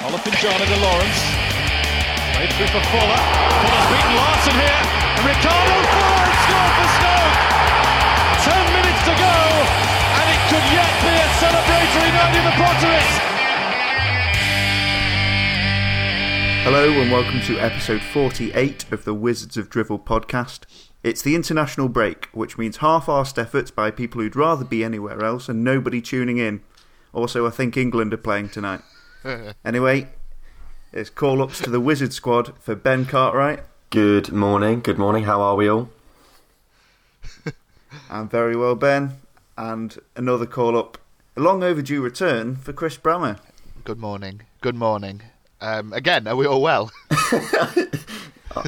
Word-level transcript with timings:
Olofinjana 0.00 0.64
into 0.64 0.80
Lawrence. 0.80 1.20
Played 2.32 2.48
through 2.56 2.72
for 2.72 2.80
Fuller. 2.88 3.20
Fuller's 3.60 3.88
beaten 3.92 4.16
Larson 4.16 4.56
here. 4.56 4.80
And 5.12 5.24
Ricardo 5.28 5.76
Fuller 5.92 6.28
scored 6.40 6.72
for 6.72 6.88
Stoke. 6.96 7.36
Ten 8.48 8.64
minutes 8.80 9.02
to 9.04 9.12
go. 9.12 9.36
And 10.16 10.26
it 10.32 10.40
could 10.48 10.66
yet 10.72 10.92
be 11.04 11.12
a 11.12 11.28
celebratory 11.36 12.10
night 12.16 12.32
in 12.32 12.44
the 12.48 12.56
Potteries. 12.56 13.12
Hello 16.64 17.02
and 17.02 17.12
welcome 17.12 17.42
to 17.42 17.58
episode 17.58 18.00
48 18.00 18.90
of 18.90 19.04
the 19.04 19.12
Wizards 19.12 19.58
of 19.58 19.68
Drivel 19.68 19.98
podcast. 19.98 20.60
It's 21.02 21.20
the 21.20 21.34
international 21.34 21.90
break, 21.90 22.30
which 22.32 22.56
means 22.56 22.78
half-assed 22.78 23.36
efforts 23.36 23.70
by 23.70 23.90
people 23.90 24.22
who'd 24.22 24.34
rather 24.34 24.64
be 24.64 24.82
anywhere 24.82 25.22
else 25.22 25.50
and 25.50 25.62
nobody 25.62 26.00
tuning 26.00 26.38
in. 26.38 26.62
Also, 27.12 27.46
I 27.46 27.50
think 27.50 27.76
England 27.76 28.14
are 28.14 28.18
playing 28.18 28.48
tonight. 28.48 28.80
anyway, 29.64 30.08
it's 30.92 31.10
call-ups 31.10 31.60
to 31.60 31.70
the 31.70 31.80
Wizard 31.80 32.12
squad 32.12 32.56
for 32.58 32.74
Ben 32.74 33.04
Cartwright. 33.04 33.60
Good 33.90 34.32
morning. 34.32 34.80
Good 34.80 34.98
morning. 34.98 35.24
How 35.24 35.40
are 35.42 35.56
we 35.56 35.68
all? 35.68 35.90
I'm 38.10 38.28
very 38.28 38.56
well, 38.56 38.74
Ben. 38.74 39.18
And 39.56 39.98
another 40.16 40.46
call-up, 40.46 40.98
a 41.36 41.40
long 41.40 41.62
overdue 41.62 42.00
return 42.00 42.56
for 42.56 42.72
Chris 42.72 42.96
Brammer. 42.96 43.38
Good 43.84 43.98
morning. 43.98 44.42
Good 44.60 44.76
morning. 44.76 45.22
Um, 45.60 45.92
again, 45.92 46.26
are 46.26 46.36
we 46.36 46.46
all 46.46 46.62
well? 46.62 46.90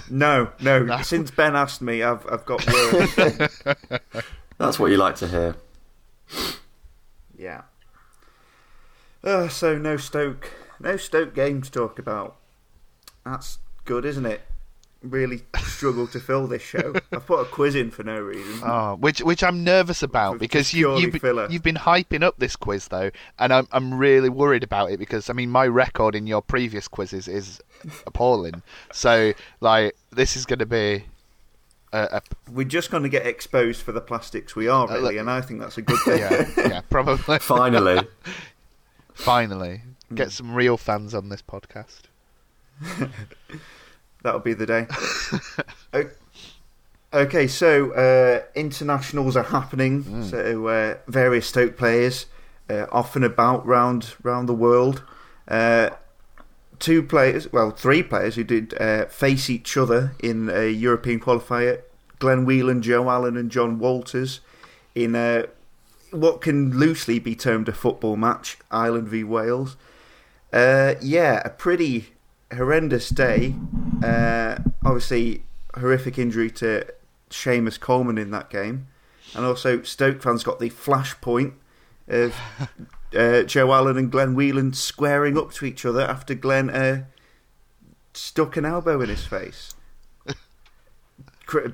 No, 0.09 0.51
no. 0.61 1.03
Since 1.03 1.33
Ben 1.33 1.57
asked 1.57 1.83
me, 1.83 2.05
I've 2.05 2.25
I've 2.31 2.45
got 2.47 2.65
word. 2.67 3.51
That's 4.57 4.79
what 4.79 4.93
you 4.93 4.97
like 4.97 5.17
to 5.17 5.27
hear. 5.27 5.57
yeah. 7.37 7.63
Uh, 9.25 9.49
so 9.49 9.79
no 9.79 9.97
Stoke, 9.97 10.51
no 10.81 10.97
Stoke 10.97 11.35
game 11.35 11.63
to 11.63 11.71
talk 11.71 11.99
about. 11.99 12.37
That's 13.25 13.59
good, 13.85 14.05
isn't 14.05 14.27
it? 14.27 14.41
Really 15.03 15.43
struggle 15.65 16.07
to 16.09 16.21
fill 16.21 16.47
this 16.47 16.63
show. 16.63 16.95
I've 17.13 17.27
put 17.27 17.41
a 17.41 17.45
quiz 17.45 17.75
in 17.75 17.91
for 17.91 18.05
no 18.05 18.21
reason. 18.21 18.61
Oh, 18.65 18.95
which 19.01 19.21
which 19.21 19.43
I'm 19.43 19.65
nervous 19.65 20.01
about 20.03 20.39
because 20.39 20.73
you 20.73 20.97
you've, 20.97 21.15
filler. 21.17 21.49
you've 21.51 21.63
been 21.65 21.75
hyping 21.77 22.23
up 22.23 22.39
this 22.39 22.55
quiz 22.55 22.87
though, 22.89 23.11
and 23.39 23.53
I'm 23.53 23.67
I'm 23.73 23.95
really 23.95 24.29
worried 24.29 24.63
about 24.63 24.93
it 24.93 24.99
because 25.01 25.29
I 25.29 25.33
mean 25.33 25.51
my 25.51 25.67
record 25.67 26.15
in 26.15 26.29
your 26.29 26.41
previous 26.41 26.87
quizzes 26.87 27.27
is 27.27 27.61
appalling. 28.07 28.63
So 28.93 29.33
like 29.61 29.97
this 30.13 30.37
is 30.37 30.47
going 30.47 30.61
to 30.61 30.67
be 30.67 31.05
a, 31.93 32.03
a 32.13 32.23
We're 32.53 32.63
just 32.65 32.93
going 32.93 33.03
to 33.03 33.09
get 33.09 33.27
exposed 33.27 33.83
for 33.83 33.91
the 33.91 34.01
plastics 34.01 34.55
we 34.55 34.69
are, 34.69 34.85
Uh, 34.89 34.95
really, 34.95 35.03
look- 35.03 35.17
and 35.17 35.29
I 35.31 35.41
think 35.41 35.59
that's 35.59 35.79
a 35.79 35.83
good 35.83 35.99
thing. 36.05 36.19
yeah 36.19 36.49
yeah 36.57 36.81
probably 36.91 37.39
Finally. 37.41 38.07
finally 39.15 39.83
Hmm. 40.09 40.15
get 40.17 40.31
some 40.33 40.55
real 40.55 40.77
fans 40.77 41.15
on 41.15 41.29
this 41.31 41.43
podcast. 41.43 42.03
That'll 44.23 44.41
be 44.41 44.55
the 44.55 44.67
day. 44.67 44.87
Okay, 47.15 47.47
so 47.47 47.91
uh, 47.93 48.41
internationals 48.55 49.37
are 49.37 49.43
happening. 49.43 50.25
So 50.25 50.67
uh, 50.69 50.97
various 51.09 51.47
Stoke 51.47 51.77
players 51.77 52.25
uh, 52.71 52.87
off 52.91 53.15
and 53.17 53.25
about 53.25 53.67
round 53.67 54.15
round 54.23 54.49
the 54.49 54.55
world. 54.55 55.03
Uh, 55.47 55.91
two 56.79 57.03
players, 57.03 57.53
well, 57.53 57.71
three 57.71 58.03
players 58.03 58.37
who 58.37 58.45
did 58.45 58.73
uh, 58.81 59.05
face 59.07 59.51
each 59.51 59.77
other 59.77 60.15
in 60.23 60.49
a 60.49 60.71
European 60.71 61.21
qualifier: 61.21 61.83
Glenn 62.19 62.47
Whelan, 62.47 62.81
Joe 62.81 63.11
Allen, 63.11 63.37
and 63.37 63.51
John 63.51 63.79
Walters 63.79 64.41
in 64.95 65.15
a 65.15 65.49
what 66.13 66.41
can 66.41 66.79
loosely 66.79 67.19
be 67.19 67.35
termed 67.35 67.69
a 67.69 67.73
football 67.73 68.17
match, 68.17 68.59
Ireland 68.71 69.09
v 69.09 69.25
Wales. 69.25 69.77
Uh, 70.53 70.95
yeah, 71.01 71.43
a 71.45 71.51
pretty 71.51 72.13
horrendous 72.55 73.09
day. 73.09 73.55
Uh, 74.05 74.59
obviously, 74.85 75.43
horrific 75.75 76.19
injury 76.19 76.51
to 76.51 76.87
Seamus 77.31 77.81
Coleman 77.81 78.19
in 78.19 78.31
that 78.31 78.51
game, 78.51 78.89
and 79.35 79.45
also 79.45 79.83
Stoke 79.83 80.23
fans 80.23 80.45
got 80.45 80.61
the 80.61 80.71
flashpoint 80.71 81.55
of 82.09 82.35
uh, 83.17 83.43
Joe 83.45 83.73
Allen 83.73 83.97
and 83.97 84.13
Glenn 84.13 84.35
Whelan 84.35 84.75
squaring 84.75 85.39
up 85.39 85.53
to 85.55 85.65
each 85.65 85.87
other 85.87 86.03
after 86.03 86.35
Glenn 86.35 86.69
uh, 86.69 87.05
stuck 88.13 88.57
an 88.57 88.67
elbow 88.67 89.01
in 89.01 89.09
his 89.09 89.25
face. 89.25 89.75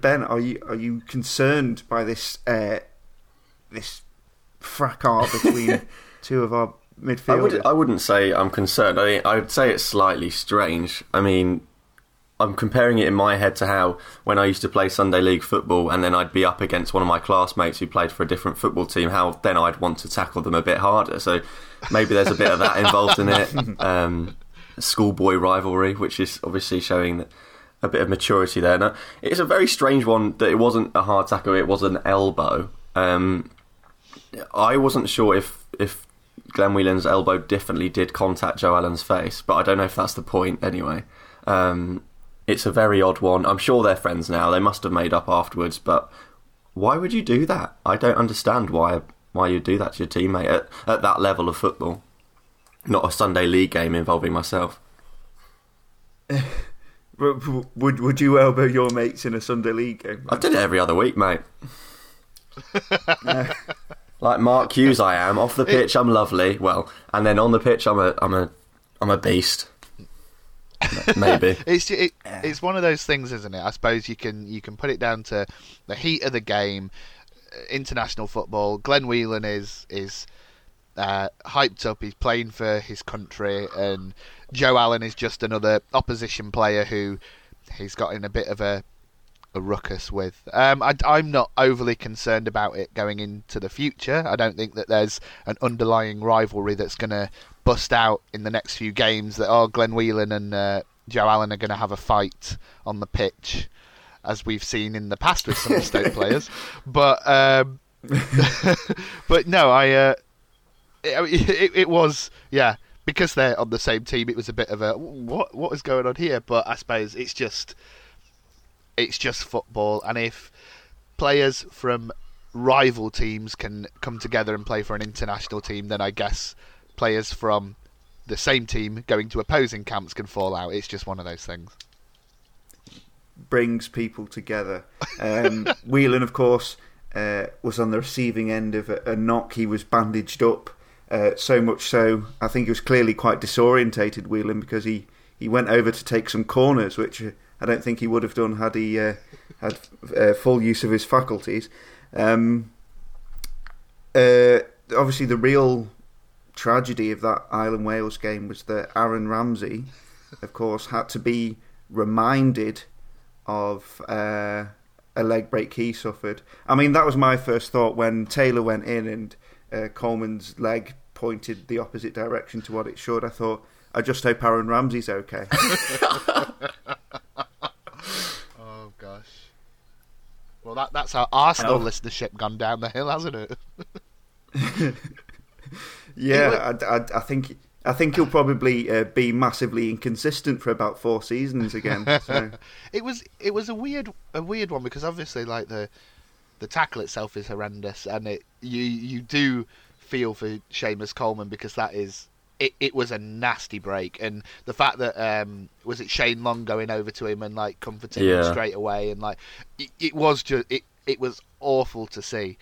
Ben, 0.00 0.22
are 0.22 0.40
you 0.40 0.60
are 0.66 0.76
you 0.76 1.00
concerned 1.00 1.82
by 1.88 2.04
this 2.04 2.38
uh, 2.46 2.78
this 3.70 4.02
fracas 4.60 5.42
between 5.42 5.82
two 6.22 6.42
of 6.42 6.52
our 6.52 6.74
I, 7.00 7.04
midfielders? 7.04 7.42
would, 7.42 7.66
I 7.66 7.72
wouldn't 7.72 8.00
say 8.00 8.32
I'm 8.32 8.50
concerned. 8.50 8.98
I, 8.98 9.04
mean, 9.04 9.22
I 9.24 9.36
would 9.36 9.50
say 9.50 9.70
it's 9.70 9.84
slightly 9.84 10.30
strange. 10.30 11.04
I 11.12 11.20
mean, 11.20 11.60
I'm 12.40 12.54
comparing 12.54 12.98
it 12.98 13.08
in 13.08 13.14
my 13.14 13.36
head 13.36 13.56
to 13.56 13.66
how 13.66 13.98
when 14.24 14.38
I 14.38 14.46
used 14.46 14.62
to 14.62 14.68
play 14.68 14.88
Sunday 14.88 15.20
League 15.20 15.42
football 15.42 15.90
and 15.90 16.04
then 16.04 16.14
I'd 16.14 16.32
be 16.32 16.44
up 16.44 16.60
against 16.60 16.94
one 16.94 17.02
of 17.02 17.06
my 17.08 17.18
classmates 17.18 17.78
who 17.78 17.86
played 17.86 18.12
for 18.12 18.22
a 18.22 18.26
different 18.26 18.58
football 18.58 18.86
team, 18.86 19.10
how 19.10 19.32
then 19.42 19.56
I'd 19.56 19.80
want 19.80 19.98
to 19.98 20.08
tackle 20.08 20.42
them 20.42 20.54
a 20.54 20.62
bit 20.62 20.78
harder. 20.78 21.18
So 21.18 21.40
maybe 21.90 22.14
there's 22.14 22.30
a 22.30 22.36
bit 22.36 22.50
of 22.50 22.60
that 22.60 22.76
involved 22.78 23.18
in 23.18 23.28
it. 23.28 23.54
Um, 23.80 24.36
schoolboy 24.78 25.34
rivalry, 25.34 25.94
which 25.94 26.20
is 26.20 26.38
obviously 26.44 26.80
showing 26.80 27.18
that 27.18 27.28
a 27.82 27.88
bit 27.88 28.00
of 28.00 28.08
maturity 28.08 28.60
there. 28.60 28.78
Now, 28.78 28.94
it's 29.22 29.40
a 29.40 29.44
very 29.44 29.66
strange 29.66 30.04
one 30.04 30.36
that 30.38 30.48
it 30.48 30.56
wasn't 30.56 30.92
a 30.94 31.02
hard 31.02 31.28
tackle, 31.28 31.54
it 31.54 31.66
was 31.66 31.82
an 31.82 31.98
elbow. 32.04 32.70
Um, 32.94 33.50
I 34.54 34.76
wasn't 34.76 35.08
sure 35.08 35.34
if 35.34 35.64
if 35.78 36.06
Glenn 36.52 36.74
Whelan's 36.74 37.06
elbow 37.06 37.38
definitely 37.38 37.88
did 37.88 38.12
contact 38.12 38.58
Joe 38.58 38.76
Allen's 38.76 39.02
face, 39.02 39.42
but 39.42 39.54
I 39.54 39.62
don't 39.62 39.78
know 39.78 39.84
if 39.84 39.94
that's 39.94 40.14
the 40.14 40.22
point 40.22 40.62
anyway. 40.62 41.04
Um, 41.46 42.02
it's 42.46 42.66
a 42.66 42.72
very 42.72 43.02
odd 43.02 43.20
one. 43.20 43.44
I'm 43.44 43.58
sure 43.58 43.82
they're 43.82 43.96
friends 43.96 44.30
now. 44.30 44.50
They 44.50 44.58
must 44.58 44.82
have 44.82 44.92
made 44.92 45.12
up 45.12 45.28
afterwards, 45.28 45.78
but 45.78 46.10
why 46.74 46.96
would 46.96 47.12
you 47.12 47.22
do 47.22 47.44
that? 47.46 47.76
I 47.84 47.96
don't 47.96 48.16
understand 48.16 48.70
why 48.70 49.02
why 49.32 49.48
you 49.48 49.60
do 49.60 49.76
that 49.78 49.94
to 49.94 49.98
your 50.00 50.08
teammate 50.08 50.50
at, 50.50 50.68
at 50.86 51.02
that 51.02 51.20
level 51.20 51.48
of 51.48 51.56
football. 51.56 52.02
Not 52.86 53.06
a 53.06 53.12
Sunday 53.12 53.46
league 53.46 53.70
game 53.70 53.94
involving 53.94 54.32
myself. 54.32 54.80
Would 57.18 57.98
would 57.98 58.20
you 58.20 58.38
elbow 58.38 58.64
your 58.64 58.90
mates 58.90 59.24
in 59.24 59.34
a 59.34 59.40
Sunday 59.40 59.72
league 59.72 60.04
game? 60.04 60.24
I 60.28 60.36
did 60.36 60.52
it 60.52 60.58
every 60.58 60.78
other 60.78 60.94
week, 60.94 61.16
mate. 61.16 61.40
like 64.20 64.40
Mark 64.40 64.72
Hughes, 64.72 65.00
I 65.00 65.14
am 65.16 65.38
off 65.38 65.56
the 65.56 65.64
pitch. 65.64 65.94
I'm 65.96 66.08
lovely. 66.08 66.58
Well, 66.58 66.90
and 67.12 67.24
then 67.24 67.38
on 67.38 67.52
the 67.52 67.60
pitch, 67.60 67.86
I'm 67.86 67.98
a 67.98 68.14
I'm 68.20 68.34
a 68.34 68.50
I'm 69.00 69.10
a 69.10 69.18
beast. 69.18 69.68
Maybe. 71.16 71.56
It's 71.66 71.90
it, 71.90 72.12
it's 72.24 72.62
one 72.62 72.76
of 72.76 72.82
those 72.82 73.04
things, 73.04 73.32
isn't 73.32 73.54
it? 73.54 73.60
I 73.60 73.70
suppose 73.70 74.08
you 74.08 74.16
can 74.16 74.46
you 74.46 74.60
can 74.60 74.76
put 74.76 74.90
it 74.90 74.98
down 74.98 75.22
to 75.24 75.46
the 75.86 75.94
heat 75.94 76.22
of 76.22 76.32
the 76.32 76.40
game, 76.40 76.90
uh, 77.52 77.60
international 77.70 78.26
football. 78.26 78.78
Glenn 78.78 79.06
Whelan 79.06 79.44
is 79.44 79.86
is 79.88 80.26
uh, 80.96 81.28
hyped 81.46 81.86
up. 81.86 82.02
He's 82.02 82.14
playing 82.14 82.50
for 82.50 82.80
his 82.80 83.02
country, 83.02 83.66
and 83.76 84.14
Joe 84.52 84.76
Allen 84.78 85.02
is 85.02 85.14
just 85.14 85.42
another 85.42 85.80
opposition 85.94 86.50
player 86.50 86.84
who 86.84 87.18
he's 87.76 87.94
got 87.94 88.14
in 88.14 88.24
a 88.24 88.28
bit 88.28 88.48
of 88.48 88.60
a 88.60 88.82
a 89.54 89.60
ruckus 89.60 90.12
with. 90.12 90.42
Um, 90.52 90.82
I, 90.82 90.94
I'm 91.04 91.30
not 91.30 91.50
overly 91.56 91.94
concerned 91.94 92.48
about 92.48 92.76
it 92.76 92.92
going 92.94 93.20
into 93.20 93.60
the 93.60 93.68
future. 93.68 94.24
I 94.26 94.36
don't 94.36 94.56
think 94.56 94.74
that 94.74 94.88
there's 94.88 95.20
an 95.46 95.56
underlying 95.62 96.20
rivalry 96.20 96.74
that's 96.74 96.94
going 96.94 97.10
to 97.10 97.30
bust 97.64 97.92
out 97.92 98.22
in 98.32 98.44
the 98.44 98.50
next 98.50 98.76
few 98.76 98.92
games. 98.92 99.36
That 99.36 99.48
oh, 99.48 99.68
Glenn 99.68 99.94
Whelan 99.94 100.32
and 100.32 100.54
uh, 100.54 100.82
Joe 101.08 101.28
Allen 101.28 101.52
are 101.52 101.56
going 101.56 101.70
to 101.70 101.76
have 101.76 101.92
a 101.92 101.96
fight 101.96 102.56
on 102.86 103.00
the 103.00 103.06
pitch, 103.06 103.68
as 104.24 104.44
we've 104.44 104.64
seen 104.64 104.94
in 104.94 105.08
the 105.08 105.16
past 105.16 105.46
with 105.46 105.58
some 105.58 105.80
Stoke 105.80 106.12
players. 106.14 106.50
But 106.86 107.26
um, 107.26 107.80
but 109.28 109.46
no, 109.46 109.70
I. 109.70 109.90
Uh, 109.90 110.14
it, 111.04 111.48
it, 111.48 111.72
it 111.74 111.88
was 111.88 112.30
yeah 112.50 112.76
because 113.04 113.34
they're 113.34 113.58
on 113.58 113.70
the 113.70 113.78
same 113.78 114.04
team. 114.04 114.28
It 114.28 114.36
was 114.36 114.48
a 114.48 114.52
bit 114.52 114.68
of 114.68 114.82
a 114.82 114.96
what 114.96 115.54
what 115.54 115.72
is 115.72 115.82
going 115.82 116.06
on 116.06 116.16
here? 116.16 116.40
But 116.40 116.68
I 116.68 116.74
suppose 116.74 117.14
it's 117.14 117.32
just 117.32 117.74
it's 118.98 119.18
just 119.18 119.44
football, 119.44 120.02
and 120.02 120.18
if 120.18 120.50
players 121.16 121.64
from 121.70 122.12
rival 122.52 123.10
teams 123.10 123.54
can 123.54 123.86
come 124.00 124.18
together 124.18 124.54
and 124.54 124.64
play 124.66 124.82
for 124.82 124.96
an 124.96 125.02
international 125.02 125.60
team, 125.60 125.88
then 125.88 126.00
I 126.00 126.10
guess 126.10 126.54
players 126.96 127.32
from 127.32 127.76
the 128.26 128.36
same 128.36 128.66
team 128.66 129.04
going 129.06 129.28
to 129.30 129.40
opposing 129.40 129.84
camps 129.84 130.14
can 130.14 130.26
fall 130.26 130.54
out. 130.54 130.72
It's 130.72 130.88
just 130.88 131.06
one 131.06 131.18
of 131.18 131.24
those 131.24 131.44
things. 131.44 131.70
brings 133.48 133.88
people 133.88 134.26
together. 134.26 134.84
Um, 135.20 135.66
Whelan, 135.86 136.22
of 136.22 136.32
course, 136.32 136.76
uh, 137.14 137.46
was 137.62 137.78
on 137.78 137.90
the 137.90 137.98
receiving 137.98 138.50
end 138.50 138.74
of 138.74 138.90
a, 138.90 139.02
a 139.06 139.16
knock. 139.16 139.54
He 139.54 139.66
was 139.66 139.84
bandaged 139.84 140.42
up, 140.42 140.70
uh, 141.10 141.30
so 141.36 141.60
much 141.60 141.82
so 141.82 142.24
I 142.40 142.48
think 142.48 142.66
he 142.66 142.70
was 142.70 142.80
clearly 142.80 143.14
quite 143.14 143.40
disorientated. 143.40 144.26
Whelan 144.26 144.60
because 144.60 144.84
he, 144.84 145.06
he 145.38 145.48
went 145.48 145.68
over 145.68 145.90
to 145.90 146.04
take 146.04 146.28
some 146.28 146.44
corners, 146.44 146.98
which 146.98 147.22
uh, 147.22 147.30
I 147.60 147.66
don't 147.66 147.82
think 147.82 148.00
he 148.00 148.06
would 148.06 148.22
have 148.22 148.34
done 148.34 148.56
had 148.56 148.74
he 148.74 148.98
uh, 148.98 149.14
had 149.60 149.78
uh, 150.16 150.34
full 150.34 150.62
use 150.62 150.84
of 150.84 150.90
his 150.90 151.04
faculties. 151.04 151.68
Um, 152.14 152.72
uh, 154.14 154.60
obviously, 154.96 155.26
the 155.26 155.36
real 155.36 155.88
tragedy 156.54 157.10
of 157.10 157.20
that 157.20 157.44
Ireland 157.50 157.84
Wales 157.84 158.16
game 158.16 158.48
was 158.48 158.62
that 158.64 158.90
Aaron 158.96 159.28
Ramsey, 159.28 159.84
of 160.42 160.52
course, 160.52 160.86
had 160.86 161.08
to 161.10 161.18
be 161.18 161.56
reminded 161.90 162.84
of 163.46 164.00
uh, 164.08 164.66
a 165.16 165.22
leg 165.22 165.50
break 165.50 165.74
he 165.74 165.92
suffered. 165.92 166.42
I 166.66 166.74
mean, 166.74 166.92
that 166.92 167.06
was 167.06 167.16
my 167.16 167.36
first 167.36 167.72
thought 167.72 167.96
when 167.96 168.26
Taylor 168.26 168.62
went 168.62 168.84
in 168.84 169.06
and 169.08 169.36
uh, 169.72 169.88
Coleman's 169.88 170.58
leg 170.58 170.94
pointed 171.14 171.66
the 171.66 171.78
opposite 171.78 172.14
direction 172.14 172.62
to 172.62 172.72
what 172.72 172.86
it 172.86 172.98
should. 172.98 173.24
I 173.24 173.30
thought, 173.30 173.66
I 173.94 174.02
just 174.02 174.22
hope 174.22 174.44
Aaron 174.44 174.68
Ramsey's 174.68 175.08
okay. 175.08 175.46
Oh 178.60 178.92
gosh. 178.98 179.50
Well, 180.62 180.67
that 180.78 180.92
that's 180.92 181.14
our 181.14 181.28
Arsenal 181.32 181.78
listenership 181.80 182.34
gone 182.34 182.56
down 182.56 182.80
the 182.80 182.88
hill, 182.88 183.08
hasn't 183.08 183.34
it? 183.34 183.58
yeah, 186.16 186.72
I, 186.80 186.96
I, 186.96 187.04
I 187.14 187.20
think. 187.20 187.58
I 187.84 187.92
think 187.94 188.16
he'll 188.16 188.26
probably 188.26 188.90
uh, 188.90 189.04
be 189.04 189.32
massively 189.32 189.88
inconsistent 189.88 190.60
for 190.60 190.70
about 190.70 190.98
four 190.98 191.22
seasons 191.22 191.74
again. 191.74 192.04
So. 192.22 192.50
It 192.92 193.02
was 193.02 193.22
it 193.40 193.54
was 193.54 193.68
a 193.68 193.74
weird 193.74 194.12
a 194.34 194.42
weird 194.42 194.70
one 194.70 194.82
because 194.82 195.04
obviously 195.04 195.44
like 195.46 195.68
the 195.68 195.88
the 196.58 196.66
tackle 196.66 197.00
itself 197.00 197.36
is 197.36 197.46
horrendous 197.46 198.04
and 198.06 198.26
it 198.26 198.42
you 198.60 198.82
you 198.82 199.20
do 199.20 199.64
feel 199.98 200.34
for 200.34 200.58
Seamus 200.70 201.14
Coleman 201.14 201.48
because 201.48 201.74
that 201.76 201.94
is 201.94 202.28
it, 202.60 202.74
it 202.80 202.94
was 202.94 203.10
a 203.10 203.18
nasty 203.18 203.78
break. 203.78 204.18
And 204.20 204.42
the 204.64 204.72
fact 204.72 204.98
that 204.98 205.16
um 205.16 205.68
was 205.84 206.00
it 206.00 206.10
Shane 206.10 206.42
Long 206.42 206.64
going 206.64 206.90
over 206.90 207.10
to 207.12 207.26
him 207.26 207.42
and 207.42 207.54
like 207.54 207.80
comforting 207.80 208.24
him 208.24 208.52
straight 208.52 208.74
away 208.74 209.10
and 209.10 209.20
like 209.20 209.38
it, 209.78 209.90
it 210.00 210.14
was 210.14 210.42
just 210.42 210.66
it 210.70 210.82
it 211.06 211.20
was 211.20 211.40
awful 211.60 212.06
to 212.08 212.22
see. 212.22 212.58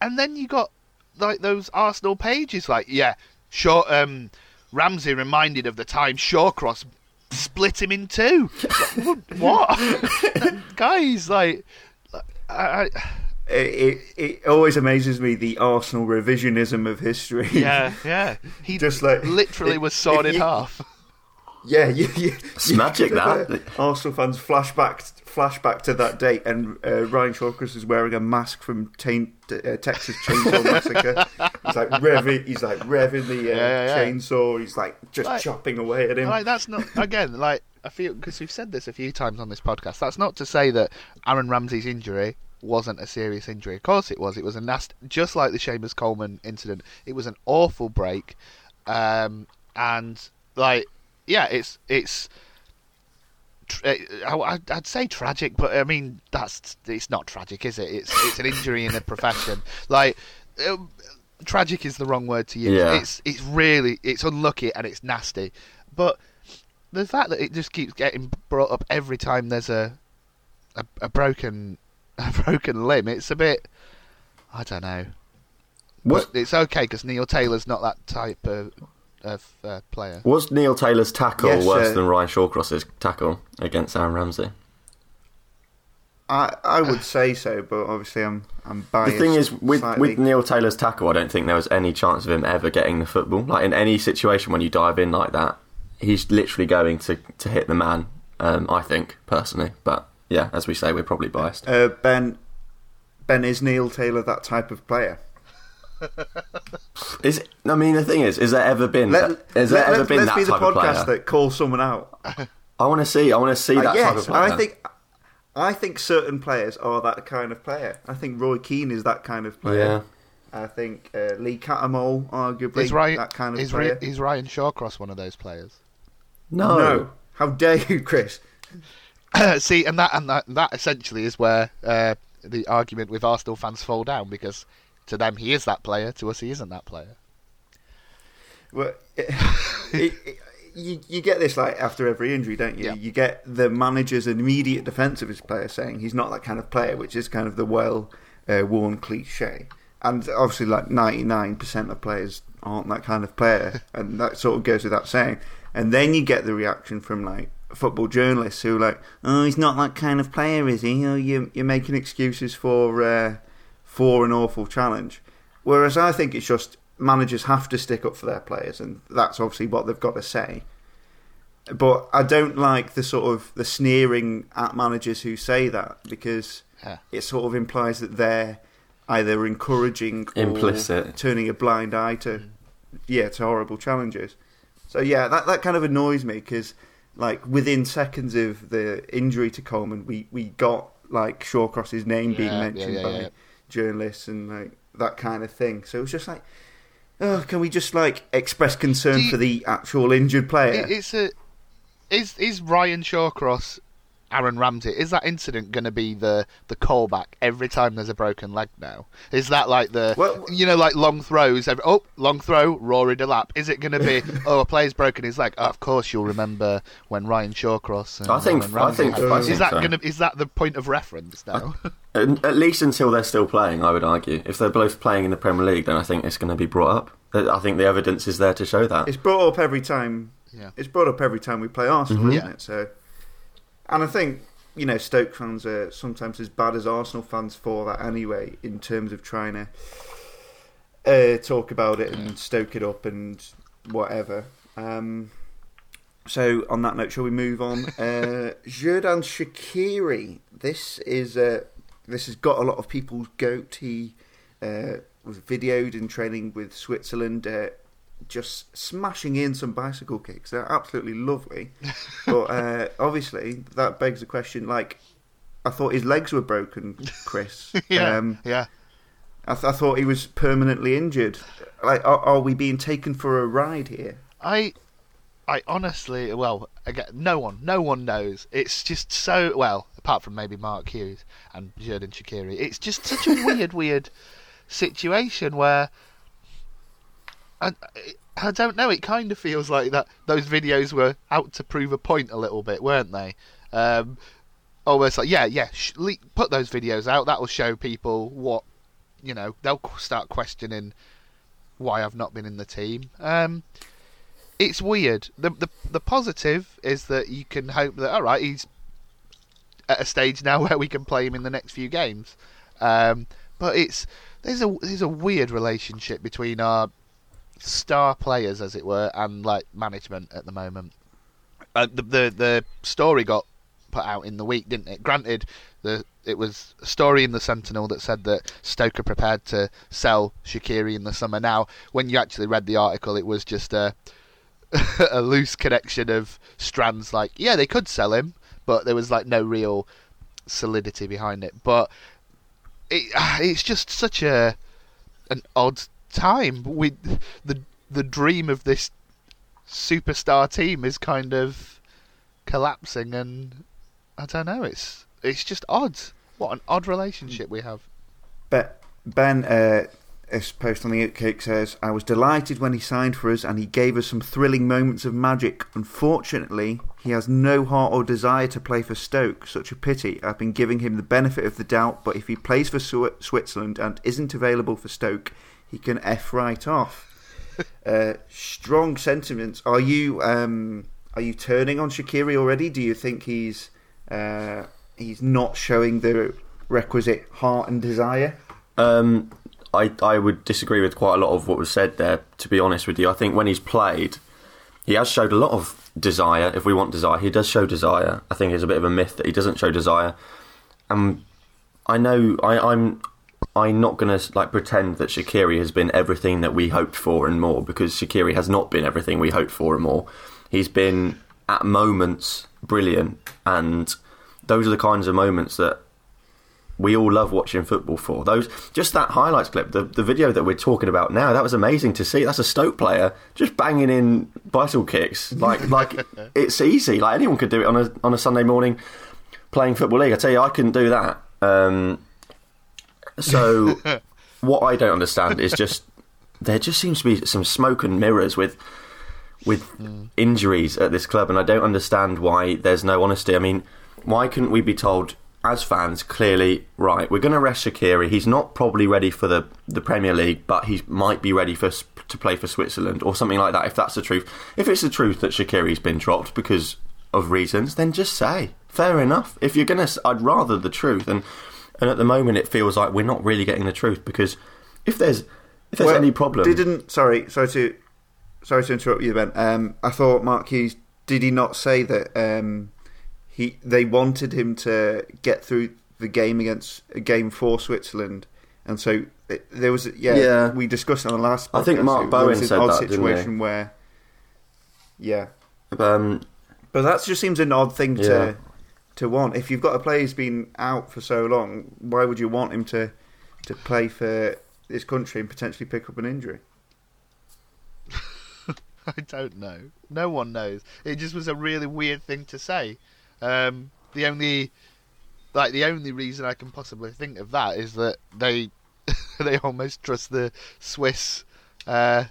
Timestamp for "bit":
73.36-73.68, 292.62-292.82, 398.66-398.76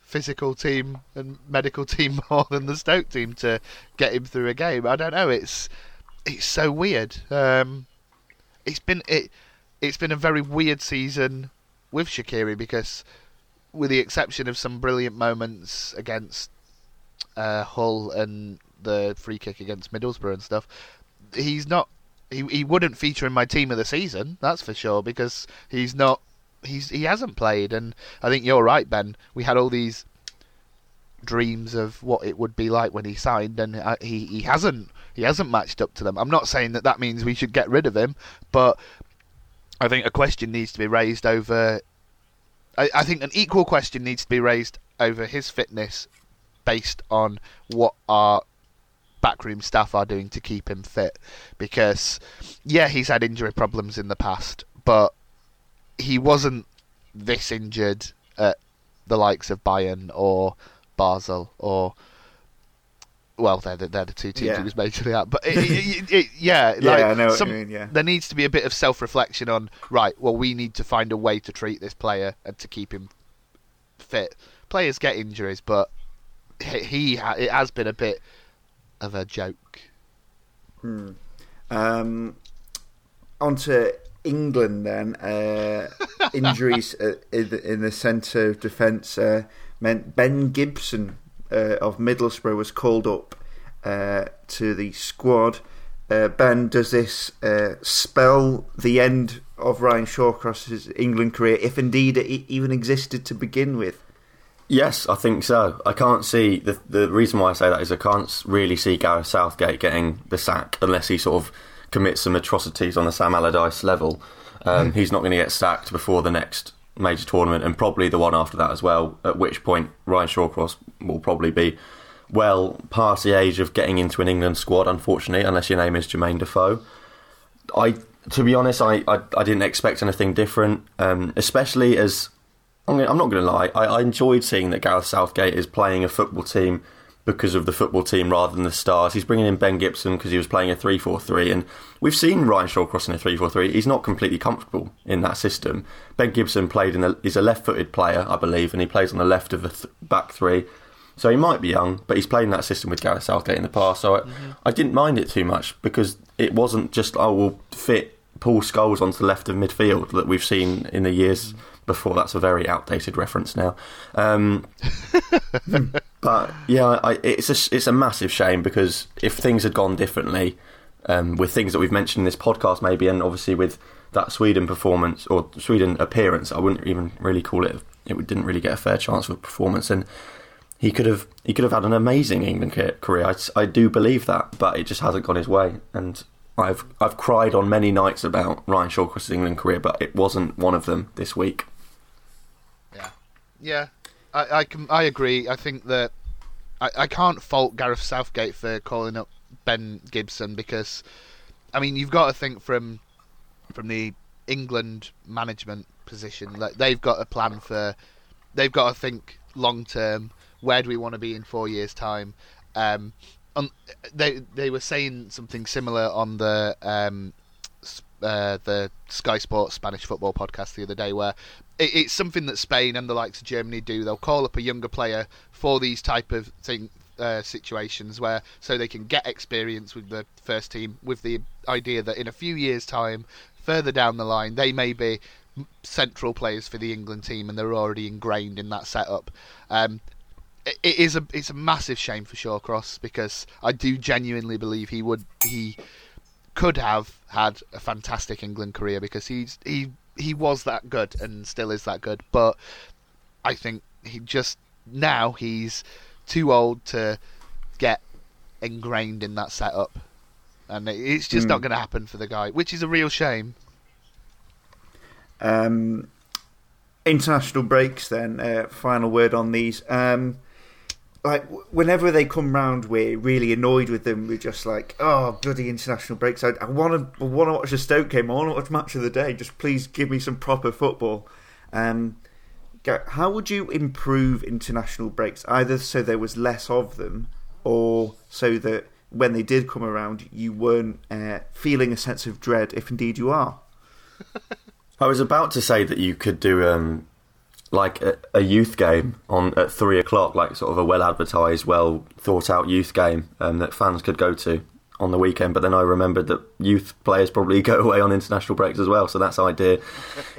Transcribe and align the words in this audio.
physical 0.00 0.56
team 0.56 0.98
and 1.14 1.38
medical 1.48 1.86
team 1.86 2.20
more 2.30 2.46
than 2.50 2.66
the 2.66 2.76
Stoke 2.76 3.08
team 3.08 3.32
to 3.34 3.60
get 3.96 4.12
him 4.12 4.24
through 4.24 4.48
a 4.48 4.54
game. 4.54 4.86
I 4.86 4.96
don't 4.96 5.14
know. 5.14 5.28
It's, 5.28 5.68
it's 6.24 6.44
so 6.44 6.70
weird. 6.70 7.16
Um, 7.30 7.86
it's 8.64 8.78
been 8.78 9.02
it, 9.08 9.30
it's 9.80 9.96
been 9.96 10.12
a 10.12 10.16
very 10.16 10.40
weird 10.40 10.80
season 10.80 11.50
with 11.90 12.08
Shaqiri 12.08 12.56
because 12.56 13.04
with 13.72 13.90
the 13.90 13.98
exception 13.98 14.48
of 14.48 14.58
some 14.58 14.80
brilliant 14.80 15.16
moments 15.16 15.94
against 15.94 16.50
uh, 17.36 17.64
Hull 17.64 18.10
and 18.10 18.58
the 18.82 19.14
free 19.16 19.38
kick 19.38 19.60
against 19.60 19.92
Middlesbrough 19.92 20.34
and 20.34 20.42
stuff, 20.42 20.66
he's 21.34 21.66
not. 21.66 21.88
He 22.30 22.44
he 22.46 22.64
wouldn't 22.64 22.96
feature 22.96 23.26
in 23.26 23.32
my 23.32 23.44
team 23.44 23.70
of 23.70 23.76
the 23.76 23.84
season. 23.84 24.38
That's 24.40 24.62
for 24.62 24.74
sure 24.74 25.02
because 25.02 25.46
he's 25.68 25.94
not 25.94 26.20
he's 26.62 26.90
he 26.90 27.04
hasn't 27.04 27.36
played, 27.36 27.72
and 27.72 27.94
I 28.22 28.28
think 28.28 28.44
you're 28.44 28.62
right, 28.62 28.88
Ben. 28.88 29.16
We 29.34 29.44
had 29.44 29.56
all 29.56 29.70
these 29.70 30.04
dreams 31.24 31.74
of 31.74 32.02
what 32.02 32.24
it 32.24 32.38
would 32.38 32.56
be 32.56 32.70
like 32.70 32.92
when 32.92 33.04
he 33.04 33.14
signed, 33.14 33.58
and 33.60 33.76
uh, 33.76 33.96
he 34.00 34.26
he 34.26 34.42
hasn't 34.42 34.90
he 35.14 35.22
hasn't 35.22 35.50
matched 35.50 35.80
up 35.80 35.94
to 35.94 36.04
them. 36.04 36.18
I'm 36.18 36.30
not 36.30 36.48
saying 36.48 36.72
that 36.72 36.84
that 36.84 37.00
means 37.00 37.24
we 37.24 37.34
should 37.34 37.52
get 37.52 37.68
rid 37.68 37.86
of 37.86 37.96
him, 37.96 38.16
but 38.52 38.78
I 39.80 39.88
think 39.88 40.06
a 40.06 40.10
question 40.10 40.52
needs 40.52 40.72
to 40.72 40.78
be 40.78 40.86
raised 40.86 41.26
over. 41.26 41.80
I, 42.76 42.90
I 42.94 43.04
think 43.04 43.22
an 43.22 43.30
equal 43.32 43.64
question 43.64 44.04
needs 44.04 44.22
to 44.22 44.28
be 44.28 44.40
raised 44.40 44.78
over 44.98 45.26
his 45.26 45.50
fitness, 45.50 46.06
based 46.64 47.02
on 47.10 47.40
what 47.68 47.94
our 48.08 48.42
backroom 49.20 49.60
staff 49.60 49.94
are 49.94 50.06
doing 50.06 50.28
to 50.30 50.40
keep 50.40 50.70
him 50.70 50.82
fit. 50.82 51.18
Because 51.58 52.20
yeah, 52.64 52.88
he's 52.88 53.08
had 53.08 53.22
injury 53.22 53.52
problems 53.52 53.98
in 53.98 54.08
the 54.08 54.16
past, 54.16 54.64
but 54.84 55.12
he 55.98 56.18
wasn't 56.18 56.66
this 57.14 57.50
injured 57.52 58.12
at 58.38 58.56
the 59.06 59.18
likes 59.18 59.50
of 59.50 59.62
Bayern 59.64 60.10
or 60.14 60.54
Basel 61.00 61.50
or 61.58 61.94
well, 63.38 63.56
they're 63.56 63.76
the, 63.78 63.88
they're 63.88 64.04
the 64.04 64.12
two 64.12 64.32
teams 64.32 64.48
Yeah. 64.50 64.58
he 64.58 64.64
was 64.64 64.74
majorly 64.74 65.18
at. 65.18 65.30
But 65.30 65.46
it, 65.46 65.56
it, 65.56 66.12
it, 66.12 66.26
yeah, 66.38 66.74
Yeah, 66.80 66.90
like 66.90 67.04
I 67.04 67.14
know 67.14 67.28
what 67.28 67.38
some- 67.38 67.50
mean, 67.50 67.70
yeah. 67.70 67.88
there 67.90 68.02
needs 68.02 68.28
to 68.28 68.34
be 68.34 68.44
a 68.44 68.50
bit 68.50 68.64
of 68.64 68.74
self-reflection 68.74 69.48
on 69.48 69.70
right. 69.88 70.12
Well, 70.20 70.36
we 70.36 70.52
need 70.52 70.74
to 70.74 70.84
find 70.84 71.10
a 71.10 71.16
way 71.16 71.38
to 71.40 71.50
treat 71.52 71.80
this 71.80 71.94
player 71.94 72.34
and 72.44 72.58
to 72.58 72.68
keep 72.68 72.92
him 72.92 73.08
fit. 73.98 74.36
Players 74.68 74.98
get 74.98 75.16
injuries, 75.16 75.62
but 75.62 75.90
he, 76.62 77.14
it 77.16 77.50
has 77.50 77.70
been 77.70 77.86
a 77.86 77.94
bit 77.94 78.20
of 79.00 79.14
a 79.14 79.24
joke. 79.24 79.80
Um, 81.70 82.36
on 83.40 83.56
to 83.56 83.94
England 84.24 84.86
then. 84.86 85.16
Uh, 85.16 85.88
injuries 86.34 86.94
uh, 87.00 87.14
in 87.32 87.48
the, 87.50 87.72
in 87.72 87.80
the 87.80 87.90
centre 87.90 88.50
of 88.50 88.60
defence 88.60 89.18
uh, 89.18 89.44
meant 89.80 90.14
Ben 90.16 90.50
Gibson 90.50 91.18
uh, 91.50 91.76
of 91.80 91.98
Middlesbrough 91.98 92.56
was 92.56 92.70
called 92.70 93.06
up 93.06 93.34
uh, 93.84 94.26
to 94.48 94.74
the 94.74 94.92
squad. 94.92 95.60
Uh, 96.10 96.28
ben, 96.28 96.68
does 96.68 96.90
this 96.90 97.30
spell 97.82 98.66
the 98.76 99.00
end 99.00 99.40
of 99.56 99.80
Ryan 99.80 100.06
Shawcross's 100.06 100.90
England 100.96 101.34
career, 101.34 101.56
if 101.60 101.78
indeed 101.78 102.16
it 102.16 102.26
even 102.26 102.72
existed 102.72 103.24
to 103.26 103.34
begin 103.34 103.76
with? 103.76 104.02
Yes, 104.66 105.08
I 105.08 105.16
think 105.16 105.42
so. 105.42 105.80
I 105.84 105.92
can't 105.92 106.24
see 106.24 106.60
the 106.60 106.78
the 106.88 107.10
reason 107.10 107.40
why 107.40 107.50
I 107.50 107.52
say 107.54 107.70
that 107.70 107.80
is 107.80 107.90
I 107.90 107.96
can't 107.96 108.42
really 108.46 108.76
see 108.76 108.96
Gareth 108.96 109.26
Southgate 109.26 109.80
getting 109.80 110.20
the 110.28 110.38
sack 110.38 110.78
unless 110.80 111.08
he 111.08 111.18
sort 111.18 111.42
of 111.42 111.52
commits 111.90 112.20
some 112.20 112.36
atrocities 112.36 112.96
on 112.96 113.04
the 113.04 113.12
Sam 113.12 113.34
Allardyce 113.34 113.82
level. 113.84 114.20
Um, 114.62 114.92
he's 114.92 115.10
not 115.10 115.20
going 115.20 115.30
to 115.30 115.36
get 115.36 115.52
sacked 115.52 115.90
before 115.90 116.22
the 116.22 116.30
next 116.30 116.72
major 116.96 117.24
tournament 117.24 117.64
and 117.64 117.76
probably 117.76 118.08
the 118.08 118.18
one 118.18 118.34
after 118.34 118.56
that 118.56 118.70
as 118.70 118.82
well. 118.82 119.18
At 119.24 119.38
which 119.38 119.64
point 119.64 119.90
Ryan 120.06 120.28
Shawcross 120.28 120.76
will 121.00 121.20
probably 121.20 121.50
be 121.50 121.78
well 122.30 122.80
past 122.90 123.24
the 123.24 123.32
age 123.32 123.58
of 123.58 123.74
getting 123.74 123.98
into 123.98 124.22
an 124.22 124.28
England 124.28 124.56
squad. 124.56 124.86
Unfortunately, 124.86 125.44
unless 125.44 125.70
your 125.70 125.78
name 125.78 125.96
is 125.96 126.06
Jermaine 126.06 126.38
Defoe. 126.38 126.80
I, 127.76 127.94
to 128.30 128.44
be 128.44 128.54
honest, 128.54 128.82
I, 128.82 129.02
I, 129.08 129.20
I 129.36 129.44
didn't 129.44 129.62
expect 129.62 130.02
anything 130.02 130.34
different, 130.34 130.86
um, 130.98 131.32
especially 131.36 131.96
as 131.96 132.28
I'm, 132.86 132.98
gonna, 132.98 133.10
I'm 133.10 133.18
not 133.18 133.30
going 133.30 133.44
to 133.44 133.50
lie. 133.50 133.70
I, 133.74 133.86
I 133.86 134.00
enjoyed 134.00 134.44
seeing 134.44 134.70
that 134.70 134.80
Gareth 134.80 135.06
Southgate 135.06 135.54
is 135.54 135.66
playing 135.66 136.04
a 136.04 136.08
football 136.08 136.42
team 136.42 136.82
because 137.24 137.54
of 137.54 137.66
the 137.66 137.72
football 137.72 138.02
team 138.02 138.30
rather 138.30 138.54
than 138.54 138.64
the 138.64 138.72
stars. 138.72 139.12
He's 139.12 139.24
bringing 139.24 139.46
in 139.46 139.56
Ben 139.56 139.78
Gibson 139.78 140.16
because 140.16 140.30
he 140.30 140.36
was 140.36 140.46
playing 140.46 140.70
a 140.70 140.76
3-4-3, 140.76 141.52
and 141.52 141.64
we've 142.00 142.14
seen 142.14 142.42
Ryan 142.42 142.66
Shawcross 142.66 143.08
in 143.08 143.14
a 143.14 143.18
3-4-3. 143.18 143.72
He's 143.72 143.86
not 143.86 144.02
completely 144.02 144.38
comfortable 144.38 144.92
in 145.04 145.20
that 145.22 145.36
system. 145.36 145.84
Ben 146.16 146.32
Gibson 146.32 146.68
played 146.68 146.94
in 146.94 147.02
the, 147.02 147.18
is 147.22 147.36
a 147.36 147.42
left-footed 147.42 147.92
player, 147.92 148.24
I 148.28 148.36
believe, 148.36 148.72
and 148.72 148.80
he 148.80 148.86
plays 148.86 149.12
on 149.12 149.18
the 149.18 149.24
left 149.24 149.52
of 149.52 149.62
the 149.62 149.68
th- 149.68 149.94
back 150.02 150.32
three. 150.32 150.64
So 151.16 151.28
he 151.28 151.36
might 151.36 151.60
be 151.60 151.68
young, 151.68 152.02
but 152.06 152.16
he's 152.16 152.26
played 152.26 152.44
in 152.44 152.50
that 152.50 152.64
system 152.64 152.88
with 152.88 153.02
Gareth 153.02 153.24
Southgate 153.24 153.56
in 153.56 153.62
the 153.62 153.68
past. 153.68 154.00
So 154.00 154.16
I, 154.16 154.20
mm-hmm. 154.20 154.50
I 154.64 154.70
didn't 154.70 154.94
mind 154.94 155.18
it 155.18 155.28
too 155.28 155.44
much 155.44 155.80
because 155.82 156.16
it 156.38 156.54
wasn't 156.54 156.92
just 156.92 157.14
oh 157.18 157.34
we'll 157.34 157.60
fit 157.70 158.18
Paul 158.40 158.62
Scholes 158.62 159.02
onto 159.02 159.18
the 159.18 159.26
left 159.26 159.50
of 159.50 159.56
midfield 159.56 160.12
that 160.12 160.26
we've 160.26 160.42
seen 160.42 160.88
in 160.94 161.02
the 161.02 161.10
years 161.10 161.52
mm-hmm. 161.52 161.69
Before. 161.86 162.14
That's 162.14 162.34
a 162.34 162.40
very 162.40 162.68
outdated 162.68 163.16
reference 163.16 163.56
now. 163.56 163.76
Um, 164.14 164.66
but 166.20 166.52
yeah, 166.66 167.00
I, 167.02 167.18
it's 167.22 167.48
a 167.48 167.74
it's 167.74 167.86
a 167.86 167.92
massive 167.92 168.32
shame 168.32 168.62
because 168.62 169.06
if 169.22 169.34
things 169.34 169.62
had 169.62 169.74
gone 169.74 169.96
differently, 169.96 170.58
um, 171.06 171.36
with 171.36 171.52
things 171.52 171.72
that 171.72 171.78
we've 171.78 171.92
mentioned 171.92 172.22
in 172.22 172.24
this 172.24 172.36
podcast, 172.36 172.82
maybe, 172.82 173.08
and 173.08 173.22
obviously 173.22 173.54
with 173.54 173.78
that 174.12 174.32
Sweden 174.32 174.66
performance 174.66 175.26
or 175.28 175.48
Sweden 175.58 175.96
appearance, 176.00 176.52
I 176.52 176.58
wouldn't 176.58 176.86
even 176.86 177.12
really 177.20 177.42
call 177.42 177.64
it. 177.64 177.80
It 178.06 178.26
didn't 178.26 178.44
really 178.44 178.60
get 178.60 178.72
a 178.72 178.76
fair 178.76 178.96
chance 178.96 179.26
for 179.26 179.34
performance, 179.34 179.90
and 179.90 180.04
he 180.78 180.90
could 180.90 181.06
have 181.06 181.26
he 181.44 181.52
could 181.52 181.62
have 181.62 181.72
had 181.72 181.84
an 181.84 181.92
amazing 181.92 182.42
England 182.42 182.72
career. 183.00 183.26
I, 183.26 183.34
I 183.54 183.66
do 183.66 183.88
believe 183.88 184.26
that, 184.26 184.58
but 184.58 184.78
it 184.78 184.84
just 184.84 185.00
hasn't 185.00 185.24
gone 185.24 185.36
his 185.36 185.48
way. 185.48 185.74
And 185.92 186.22
I've 186.56 186.84
I've 187.00 187.16
cried 187.16 187.54
on 187.54 187.68
many 187.68 187.92
nights 187.92 188.24
about 188.24 188.62
Ryan 188.66 188.88
Shawcross's 188.88 189.30
England 189.30 189.58
career, 189.58 189.80
but 189.80 190.00
it 190.00 190.14
wasn't 190.14 190.58
one 190.58 190.74
of 190.74 190.86
them 190.86 191.10
this 191.14 191.36
week. 191.36 191.66
Yeah, 193.60 193.88
I, 194.32 194.58
I 194.58 194.64
can 194.64 194.86
I 194.90 195.04
agree. 195.04 195.48
I 195.48 195.56
think 195.56 195.84
that 195.84 196.12
I, 196.80 196.90
I 196.96 197.06
can't 197.06 197.42
fault 197.42 197.76
Gareth 197.76 198.02
Southgate 198.02 198.54
for 198.54 198.80
calling 198.80 199.16
up 199.16 199.28
Ben 199.64 200.00
Gibson 200.10 200.54
because, 200.54 201.02
I 201.74 201.80
mean, 201.80 201.96
you've 201.96 202.10
got 202.10 202.28
to 202.28 202.32
think 202.32 202.60
from 202.60 203.00
from 203.72 203.88
the 203.88 204.14
England 204.46 205.10
management 205.26 205.86
position. 206.06 206.54
Like 206.54 206.74
they've 206.74 207.00
got 207.00 207.20
a 207.20 207.26
plan 207.26 207.60
for, 207.60 207.94
they've 208.54 208.72
got 208.72 208.94
to 208.94 209.00
think 209.00 209.38
long 209.54 209.84
term. 209.84 210.30
Where 210.60 210.82
do 210.82 210.88
we 210.88 210.96
want 210.96 211.14
to 211.14 211.18
be 211.18 211.34
in 211.34 211.42
four 211.42 211.68
years' 211.68 211.94
time? 211.94 212.34
Um, 212.74 213.12
on, 213.56 213.70
they 214.14 214.40
they 214.54 214.70
were 214.70 214.80
saying 214.80 215.30
something 215.30 215.66
similar 215.66 216.08
on 216.10 216.36
the 216.36 216.76
um, 216.82 217.32
uh, 218.22 218.58
the 218.64 218.90
Sky 219.08 219.38
Sports 219.38 219.74
Spanish 219.74 220.04
football 220.04 220.32
podcast 220.32 220.74
the 220.74 220.82
other 220.82 220.94
day, 220.94 221.12
where 221.12 221.34
it, 221.78 221.94
it's 221.94 222.12
something 222.12 222.46
that 222.46 222.58
Spain 222.58 222.96
and 222.96 223.08
the 223.08 223.14
likes 223.14 223.40
of 223.40 223.46
Germany 223.46 223.80
do. 223.80 224.04
They'll 224.04 224.16
call 224.16 224.44
up 224.44 224.56
a 224.56 224.62
younger 224.62 224.88
player 224.88 225.26
for 225.52 225.80
these 225.80 226.02
type 226.02 226.32
of 226.32 226.48
thing 226.62 226.90
uh, 227.18 227.42
situations, 227.42 228.20
where 228.20 228.42
so 228.60 228.76
they 228.76 228.88
can 228.88 229.04
get 229.04 229.26
experience 229.26 229.94
with 229.94 230.08
the 230.08 230.26
first 230.42 230.72
team, 230.72 230.98
with 231.02 231.22
the 231.22 231.40
idea 231.68 232.02
that 232.02 232.16
in 232.16 232.28
a 232.28 232.32
few 232.32 232.54
years' 232.54 232.86
time, 232.86 233.24
further 233.62 233.92
down 233.92 234.16
the 234.16 234.24
line, 234.24 234.54
they 234.54 234.72
may 234.72 234.92
be 234.92 235.20
central 235.82 236.32
players 236.32 236.68
for 236.68 236.78
the 236.78 236.92
England 236.92 237.24
team, 237.24 237.48
and 237.48 237.58
they're 237.58 237.74
already 237.74 238.06
ingrained 238.06 238.58
in 238.58 238.68
that 238.70 238.86
setup. 238.86 239.30
Um, 239.68 240.00
it 240.64 240.78
it 240.82 240.98
is 240.98 241.16
a 241.16 241.26
it's 241.32 241.50
a 241.50 241.54
massive 241.54 241.98
shame 241.98 242.24
for 242.24 242.36
Shawcross 242.36 243.00
because 243.00 243.46
I 243.62 243.72
do 243.72 243.96
genuinely 243.96 244.56
believe 244.56 244.90
he 244.90 245.02
would 245.02 245.24
he 245.44 245.76
could 246.54 246.76
have 246.76 247.16
had 247.28 247.60
a 247.72 247.80
fantastic 247.80 248.42
England 248.42 248.74
career 248.74 249.00
because 249.00 249.26
he's 249.26 249.58
he 249.64 249.90
he 250.16 250.34
was 250.34 250.64
that 250.64 250.90
good 250.90 251.18
and 251.20 251.46
still 251.46 251.70
is 251.70 251.84
that 251.84 252.00
good 252.00 252.20
but 252.32 252.56
I 253.44 253.54
think 253.54 253.82
he 254.04 254.18
just 254.20 254.58
now 254.86 255.32
he's 255.32 255.84
too 256.26 256.52
old 256.52 256.84
to 256.86 257.18
get 257.78 258.00
ingrained 258.60 259.22
in 259.22 259.34
that 259.36 259.52
setup 259.52 259.98
and 260.68 260.88
it's 260.88 261.28
just 261.28 261.48
not 261.48 261.60
going 261.62 261.70
to 261.70 261.76
happen 261.76 262.06
for 262.06 262.16
the 262.18 262.26
guy 262.26 262.50
which 262.50 262.72
is 262.74 262.82
a 262.82 262.88
real 262.88 263.08
shame 263.08 263.54
Um, 265.40 266.08
international 267.06 267.64
breaks, 267.64 268.08
then. 268.08 268.40
Uh, 268.40 268.66
final 268.68 269.10
word 269.10 269.32
on 269.34 269.52
these. 269.52 269.82
Um, 269.88 270.36
like 271.22 271.44
whenever 271.72 272.10
they 272.10 272.24
come 272.24 272.54
round, 272.54 272.86
we're 272.86 273.18
really 273.18 273.52
annoyed 273.52 273.90
with 273.90 274.04
them. 274.04 274.26
We're 274.26 274.38
just 274.38 274.64
like, 274.64 274.96
oh, 274.98 275.38
bloody 275.42 275.68
international 275.68 276.18
breaks! 276.18 276.42
I, 276.42 276.52
want 276.64 277.16
to 277.18 277.24
want 277.24 277.48
to 277.48 277.52
watch 277.52 277.72
a 277.72 277.78
Stoke 277.78 278.08
game. 278.08 278.30
I 278.30 278.34
want 278.34 278.48
to 278.48 278.54
watch 278.54 278.70
match 278.70 278.94
of 278.94 279.02
the 279.02 279.10
day. 279.10 279.34
Just 279.34 279.58
please 279.58 279.86
give 279.86 280.10
me 280.10 280.18
some 280.18 280.36
proper 280.36 280.72
football. 280.72 281.28
Um, 281.72 282.16
how 283.08 283.30
would 283.30 283.50
you 283.50 283.68
improve 283.70 284.42
international 284.42 285.10
breaks? 285.10 285.44
Either 285.46 285.78
so 285.78 286.02
there 286.02 286.18
was 286.18 286.36
less 286.38 286.70
of 286.70 286.96
them, 286.96 287.28
or 287.64 288.14
so 288.30 288.58
that 288.58 288.86
when 289.10 289.32
they 289.32 289.42
did 289.42 289.68
come 289.68 289.84
around, 289.84 290.28
you 290.32 290.52
weren't 290.52 291.00
uh, 291.10 291.40
feeling 291.52 291.92
a 291.92 291.96
sense 291.96 292.26
of 292.26 292.40
dread, 292.40 292.72
if 292.74 292.90
indeed 292.90 293.18
you 293.18 293.30
are. 293.30 293.60
I 295.00 295.06
was 295.06 295.20
about 295.20 295.50
to 295.52 295.62
say 295.62 295.84
that 295.84 295.98
you 295.98 296.14
could 296.14 296.40
do 296.40 296.66
um, 296.66 297.06
like 297.70 298.02
a, 298.02 298.18
a 298.34 298.40
youth 298.40 298.76
game 298.76 299.20
on 299.28 299.54
at 299.56 299.70
three 299.70 299.98
o'clock, 299.98 300.34
like 300.34 300.56
sort 300.56 300.72
of 300.72 300.78
a 300.78 300.84
well 300.84 301.02
advertised, 301.02 301.64
well 301.64 302.04
thought 302.18 302.50
out 302.50 302.68
youth 302.68 302.92
game 302.92 303.28
um, 303.38 303.58
that 303.58 303.72
fans 303.72 304.02
could 304.02 304.18
go 304.18 304.34
to 304.34 304.62
on 304.98 305.12
the 305.12 305.18
weekend. 305.18 305.54
But 305.54 305.60
then 305.60 305.74
I 305.74 305.82
remembered 305.82 306.26
that 306.28 306.40
youth 306.58 306.94
players 307.04 307.30
probably 307.30 307.62
go 307.72 307.80
away 307.80 308.00
on 308.00 308.12
international 308.12 308.56
breaks 308.56 308.78
as 308.78 308.88
well, 308.88 309.08
so 309.08 309.18
that's 309.18 309.38
idea 309.38 309.78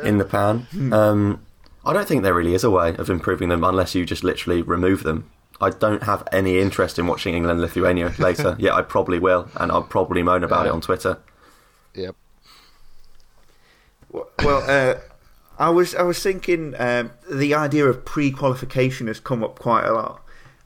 in 0.04 0.18
the 0.18 0.26
pan. 0.26 0.68
Um, 0.92 1.46
I 1.86 1.94
don't 1.94 2.08
think 2.08 2.24
there 2.24 2.34
really 2.34 2.54
is 2.54 2.64
a 2.64 2.70
way 2.70 2.96
of 2.96 3.10
improving 3.10 3.50
them 3.50 3.64
unless 3.64 3.96
you 3.96 4.06
just 4.06 4.24
literally 4.24 4.62
remove 4.62 5.04
them. 5.04 5.30
I 5.60 5.70
don't 5.70 6.04
have 6.04 6.28
any 6.32 6.60
interest 6.60 6.98
in 7.00 7.06
watching 7.08 7.36
England 7.36 7.62
Lithuania 7.62 8.14
later. 8.20 8.56
yeah, 8.60 8.74
I 8.76 8.82
probably 8.82 9.20
will, 9.20 9.50
and 9.56 9.72
I'll 9.72 9.84
probably 9.84 10.22
moan 10.24 10.44
about 10.44 10.66
it 10.66 10.72
on 10.72 10.82
Twitter. 10.82 11.20
yep 11.94 12.16
Well, 14.12 14.64
uh, 14.68 14.96
I 15.62 15.70
was 15.70 15.94
I 15.94 16.02
was 16.02 16.22
thinking 16.22 16.74
um, 16.80 17.12
the 17.32 17.54
idea 17.54 17.86
of 17.86 18.04
pre-qualification 18.04 19.06
has 19.08 19.20
come 19.20 19.44
up 19.44 19.60
quite 19.60 19.86
a 19.86 19.94
lot, 19.94 20.22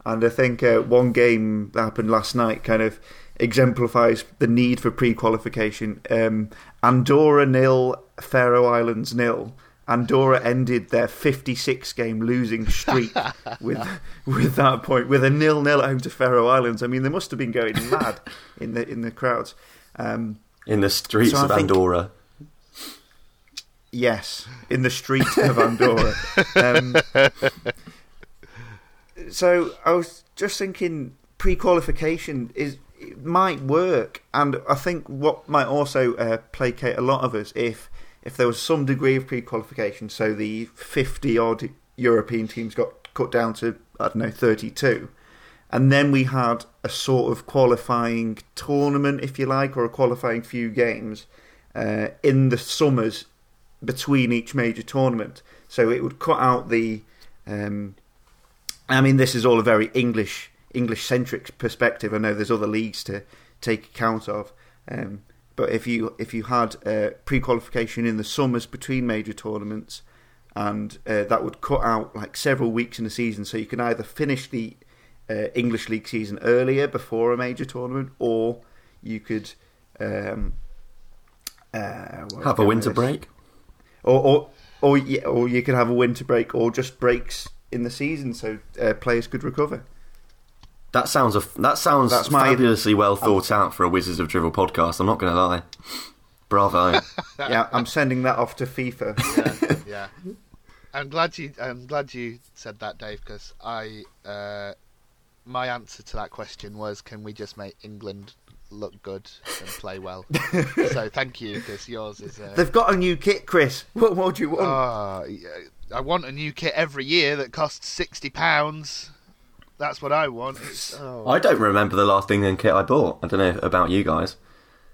and 0.06 0.24
I 0.24 0.30
think 0.30 0.64
uh, 0.64 0.78
one 0.80 1.12
game 1.12 1.72
that 1.74 1.82
happened 1.84 2.10
last 2.10 2.34
night 2.34 2.64
kind 2.64 2.82
of 2.82 3.00
exemplifies 3.38 4.24
the 4.40 4.48
need 4.48 4.80
for 4.80 4.90
pre-qualification. 4.92 6.00
Um, 6.10 6.50
Andorra 6.82 7.46
nil, 7.46 8.02
Faroe 8.22 8.66
Islands 8.66 9.14
nil. 9.14 9.54
Andorra 9.88 10.44
ended 10.44 10.90
their 10.90 11.08
56 11.08 11.94
game 11.94 12.22
losing 12.22 12.66
streak 12.68 13.12
with 13.62 13.86
with 14.26 14.56
that 14.56 14.82
point 14.82 15.10
with 15.10 15.24
a 15.26 15.30
nil 15.30 15.62
nil 15.62 15.82
at 15.82 15.90
home 15.90 16.00
to 16.00 16.10
Faroe 16.10 16.48
Islands. 16.48 16.82
I 16.82 16.88
mean, 16.88 17.04
they 17.04 17.10
must 17.10 17.30
have 17.32 17.38
been 17.38 17.52
going 17.52 17.76
mad 17.92 18.22
in 18.62 18.74
the 18.74 18.88
in 18.88 19.02
the 19.02 19.12
crowds. 19.12 19.56
Um, 19.98 20.40
in 20.66 20.80
the 20.80 20.90
streets 20.90 21.32
So 21.32 21.44
of 21.44 21.50
think- 21.50 21.70
Andorra. 21.70 22.12
Yes, 23.96 24.46
in 24.70 24.82
the 24.82 24.90
street 24.90 25.38
of 25.38 25.58
Andorra. 25.58 26.14
Um, 26.58 26.98
so 29.30 29.72
I 29.86 29.94
was 29.94 30.26
just 30.36 30.58
thinking, 30.58 31.16
pre-qualification 31.38 32.52
is 32.56 32.78
it 33.00 33.24
might 33.24 33.62
work, 33.62 34.22
and 34.34 34.58
I 34.68 34.76
think 34.76 35.08
what 35.08 35.48
might 35.48 35.68
also 35.68 36.14
uh, 36.16 36.40
placate 36.52 36.98
a 36.98 37.02
lot 37.02 37.24
of 37.24 37.34
us 37.34 37.54
if 37.56 37.90
if 38.22 38.36
there 38.36 38.48
was 38.48 38.62
some 38.62 38.86
degree 38.86 39.16
of 39.16 39.28
pre-qualification. 39.28 40.10
So 40.10 40.34
the 40.34 40.66
fifty 40.76 41.38
odd 41.38 41.70
European 41.96 42.50
teams 42.50 42.76
got 42.76 43.14
cut 43.14 43.32
down 43.32 43.54
to 43.56 43.78
I 43.98 44.10
don't 44.10 44.18
know 44.18 44.30
thirty 44.30 44.72
two. 44.72 45.08
And 45.72 45.90
then 45.90 46.12
we 46.12 46.26
had 46.26 46.66
a 46.84 46.90
sort 46.90 47.32
of 47.32 47.46
qualifying 47.46 48.40
tournament, 48.56 49.24
if 49.24 49.40
you 49.40 49.46
like, 49.46 49.78
or 49.78 49.86
a 49.86 49.90
qualifying 49.90 50.42
few 50.42 50.70
games 50.70 51.28
uh, 51.74 52.10
in 52.22 52.50
the 52.50 52.58
summers 52.58 53.26
between 53.86 54.32
each 54.32 54.54
major 54.54 54.84
tournament. 54.84 55.42
So 55.68 55.90
it 55.90 56.04
would 56.04 56.20
cut 56.20 56.40
out 56.40 56.70
the. 56.70 57.02
Um, 57.48 57.96
I 58.88 59.02
mean, 59.02 59.18
this 59.18 59.36
is 59.36 59.46
all 59.46 59.60
a 59.60 59.64
very 59.64 59.90
English 59.94 60.52
English 60.74 61.06
centric 61.06 61.58
perspective. 61.58 62.14
I 62.14 62.18
know 62.18 62.34
there's 62.34 62.52
other 62.52 62.68
leagues 62.68 63.04
to 63.06 63.24
take 63.62 63.86
account 63.86 64.28
of, 64.28 64.52
um, 64.90 65.24
but 65.56 65.70
if 65.70 65.88
you 65.88 66.16
if 66.20 66.34
you 66.34 66.44
had 66.44 66.76
uh, 66.86 67.12
pre 67.26 67.40
qualification 67.40 68.06
in 68.06 68.18
the 68.18 68.24
summers 68.24 68.66
between 68.66 69.08
major 69.08 69.34
tournaments, 69.34 70.02
and 70.56 70.98
uh, 71.08 71.24
that 71.24 71.44
would 71.44 71.62
cut 71.62 71.84
out 71.84 72.16
like 72.16 72.38
several 72.38 72.72
weeks 72.72 73.00
in 73.00 73.06
the 73.06 73.12
season, 73.12 73.46
so 73.46 73.58
you 73.58 73.66
can 73.66 73.80
either 73.80 74.04
finish 74.04 74.48
the 74.50 74.76
uh, 75.30 75.48
English 75.56 75.90
league 75.90 76.08
season 76.08 76.38
earlier 76.42 76.88
before 76.88 77.34
a 77.34 77.38
major 77.38 77.66
tournament, 77.66 78.12
or 78.20 78.62
you 79.02 79.20
could. 79.20 79.54
Um, 80.00 80.54
uh, 81.74 82.26
Have 82.44 82.60
a 82.60 82.66
winter 82.66 82.92
break. 82.92 83.28
Or 84.06 84.22
or 84.24 84.50
or, 84.82 84.98
yeah, 84.98 85.22
or 85.26 85.48
you 85.48 85.64
could 85.64 85.74
have 85.76 85.90
a 85.90 85.94
winter 85.94 86.24
break, 86.24 86.54
or 86.54 86.70
just 86.72 87.00
breaks 87.00 87.50
in 87.72 87.84
the 87.84 87.90
season 87.90 88.34
so 88.34 88.60
uh, 88.80 88.94
players 88.94 89.26
could 89.28 89.44
recover. 89.44 89.84
That 90.92 91.10
sounds 91.10 91.36
a, 91.36 91.42
that 91.60 91.78
sounds 91.78 92.12
That's 92.12 92.32
my- 92.32 92.50
fabulously 92.50 92.94
well 92.94 93.16
thought 93.16 93.52
out 93.52 93.74
for 93.74 93.84
a 93.84 93.90
Wizards 93.90 94.20
of 94.20 94.28
Drivel 94.28 94.52
podcast. 94.52 95.00
I'm 95.00 95.08
not 95.08 95.20
going 95.20 95.34
to 95.34 95.42
lie. 95.42 95.64
Bravo. 96.48 97.02
yeah, 97.40 97.68
I'm 97.74 97.86
sending 97.86 98.24
that 98.24 98.38
off 98.38 98.56
to 98.58 98.66
FIFA. 98.66 99.86
yeah. 99.88 100.08
I'm 100.94 101.10
glad 101.10 101.38
you. 101.38 101.52
I'm 101.60 101.88
glad 101.88 102.14
you 102.14 102.40
said 102.54 102.80
that, 102.80 102.98
Dave, 102.98 103.20
because 103.22 103.54
I. 103.64 104.04
Uh, 104.24 104.74
my 105.46 105.68
answer 105.68 106.02
to 106.02 106.16
that 106.16 106.32
question 106.32 106.78
was, 106.78 107.02
can 107.02 107.24
we 107.24 107.32
just 107.34 107.58
make 107.58 107.76
England 107.84 108.34
look 108.70 109.02
good 109.04 109.30
and 109.60 109.68
play 109.68 110.00
well? 110.00 110.26
so 110.92 111.10
thank 111.10 111.42
you, 111.42 111.56
because 111.56 111.88
yours 111.88 112.20
is. 112.22 112.40
Uh, 112.40 112.54
They've 112.56 112.72
got 112.72 112.94
a 112.94 112.98
new 112.98 113.18
kit, 113.18 113.46
Chris. 113.46 113.86
What 113.94 114.16
more 114.16 114.32
do 114.32 114.44
you 114.44 114.50
want? 114.52 114.62
Ah, 114.64 115.24
yeah, 115.24 115.50
I 115.94 116.02
want 116.02 116.26
a 116.26 116.32
new 116.32 116.52
kit 116.52 116.74
every 116.76 117.06
year 117.06 117.36
that 117.36 117.52
costs 117.52 117.88
sixty 117.88 118.30
pounds. 118.30 119.12
That's 119.78 120.02
what 120.02 120.12
I 120.12 120.28
want. 120.28 120.58
Oh. 120.98 121.28
I 121.28 121.40
don't 121.40 121.60
remember 121.60 121.96
the 121.96 122.06
last 122.06 122.32
England 122.32 122.60
kit 122.60 122.74
I 122.74 122.82
bought. 122.84 123.20
I 123.22 123.28
don't 123.28 123.40
know 123.40 123.60
about 123.62 123.90
you 123.90 124.04
guys. 124.04 124.38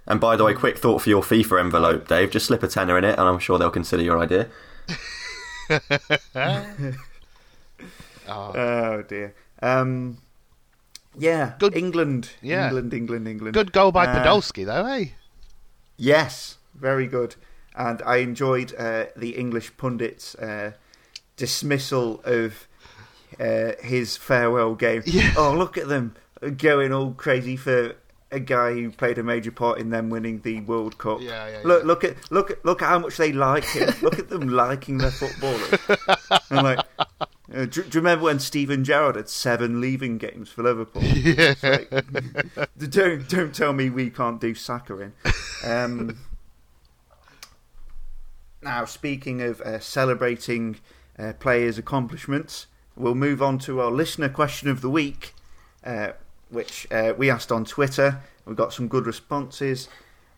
And 0.07 0.19
by 0.19 0.35
the 0.35 0.43
way, 0.43 0.53
quick 0.55 0.79
thought 0.79 1.03
for 1.03 1.09
your 1.09 1.21
FIFA 1.21 1.59
envelope, 1.59 2.07
Dave. 2.07 2.31
Just 2.31 2.47
slip 2.47 2.63
a 2.63 2.67
tenner 2.67 2.97
in 2.97 3.03
it, 3.03 3.19
and 3.19 3.27
I'm 3.27 3.37
sure 3.37 3.59
they'll 3.59 3.69
consider 3.69 4.01
your 4.01 4.17
idea. 4.17 4.49
Oh. 8.27 8.53
oh 8.55 9.03
dear. 9.03 9.35
Um, 9.61 10.17
yeah, 11.17 11.53
Good- 11.59 11.75
England, 11.75 12.29
yeah. 12.41 12.65
England, 12.67 12.93
England, 12.93 13.27
England. 13.27 13.53
Good 13.53 13.71
goal 13.71 13.91
by 13.91 14.05
Uh, 14.07 14.23
Podolski, 14.23 14.65
though, 14.65 14.85
eh? 14.85 15.05
Yes, 15.97 16.57
very 16.75 17.07
good. 17.07 17.35
And 17.75 18.01
I 18.03 18.17
enjoyed 18.17 18.73
uh, 18.77 19.05
the 19.15 19.31
English 19.37 19.77
pundits' 19.77 20.35
uh, 20.35 20.71
dismissal 21.37 22.21
of 22.25 22.67
uh, 23.39 23.71
his 23.81 24.17
farewell 24.17 24.75
game. 24.75 25.03
Yeah. 25.05 25.33
Oh, 25.37 25.53
look 25.53 25.77
at 25.77 25.87
them 25.87 26.15
going 26.57 26.91
all 26.91 27.11
crazy 27.13 27.55
for 27.55 27.95
a 28.31 28.39
guy 28.39 28.73
who 28.73 28.91
played 28.91 29.17
a 29.17 29.23
major 29.23 29.51
part 29.51 29.77
in 29.79 29.89
them 29.89 30.09
winning 30.09 30.41
the 30.41 30.61
World 30.61 30.97
Cup. 30.97 31.19
Yeah, 31.21 31.47
yeah, 31.47 31.59
Look, 31.63 31.81
yeah. 31.83 31.87
look 31.87 32.03
at 32.03 32.31
look 32.31 32.51
at 32.51 32.65
look 32.65 32.81
at 32.81 32.87
how 32.89 32.99
much 32.99 33.17
they 33.17 33.31
like 33.31 33.63
him. 33.65 33.93
look 34.01 34.19
at 34.19 34.29
them 34.29 34.47
liking 34.49 34.97
their 34.97 35.11
footballer. 35.11 35.77
and 36.49 36.63
like, 36.63 36.79
uh, 37.53 37.65
do, 37.65 37.67
do 37.67 37.81
you 37.81 37.89
remember 37.95 38.25
when 38.25 38.39
Steven 38.39 38.83
Gerrard 38.83 39.15
had 39.15 39.29
seven 39.29 39.81
leaving 39.81 40.17
games 40.17 40.49
for 40.49 40.63
Liverpool? 40.63 41.01
Yeah. 41.21 41.53
Like, 41.61 41.89
don't 42.89 43.27
don't 43.29 43.53
tell 43.53 43.73
me 43.73 43.89
we 43.89 44.09
can't 44.09 44.39
do 44.39 44.53
Saka 44.55 44.97
in. 44.99 45.13
Um, 45.65 46.17
now, 48.61 48.85
speaking 48.85 49.41
of 49.41 49.61
uh, 49.61 49.79
celebrating 49.79 50.77
uh, 51.17 51.33
players' 51.39 51.77
accomplishments, 51.77 52.67
we'll 52.95 53.15
move 53.15 53.41
on 53.41 53.57
to 53.59 53.81
our 53.81 53.91
listener 53.91 54.29
question 54.29 54.69
of 54.69 54.81
the 54.81 54.89
week, 54.89 55.33
uh, 55.83 56.11
which 56.49 56.87
uh, 56.91 57.13
we 57.17 57.29
asked 57.29 57.51
on 57.51 57.65
Twitter. 57.65 58.21
We 58.45 58.55
got 58.55 58.73
some 58.73 58.87
good 58.87 59.05
responses. 59.05 59.87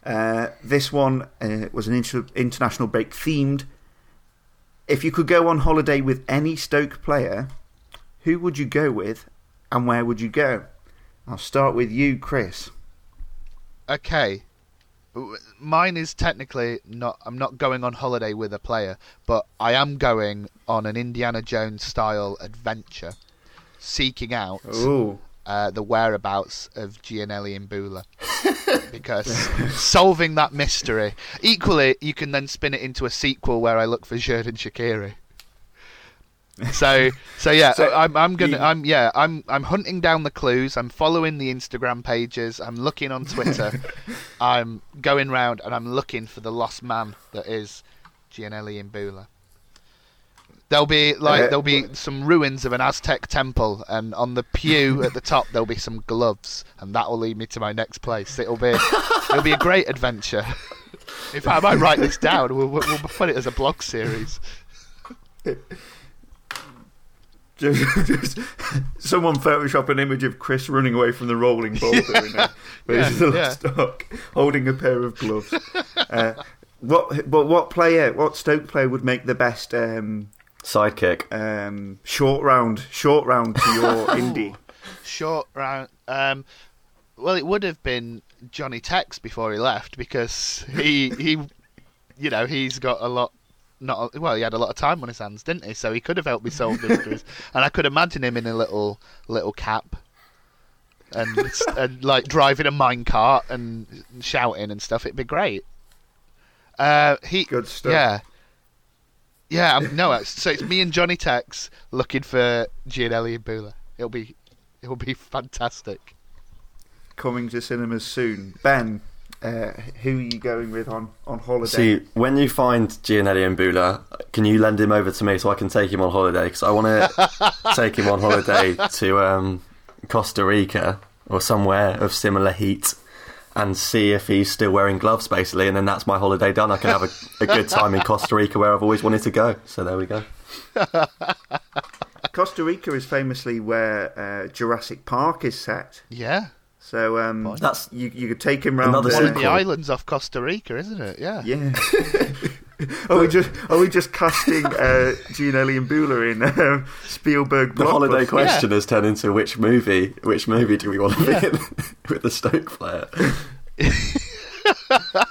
Uh, 0.06 0.48
this 0.64 0.92
one 0.92 1.28
uh, 1.42 1.68
was 1.72 1.88
an 1.88 1.96
inter- 1.96 2.26
international 2.36 2.88
break 2.88 3.12
themed. 3.12 3.64
If 4.88 5.04
you 5.04 5.12
could 5.12 5.28
go 5.28 5.48
on 5.48 5.60
holiday 5.60 6.02
with 6.02 6.26
any 6.28 6.56
Stoke 6.56 7.02
player, 7.02 7.48
who 8.22 8.40
would 8.40 8.58
you 8.58 8.66
go 8.66 8.92
with, 8.92 9.30
and 9.72 9.88
where 9.88 10.04
would 10.04 10.20
you 10.20 10.30
go? 10.30 10.66
I'll 11.28 11.38
start 11.38 11.74
with 11.74 11.92
you, 11.92 12.18
Chris. 12.18 12.70
Okay. 13.88 14.44
Mine 15.60 15.96
is 15.96 16.14
technically 16.14 16.80
not. 16.86 17.18
I'm 17.26 17.38
not 17.38 17.58
going 17.58 17.84
on 17.84 17.94
holiday 17.94 18.34
with 18.34 18.54
a 18.54 18.60
player, 18.60 18.98
but 19.26 19.46
I 19.60 19.74
am 19.74 19.98
going 19.98 20.50
on 20.68 20.86
an 20.86 20.98
Indiana 20.98 21.42
Jones 21.42 21.84
style 21.84 22.36
adventure, 22.42 23.14
seeking 23.80 24.34
out 24.34 24.62
Ooh. 24.66 25.20
Uh, 25.46 25.70
the 25.72 25.84
whereabouts 25.84 26.70
of 26.76 27.02
Giannelli 27.02 27.60
Imbula. 27.60 28.04
because 28.92 29.28
solving 29.74 30.36
that 30.36 30.54
mystery. 30.54 31.16
Equally, 31.42 31.96
you 32.00 32.14
can 32.14 32.32
then 32.32 32.48
spin 32.48 32.74
it 32.74 32.80
into 32.82 33.06
a 33.06 33.10
sequel 33.10 33.60
where 33.60 33.78
I 33.78 33.84
look 33.86 34.06
for 34.06 34.16
Xherdan 34.16 34.54
Shaqiri. 34.56 35.16
So, 36.72 37.10
so 37.40 37.50
yeah, 37.52 37.74
So, 37.74 37.92
I'm, 37.94 38.16
I'm 38.16 38.36
gonna, 38.36 38.52
you- 38.58 38.64
I'm, 38.64 38.86
yeah, 38.86 39.10
I'm, 39.16 39.44
I'm 39.50 39.64
hunting 39.64 40.00
down 40.02 40.22
the 40.24 40.30
clues. 40.32 40.78
I'm 40.78 40.90
following 40.90 41.40
the 41.40 41.52
Instagram 41.54 42.04
pages. 42.04 42.62
I'm 42.62 42.76
looking 42.76 43.12
on 43.12 43.26
Twitter. 43.26 43.82
I'm 44.42 44.82
going 45.02 45.32
round 45.32 45.62
and 45.66 45.74
I'm 45.74 45.90
looking 45.94 46.28
for 46.28 46.42
the 46.42 46.52
lost 46.52 46.84
man 46.84 47.16
that 47.32 47.48
is 47.48 47.84
Giannelli 48.32 48.82
Imbula. 48.84 49.28
There'll 50.74 50.88
be 50.88 51.14
like 51.14 51.42
Uh, 51.44 51.48
there'll 51.50 51.62
be 51.62 51.86
some 51.94 52.24
ruins 52.26 52.66
of 52.66 52.74
an 52.74 52.82
Aztec 52.82 53.28
temple, 53.28 53.86
and 53.88 54.12
on 54.16 54.34
the 54.34 54.42
pew 54.42 55.04
at 55.04 55.14
the 55.14 55.22
top 55.22 55.46
there'll 55.52 55.68
be 55.68 55.76
some 55.76 56.04
gloves, 56.08 56.66
and 56.80 56.96
that 56.96 57.08
will 57.12 57.20
lead 57.20 57.38
me 57.38 57.46
to 57.46 57.60
my 57.60 57.74
next 57.74 58.00
place. 58.00 58.40
It'll 58.40 58.58
be 58.58 58.70
it'll 59.30 59.44
be 59.44 59.52
a 59.52 59.58
great 59.58 59.88
adventure. 59.88 60.44
In 61.36 61.42
fact, 61.42 61.64
I 61.64 61.76
might 61.76 61.80
write 61.80 62.00
this 62.00 62.18
down. 62.18 62.56
We'll, 62.56 62.66
we'll 62.70 62.82
we'll 62.88 62.98
put 62.98 63.30
it 63.30 63.36
as 63.36 63.46
a 63.46 63.52
blog 63.52 63.84
series. 63.84 64.40
Someone 68.98 69.36
Photoshop 69.36 69.90
an 69.90 70.00
image 70.00 70.24
of 70.24 70.40
Chris 70.40 70.70
running 70.70 70.96
away 70.96 71.12
from 71.12 71.28
the 71.28 71.36
rolling 71.36 71.76
boulder 71.76 72.26
in 72.26 72.36
a, 72.36 72.50
where 72.86 72.98
he's 72.98 73.10
Yeah, 73.12 73.16
still 73.16 73.36
yeah. 73.36 73.50
stuck, 73.50 74.06
holding 74.34 74.68
a 74.68 74.74
pair 74.74 75.04
of 75.04 75.16
gloves. 75.20 75.54
Uh, 76.10 76.34
what, 76.80 77.30
but 77.30 77.48
what 77.48 77.70
player, 77.70 78.12
what 78.14 78.36
Stoke 78.36 78.68
player 78.68 78.88
would 78.90 79.04
make 79.04 79.26
the 79.26 79.34
best 79.36 79.74
um, 79.74 80.30
Sidekick. 80.64 81.32
um, 81.32 82.00
short 82.04 82.44
round, 82.44 82.86
short 82.90 83.26
round 83.26 83.56
to 83.58 83.70
your 83.74 84.08
indie? 84.08 84.56
Short 85.04 85.48
round. 85.54 85.90
Um, 86.08 86.46
well, 87.18 87.36
it 87.36 87.46
would 87.46 87.64
have 87.64 87.82
been 87.84 88.22
Johnny 88.52 88.80
Tex 88.80 89.20
before 89.20 89.52
he 89.54 89.60
left 89.60 89.98
because 89.98 90.66
he 90.76 91.10
he, 91.12 91.38
you 92.18 92.30
know, 92.30 92.46
he's 92.46 92.80
got 92.80 92.98
a 93.02 93.08
lot. 93.08 93.32
Not 93.80 94.18
well, 94.18 94.36
he 94.36 94.42
had 94.42 94.54
a 94.54 94.58
lot 94.58 94.70
of 94.70 94.76
time 94.76 95.02
on 95.02 95.10
his 95.10 95.20
hands, 95.20 95.44
didn't 95.44 95.66
he? 95.66 95.74
So 95.74 95.92
he 95.92 96.00
could 96.00 96.16
have 96.16 96.26
helped 96.26 96.46
me 96.46 96.52
solve 96.52 96.82
mysteries, 96.88 97.26
and 97.54 97.66
I 97.66 97.70
could 97.70 97.86
imagine 97.86 98.24
him 98.24 98.38
in 98.38 98.48
a 98.48 98.56
little 98.56 99.00
little 99.28 99.52
cap, 99.52 99.98
and 101.14 101.38
and 101.78 102.04
like 102.04 102.24
driving 102.26 102.66
a 102.66 102.72
minecart 102.72 103.50
and 103.50 104.06
shouting 104.22 104.72
and 104.72 104.82
stuff. 104.82 105.06
It'd 105.06 105.18
be 105.18 105.26
great. 105.26 105.66
Uh, 106.80 107.18
he 107.26 107.44
Good 107.44 107.68
stuff. 107.68 107.92
Yeah. 107.92 108.20
Yeah, 109.50 109.78
I'm, 109.78 109.96
no. 109.96 110.12
it's- 110.14 110.30
So 110.30 110.50
it's 110.50 110.62
me 110.64 110.82
and 110.82 110.92
Johnny 110.92 111.16
Tex 111.18 111.70
looking 111.92 112.24
for 112.24 112.68
Giannelli 112.88 113.38
Imbula. 113.38 113.74
It'll 113.98 114.10
be, 114.10 114.36
it'll 114.82 114.96
be 114.96 115.14
fantastic. 115.14 116.16
Coming 117.16 117.50
to 117.50 117.62
cinemas 117.62 118.04
soon. 118.04 118.56
Ben, 118.64 119.02
uh, 119.44 119.72
who 120.02 120.18
are 120.18 120.22
you 120.22 120.40
going 120.40 120.72
with 120.72 120.88
on, 120.88 121.10
on 121.28 121.38
holiday? 121.40 121.68
See, 122.00 122.06
when 122.14 122.38
you 122.38 122.50
find 122.50 122.90
Giannelli 122.90 123.46
Imbula, 123.56 124.02
can 124.32 124.46
you 124.46 124.58
lend 124.58 124.80
him 124.80 124.92
over 124.92 125.12
to 125.12 125.24
me 125.24 125.38
so 125.38 125.52
I 125.52 125.56
can 125.56 125.70
take 125.70 125.92
him 125.92 126.02
on 126.02 126.10
holiday? 126.12 126.46
Because 126.46 126.64
I 126.64 126.72
want 126.72 126.88
to 126.88 127.54
take 127.76 127.96
him 127.98 128.08
on 128.08 128.20
holiday 128.22 128.76
to 128.94 129.20
um, 129.20 129.62
Costa 130.08 130.44
Rica 130.44 131.00
or 131.30 131.40
somewhere 131.40 131.92
of 132.02 132.12
similar 132.14 132.52
heat 132.52 132.96
and 133.56 133.78
see 133.78 134.12
if 134.14 134.28
he's 134.28 134.52
still 134.52 134.72
wearing 134.72 134.98
gloves, 134.98 135.28
basically. 135.28 135.68
And 135.68 135.76
then 135.78 135.86
that's 135.86 136.08
my 136.08 136.18
holiday 136.18 136.52
done. 136.54 136.72
I 136.72 136.78
can 136.78 136.90
have 136.90 137.04
a, 137.04 137.10
a 137.44 137.48
good 137.48 137.70
time 137.70 137.94
in 137.94 138.02
Costa 138.06 138.36
Rica 138.36 138.58
where 138.60 138.74
I've 138.74 138.82
always 138.84 139.04
wanted 139.04 139.22
to 139.24 139.32
go. 139.32 139.56
So 139.66 139.84
there 139.84 139.98
we 139.98 140.06
go. 140.06 140.24
Costa 142.32 142.64
Rica 142.64 142.94
is 142.94 143.06
famously 143.06 143.60
where 143.60 144.18
uh, 144.18 144.48
Jurassic 144.48 145.06
Park 145.06 145.46
is 145.46 145.60
set. 145.60 146.02
Yeah, 146.10 146.48
So 146.80 147.20
um, 147.20 147.56
That's 147.60 147.90
you, 147.92 148.10
you 148.14 148.28
could 148.28 148.42
take 148.42 148.66
him 148.66 148.80
round 148.80 148.90
Another 148.90 149.10
there. 149.10 149.20
one 149.24 149.30
of 149.34 149.36
the 149.36 149.46
islands 149.46 149.90
off 149.90 150.06
Costa 150.06 150.42
Rica, 150.42 150.78
isn't 150.78 151.00
it? 151.02 151.20
Yeah. 151.20 151.44
Yeah. 151.46 151.74
are 153.10 153.20
we 153.20 153.28
just 153.28 153.50
are 153.70 153.78
we 153.78 153.90
just 153.90 154.14
casting 154.14 154.66
uh, 154.66 155.16
Giannelli 155.32 155.80
Imbula 155.80 156.32
in 156.32 156.44
um, 156.60 156.86
Spielberg? 157.06 157.76
the 157.76 157.86
holiday 157.86 158.26
blockbuster? 158.26 158.30
question 158.30 158.72
has 158.72 158.86
turned 158.86 159.06
into 159.06 159.32
which 159.32 159.58
movie? 159.58 160.14
Which 160.24 160.48
movie 160.48 160.78
do 160.78 160.90
we 160.90 161.00
want 161.00 161.14
to 161.18 161.26
be 161.26 161.48
in 161.48 161.52
with 162.10 162.22
the 162.24 162.32
Stoke 162.32 162.72
player? 162.72 163.08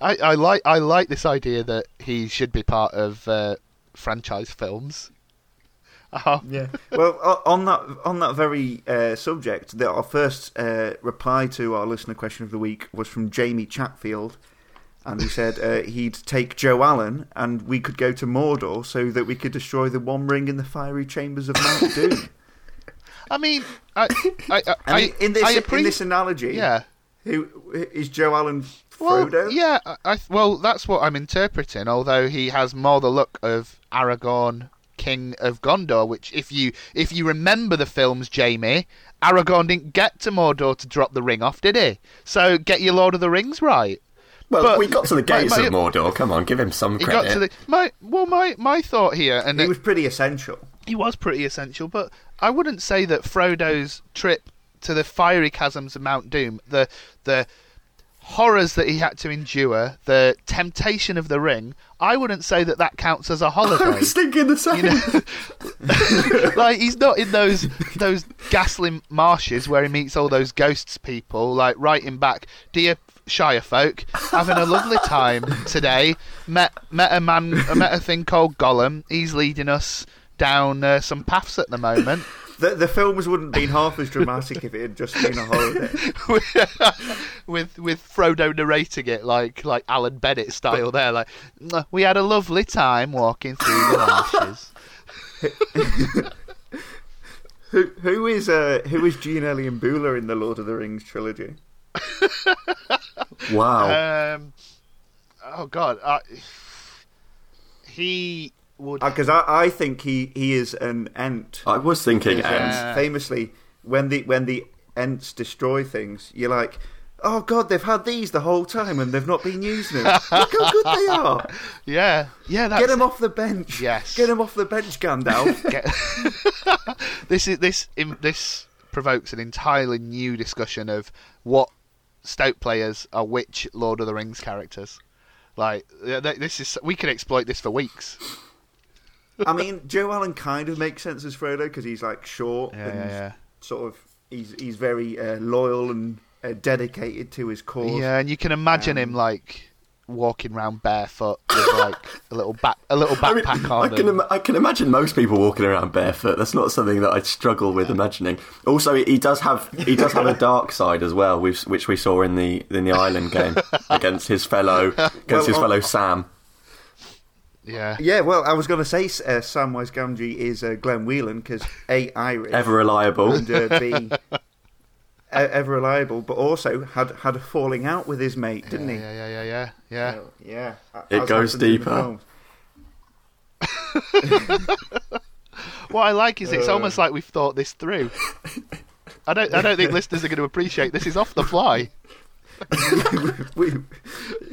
I, 0.00 0.16
I 0.22 0.34
like 0.34 0.62
I 0.64 0.78
like 0.78 1.08
this 1.08 1.26
idea 1.26 1.62
that 1.64 1.86
he 1.98 2.28
should 2.28 2.52
be 2.52 2.62
part 2.62 2.94
of 2.94 3.26
uh, 3.28 3.56
franchise 3.94 4.50
films. 4.50 5.10
Uh, 6.12 6.40
Yeah. 6.48 6.66
Well, 6.90 7.42
on 7.46 7.66
that 7.66 7.82
on 8.04 8.18
that 8.20 8.34
very 8.34 8.82
uh, 8.86 9.14
subject, 9.14 9.78
the, 9.78 9.88
our 9.90 10.02
first 10.02 10.58
uh, 10.58 10.94
reply 11.02 11.46
to 11.48 11.74
our 11.74 11.86
listener 11.86 12.14
question 12.14 12.44
of 12.44 12.50
the 12.50 12.58
week 12.58 12.88
was 12.92 13.08
from 13.08 13.30
Jamie 13.30 13.66
Chatfield, 13.66 14.36
and 15.04 15.20
he 15.20 15.28
said 15.28 15.58
uh, 15.58 15.82
he'd 15.88 16.14
take 16.14 16.56
Joe 16.56 16.82
Allen, 16.82 17.26
and 17.34 17.62
we 17.62 17.80
could 17.80 17.96
go 17.96 18.12
to 18.12 18.26
Mordor 18.26 18.84
so 18.84 19.10
that 19.10 19.24
we 19.24 19.34
could 19.34 19.52
destroy 19.52 19.88
the 19.88 20.00
One 20.00 20.26
Ring 20.26 20.48
in 20.48 20.56
the 20.56 20.64
fiery 20.64 21.06
chambers 21.06 21.48
of 21.48 21.56
Mount 21.62 21.94
Doom. 21.94 22.28
I 23.30 23.38
mean, 23.38 23.64
I 23.96 24.08
I, 24.50 24.62
I, 24.66 24.74
I 24.86 25.00
mean, 25.00 25.14
in 25.20 25.32
this 25.32 25.56
in 25.56 25.82
this 25.82 26.00
analogy, 26.00 26.54
yeah. 26.54 26.82
who 27.24 27.48
is 27.92 28.08
Joe 28.08 28.34
Allen? 28.34 28.64
Well, 28.98 29.26
Frodo? 29.26 29.50
yeah, 29.50 29.78
I, 29.86 29.96
I 30.04 30.18
well 30.28 30.58
that's 30.58 30.86
what 30.86 31.02
I'm 31.02 31.16
interpreting. 31.16 31.88
Although 31.88 32.28
he 32.28 32.48
has 32.50 32.74
more 32.74 33.00
the 33.00 33.10
look 33.10 33.38
of 33.42 33.80
Aragorn, 33.92 34.68
King 35.00 35.34
of 35.38 35.62
Gondor. 35.62 36.06
Which, 36.06 36.32
if 36.34 36.52
you 36.52 36.72
if 36.94 37.10
you 37.10 37.26
remember 37.26 37.76
the 37.76 37.86
films, 37.86 38.28
Jamie, 38.28 38.86
Aragorn 39.22 39.68
didn't 39.68 39.94
get 39.94 40.20
to 40.20 40.30
Mordor 40.30 40.76
to 40.76 40.86
drop 40.86 41.14
the 41.14 41.22
ring 41.22 41.42
off, 41.42 41.62
did 41.62 41.76
he? 41.76 41.98
So 42.24 42.58
get 42.58 42.82
your 42.82 42.92
Lord 42.94 43.14
of 43.14 43.20
the 43.20 43.30
Rings 43.30 43.62
right. 43.62 44.02
Well, 44.50 44.62
But- 44.64 44.78
we 44.78 44.86
got 44.88 45.06
to 45.06 45.14
the 45.14 45.22
gates 45.22 45.56
my- 45.56 45.64
of 45.66 45.72
Mordor. 45.72 46.12
Come 46.14 46.32
on, 46.32 46.44
give 46.44 46.58
him 46.60 46.72
some 46.72 46.98
He 46.98 47.04
credit. 47.04 47.22
got 47.28 47.32
to 47.32 47.38
the 47.38 47.50
my 47.68 47.92
well 48.02 48.26
my 48.26 48.54
my 48.58 48.82
thought 48.82 49.14
here, 49.14 49.42
and 49.46 49.58
He 49.60 49.64
it- 49.66 49.68
was 49.68 49.78
pretty 49.78 50.06
essential. 50.06 50.58
he 50.86 50.94
was 50.94 51.14
pretty 51.16 51.44
essential, 51.44 51.86
but 51.88 52.10
I 52.40 52.50
wouldn't 52.50 52.82
say 52.82 53.04
that 53.04 53.22
Frodo's 53.24 54.02
trip 54.14 54.50
to 54.82 54.92
the 54.94 55.04
fiery 55.04 55.50
chasms 55.50 55.94
of 55.94 56.02
Mount 56.02 56.30
Doom, 56.30 56.60
the 56.68 56.88
the 57.24 57.46
horrors 58.22 58.74
that 58.74 58.86
he 58.88 58.98
had 58.98 59.16
to 59.18 59.30
endure, 59.30 59.96
the 60.04 60.36
temptation 60.46 61.16
of 61.16 61.28
the 61.28 61.40
ring, 61.40 61.74
I 61.98 62.16
wouldn't 62.16 62.44
say 62.44 62.62
that 62.64 62.78
that 62.78 62.96
counts 62.96 63.30
as 63.30 63.42
a 63.42 63.50
holiday. 63.58 63.84
I 63.84 63.88
was 63.98 64.12
thinking 64.12 64.46
the 64.46 64.56
same. 64.56 64.84
You 64.84 64.90
know, 64.90 66.52
like 66.56 66.78
he's 66.80 66.96
not 66.96 67.18
in 67.18 67.30
those 67.32 67.66
those 67.96 68.24
ghastly 68.50 69.00
marshes 69.10 69.68
where 69.68 69.82
he 69.82 69.88
meets 69.88 70.16
all 70.16 70.28
those 70.28 70.52
ghosts 70.52 70.98
people. 70.98 71.54
Like 71.54 71.76
writing 71.78 72.18
back, 72.18 72.46
dear 72.72 72.96
Shire 73.26 73.60
folk, 73.60 74.04
having 74.30 74.56
a 74.56 74.64
lovely 74.66 74.98
time 75.04 75.44
today. 75.66 76.16
Met 76.46 76.72
met 76.90 77.12
a 77.12 77.20
man, 77.20 77.50
met 77.76 77.92
a 77.92 78.00
thing 78.00 78.24
called 78.24 78.58
Gollum. 78.58 79.04
He's 79.08 79.34
leading 79.34 79.68
us 79.68 80.06
down 80.38 80.82
uh, 80.82 81.00
some 81.00 81.24
paths 81.24 81.58
at 81.58 81.70
the 81.70 81.78
moment. 81.78 82.24
The, 82.58 82.74
the 82.74 82.88
films 82.88 83.26
wouldn't 83.26 83.54
have 83.54 83.62
been 83.62 83.70
half 83.70 83.98
as 83.98 84.10
dramatic 84.10 84.64
if 84.64 84.74
it 84.74 84.82
had 84.82 84.96
just 84.96 85.14
been 85.14 85.38
a 85.38 85.46
holiday. 85.46 85.88
with 87.46 87.78
with 87.78 88.06
Frodo 88.06 88.54
narrating 88.54 89.06
it 89.06 89.24
like 89.24 89.64
like 89.64 89.84
Alan 89.88 90.18
Bennett 90.18 90.52
style 90.52 90.90
there 90.90 91.10
like 91.10 91.28
we 91.90 92.02
had 92.02 92.18
a 92.18 92.22
lovely 92.22 92.64
time 92.64 93.12
walking 93.12 93.56
through 93.56 93.74
the 93.74 93.96
marshes 94.06 94.72
Who 97.70 97.86
who 98.02 98.26
is 98.26 98.48
uh, 98.48 98.80
who 98.88 99.04
is 99.04 99.16
Giannelli 99.16 99.70
Imbula 99.70 100.18
in 100.18 100.26
the 100.26 100.34
Lord 100.34 100.58
of 100.58 100.66
the 100.66 100.74
Rings 100.74 101.04
trilogy? 101.04 101.54
wow. 103.52 104.34
um 104.34 104.52
oh 105.44 105.66
god 105.66 105.98
uh, 106.02 106.18
he 107.86 108.52
would 108.78 109.00
Because 109.00 109.28
I, 109.28 109.44
I 109.46 109.68
think 109.68 110.00
he, 110.02 110.32
he 110.34 110.54
is 110.54 110.74
an 110.74 111.10
ent. 111.14 111.62
I 111.66 111.76
was 111.78 112.02
thinking 112.02 112.36
Because, 112.38 112.76
Ents. 112.76 112.94
Famously, 112.98 113.52
when 113.82 114.08
the 114.08 114.22
when 114.22 114.46
the 114.46 114.64
ents 114.96 115.32
destroy 115.32 115.84
things, 115.84 116.32
you're 116.34 116.48
like, 116.50 116.78
oh 117.22 117.40
god, 117.42 117.68
they've 117.68 117.82
had 117.82 118.04
these 118.06 118.30
the 118.30 118.40
whole 118.40 118.64
time 118.64 118.98
and 118.98 119.12
they've 119.12 119.26
not 119.26 119.42
been 119.42 119.62
using 119.62 120.02
them. 120.02 120.14
Look 120.32 120.52
how 120.52 120.70
good 120.72 120.84
they 120.86 121.12
are. 121.12 121.46
yeah 121.84 122.28
yeah 122.48 122.68
that's 122.68 122.80
Get 122.80 122.88
them 122.88 123.02
off 123.02 123.18
the 123.18 123.28
bench. 123.28 123.80
Yes. 123.80 124.16
Get 124.16 124.28
them 124.28 124.40
off 124.40 124.54
the 124.54 124.64
bench, 124.64 124.98
Gandalf. 124.98 125.62
get- 125.70 126.96
this 127.28 127.46
is 127.48 127.58
this 127.58 127.88
im- 127.96 128.18
this 128.22 128.66
provokes 128.92 129.32
an 129.32 129.40
entirely 129.40 129.98
new 129.98 130.36
discussion 130.36 130.88
of 130.88 131.12
what 131.42 131.68
Stoke 132.22 132.60
players 132.60 133.08
are 133.12 133.24
which 133.24 133.66
Lord 133.72 134.00
of 134.00 134.06
the 134.06 134.14
Rings 134.14 134.40
characters. 134.40 134.98
Like 135.56 135.86
th- 136.04 136.22
th- 136.22 136.36
this 136.38 136.60
is 136.60 136.78
we 136.82 136.94
could 136.94 137.08
exploit 137.08 137.46
this 137.46 137.60
for 137.60 137.70
weeks. 137.70 138.18
I 139.46 139.52
mean, 139.54 139.80
Joe 139.86 140.12
Allen 140.12 140.34
kind 140.34 140.68
of 140.68 140.78
makes 140.78 141.02
sense 141.02 141.24
as 141.24 141.34
Frodo 141.34 141.64
because 141.64 141.84
he's 141.84 142.02
like 142.02 142.26
short 142.26 142.74
Yeah, 142.74 142.88
and 142.88 143.10
yeah, 143.10 143.32
sort 143.60 143.88
of 143.88 143.98
he's 144.30 144.54
he's 144.58 144.76
very 144.76 145.18
uh, 145.18 145.36
loyal 145.36 145.90
and 145.90 146.18
uh, 146.44 146.52
dedicated 146.60 147.30
to 147.32 147.48
his 147.48 147.62
cause. 147.62 147.98
Yeah, 147.98 148.18
and 148.18 148.28
you 148.28 148.36
can 148.36 148.52
imagine 148.52 148.98
him 148.98 149.10
Um, 149.10 149.14
like 149.14 149.69
walking 150.14 150.52
around 150.52 150.82
barefoot 150.82 151.40
with 151.48 151.74
like 151.78 151.96
a 152.30 152.34
little 152.34 152.52
back 152.54 152.76
a 152.90 152.96
little 152.96 153.16
I, 153.22 153.34
mean, 153.34 153.44
backpack 153.44 153.70
I 153.70 153.74
on. 153.90 153.96
can, 153.96 154.08
Im- 154.08 154.22
I 154.30 154.38
can 154.38 154.56
imagine 154.56 154.90
most 154.90 155.14
people 155.14 155.38
walking 155.38 155.64
around 155.64 155.92
barefoot. 155.92 156.38
That's 156.38 156.54
not 156.54 156.72
something 156.72 157.00
that 157.00 157.10
I'd 157.12 157.26
struggle 157.26 157.72
with 157.72 157.90
imagining. 157.90 158.38
Also, 158.66 158.94
he 158.94 159.18
does 159.18 159.40
have 159.40 159.68
he 159.86 159.96
does 159.96 160.12
have 160.12 160.26
a 160.26 160.34
dark 160.34 160.72
side 160.72 161.02
as 161.02 161.14
well, 161.14 161.40
which, 161.40 161.62
which 161.66 161.88
we 161.88 161.96
saw 161.96 162.22
in 162.22 162.34
the 162.36 162.64
in 162.70 162.84
the 162.84 162.92
Island 162.92 163.32
game 163.32 163.56
against 163.90 164.28
his 164.28 164.44
fellow 164.44 164.88
against 164.88 165.28
Well, 165.28 165.44
his 165.46 165.56
on- 165.56 165.62
fellow 165.62 165.80
Sam. 165.80 166.24
yeah. 167.64 167.96
Yeah, 168.00 168.20
well, 168.20 168.42
I 168.44 168.52
was 168.54 168.66
going 168.66 168.78
to 168.78 168.84
say 168.84 169.04
uh, 169.04 169.40
Samwise 169.40 169.92
Gamgee 169.92 170.34
is 170.36 170.64
uh, 170.64 170.74
Glenn 170.80 171.04
Whelan 171.06 171.40
because 171.40 171.62
A, 171.88 172.12
Irish, 172.14 172.52
Ever 172.52 172.72
reliable. 172.72 173.32
and 173.32 173.50
uh, 173.50 173.78
B, 173.78 174.10
ever 175.32 175.72
reliable, 175.72 176.22
but 176.22 176.34
also 176.34 176.84
had 176.84 177.10
had 177.12 177.36
a 177.36 177.40
falling 177.40 177.86
out 177.86 178.06
with 178.06 178.20
his 178.20 178.36
mate, 178.36 178.68
didn't 178.70 178.88
yeah, 178.88 178.94
he? 178.94 179.00
yeah, 179.00 179.14
yeah, 179.28 179.42
yeah, 179.42 179.70
yeah, 179.90 180.20
yeah. 180.44 180.74
Yeah. 180.92 181.02
It 181.10 181.22
as 181.22 181.28
goes 181.28 181.52
happens 181.52 181.54
in 181.54 181.60
the 181.60 181.78
deeper. 181.78 182.18
What 185.90 186.02
I 186.06 186.12
like 186.12 186.40
is 186.40 186.52
it's 186.52 186.68
Uh. 186.68 186.72
almost 186.74 186.98
like 186.98 187.12
we've 187.12 187.24
thought 187.24 187.56
this 187.56 187.72
through. 187.72 188.10
I 189.26 189.34
don't. 189.34 189.52
I 189.52 189.60
don't 189.60 189.76
think 189.76 189.90
listeners 189.92 190.24
are 190.24 190.28
going 190.28 190.36
to 190.38 190.44
appreciate 190.44 190.92
this. 190.92 191.04
Is 191.06 191.16
off 191.16 191.34
the 191.34 191.42
fly. 191.42 191.90
we, 193.56 193.72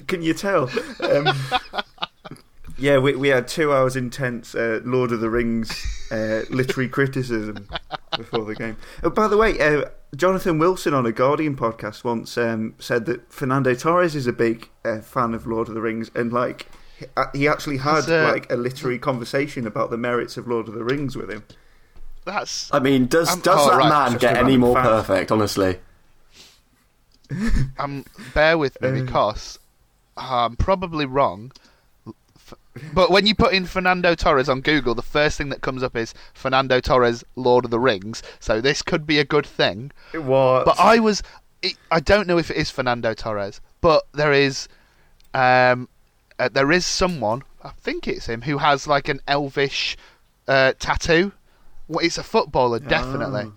can 0.08 0.22
you 0.22 0.34
tell? 0.34 0.70
Um, 1.00 1.28
yeah, 2.78 2.98
we 2.98 3.16
we 3.16 3.28
had 3.28 3.48
two 3.48 3.72
hours 3.72 3.96
intense 3.96 4.56
uh, 4.56 4.82
Lord 4.84 5.12
of 5.12 5.20
the 5.20 5.30
Rings 5.30 5.86
uh, 6.12 6.42
literary 6.50 6.90
criticism 6.90 7.68
before 8.18 8.46
the 8.46 8.56
game. 8.56 8.78
Oh, 9.04 9.10
by 9.12 9.28
the 9.28 9.38
way, 9.38 9.60
uh, 9.60 9.86
Jonathan 10.16 10.58
Wilson 10.58 10.94
on 10.94 11.06
a 11.06 11.12
Guardian 11.12 11.56
podcast 11.56 12.04
once 12.04 12.38
um, 12.38 12.76
said 12.80 13.06
that 13.06 13.32
Fernando 13.32 13.74
Torres 13.76 14.16
is 14.16 14.26
a 14.28 14.34
big 14.34 14.70
uh, 14.86 15.00
fan 15.00 15.34
of 15.34 15.46
Lord 15.46 15.68
of 15.68 15.74
the 15.74 15.82
Rings, 15.82 16.10
and 16.16 16.32
like 16.32 16.68
he- 16.98 17.06
uh, 17.18 17.52
actually 17.52 17.78
had 17.78 18.06
That's, 18.06 18.10
uh, 18.10 18.32
like 18.34 18.52
a 18.52 18.56
literary 18.56 19.00
conversation 19.00 19.68
about 19.68 19.90
the 19.90 19.98
merits 19.98 20.38
of 20.38 20.48
Lord 20.48 20.68
of 20.68 20.74
the 20.76 20.84
Rings 20.84 21.16
with 21.18 21.30
him. 21.30 21.44
That's. 22.26 22.74
I 22.74 22.80
mean, 22.80 23.08
does 23.08 23.30
Um, 23.32 23.40
does 23.42 23.60
oh, 23.60 23.70
that 23.70 23.78
right, 23.78 23.90
man 24.12 24.18
get 24.18 24.38
any 24.38 24.58
more 24.58 24.76
fact. 24.76 24.88
perfect? 24.88 25.32
Honestly, 25.32 25.80
Um, 27.78 28.06
bear 28.34 28.58
with 28.58 28.82
me 28.82 28.88
Uh. 28.90 29.04
because 29.04 29.60
I'm 30.16 30.56
probably 30.56 31.06
wrong. 31.06 31.52
But 32.94 33.12
when 33.12 33.26
you 33.26 33.36
put 33.36 33.54
in 33.54 33.66
Fernando 33.66 34.16
Torres 34.16 34.50
on 34.50 34.62
Google, 34.62 34.96
the 34.96 35.02
first 35.02 35.38
thing 35.38 35.50
that 35.50 35.62
comes 35.62 35.84
up 35.84 35.96
is 35.96 36.14
Fernando 36.34 36.80
Torres, 36.80 37.24
Lord 37.36 37.66
of 37.66 37.72
the 37.72 37.80
Rings. 37.80 38.24
So 38.40 38.62
this 38.62 38.82
could 38.82 39.06
be 39.06 39.20
a 39.20 39.26
good 39.26 39.46
thing. 39.46 39.92
It 40.14 40.24
was. 40.24 40.64
But 40.66 40.80
I 40.80 41.00
was, 41.00 41.22
it, 41.62 41.76
I 41.92 42.00
don't 42.00 42.28
know 42.28 42.38
if 42.38 42.50
it 42.52 42.58
is 42.58 42.70
Fernando 42.72 43.14
Torres, 43.14 43.62
but 43.82 44.04
there 44.14 44.34
is, 44.34 44.68
um, 45.34 45.90
uh, 46.40 46.50
there 46.52 46.72
is 46.72 46.86
someone 46.86 47.44
I 47.64 47.70
think 47.72 48.08
it's 48.08 48.28
him 48.28 48.44
who 48.44 48.60
has 48.60 48.88
like 48.88 49.10
an 49.10 49.20
elvish 49.28 49.98
uh, 50.48 50.74
tattoo. 50.80 51.32
Well, 51.88 52.06
it's 52.06 52.18
a 52.18 52.24
footballer, 52.24 52.80
definitely. 52.80 53.44
Oh. 53.48 53.54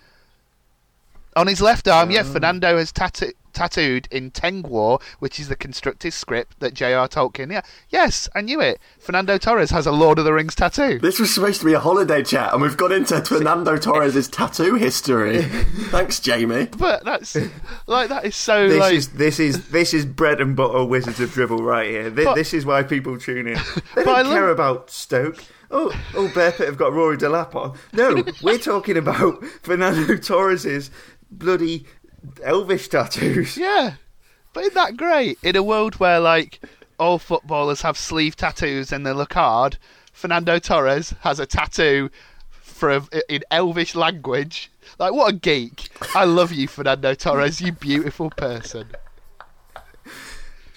On 1.37 1.47
his 1.47 1.61
left 1.61 1.87
arm, 1.87 2.11
yeah, 2.11 2.23
Oh. 2.25 2.33
Fernando 2.33 2.77
has 2.77 2.91
tattoo- 2.93 3.33
tattooed 3.61 4.09
in 4.11 4.31
Tengwar, 4.31 5.03
which 5.19 5.39
is 5.39 5.49
the 5.49 5.55
constructed 5.57 6.13
script 6.15 6.59
that 6.61 6.73
J.R. 6.73 7.07
Tolkien. 7.09 7.53
Yeah, 7.53 7.61
yes, 7.91 8.27
I 8.35 8.41
knew 8.41 8.59
it. 8.59 8.81
Fernando 8.99 9.37
Torres 9.37 9.69
has 9.71 9.87
a 9.87 9.93
Lord 9.93 10.19
of 10.19 10.25
the 10.25 10.33
Rings 10.33 10.55
tattoo. 10.55 10.99
This 10.99 11.21
was 11.21 11.35
supposed 11.35 11.61
to 11.61 11.67
be 11.67 11.75
a 11.75 11.79
holiday 11.81 12.23
chat, 12.23 12.55
and 12.55 12.63
we've 12.63 12.77
got 12.79 12.91
into 12.91 13.23
Fernando 13.23 13.77
Torres' 13.77 14.29
tattoo 14.29 14.77
history. 14.77 15.43
Thanks, 15.91 16.21
Jamie. 16.21 16.69
But 16.79 17.05
that's 17.05 17.37
like 17.87 18.09
that 18.09 18.25
is 18.25 18.35
so 18.35 18.67
This 18.67 18.81
like 18.81 18.95
is 18.95 19.09
this 19.11 19.39
is 19.39 19.69
this 19.69 19.93
is 19.93 20.07
bread 20.07 20.41
and 20.41 20.57
butter 20.57 20.83
Wizards 20.83 21.21
of 21.21 21.29
Drivel 21.31 21.61
right 21.63 21.91
here. 21.91 22.09
This, 22.09 22.25
But- 22.25 22.35
this 22.37 22.55
is 22.55 22.65
why 22.65 22.83
people 22.83 23.19
tune 23.19 23.47
in. 23.47 23.59
They 23.95 24.03
I 24.03 24.23
don't 24.23 24.33
care 24.33 24.43
love- 24.47 24.51
about 24.59 24.89
Stoke. 24.91 25.45
Oh, 25.71 25.93
oh, 26.15 26.29
Bear 26.35 26.51
Pit 26.51 26.67
have 26.67 26.79
got 26.79 26.93
Rory 26.95 27.17
Delap 27.19 27.55
on. 27.55 27.79
No, 27.93 28.25
we're 28.43 28.59
talking 28.59 28.97
about 28.97 29.45
Fernando 29.63 30.17
Torres's 30.17 30.91
bloody 31.31 31.87
elvish 32.43 32.89
tattoos. 32.89 33.57
Yeah, 33.57 33.95
but 34.53 34.63
isn't 34.63 34.75
that 34.75 34.97
great? 34.97 35.39
In 35.43 35.57
a 35.57 35.63
world 35.63 35.97
where 35.97 36.21
like 36.21 36.61
all 36.99 37.19
footballers 37.19 37.83
have 37.83 37.97
sleeve 37.97 38.37
tattoos 38.37 38.93
and 38.93 39.07
they 39.07 39.13
look 39.13 39.35
hard, 39.35 39.79
Fernando 40.13 40.59
Torres 40.59 41.15
has 41.21 41.39
a 41.39 41.47
tattoo 41.47 42.11
for 42.51 42.91
a, 42.91 43.03
in 43.29 43.43
Elvish 43.51 43.95
language. 43.95 44.71
Like 44.99 45.13
what 45.13 45.33
a 45.33 45.37
geek! 45.37 45.89
I 46.15 46.25
love 46.25 46.53
you, 46.53 46.69
Fernando 46.69 47.15
Torres. 47.15 47.61
You 47.61 47.73
beautiful 47.73 48.31
person. 48.31 48.89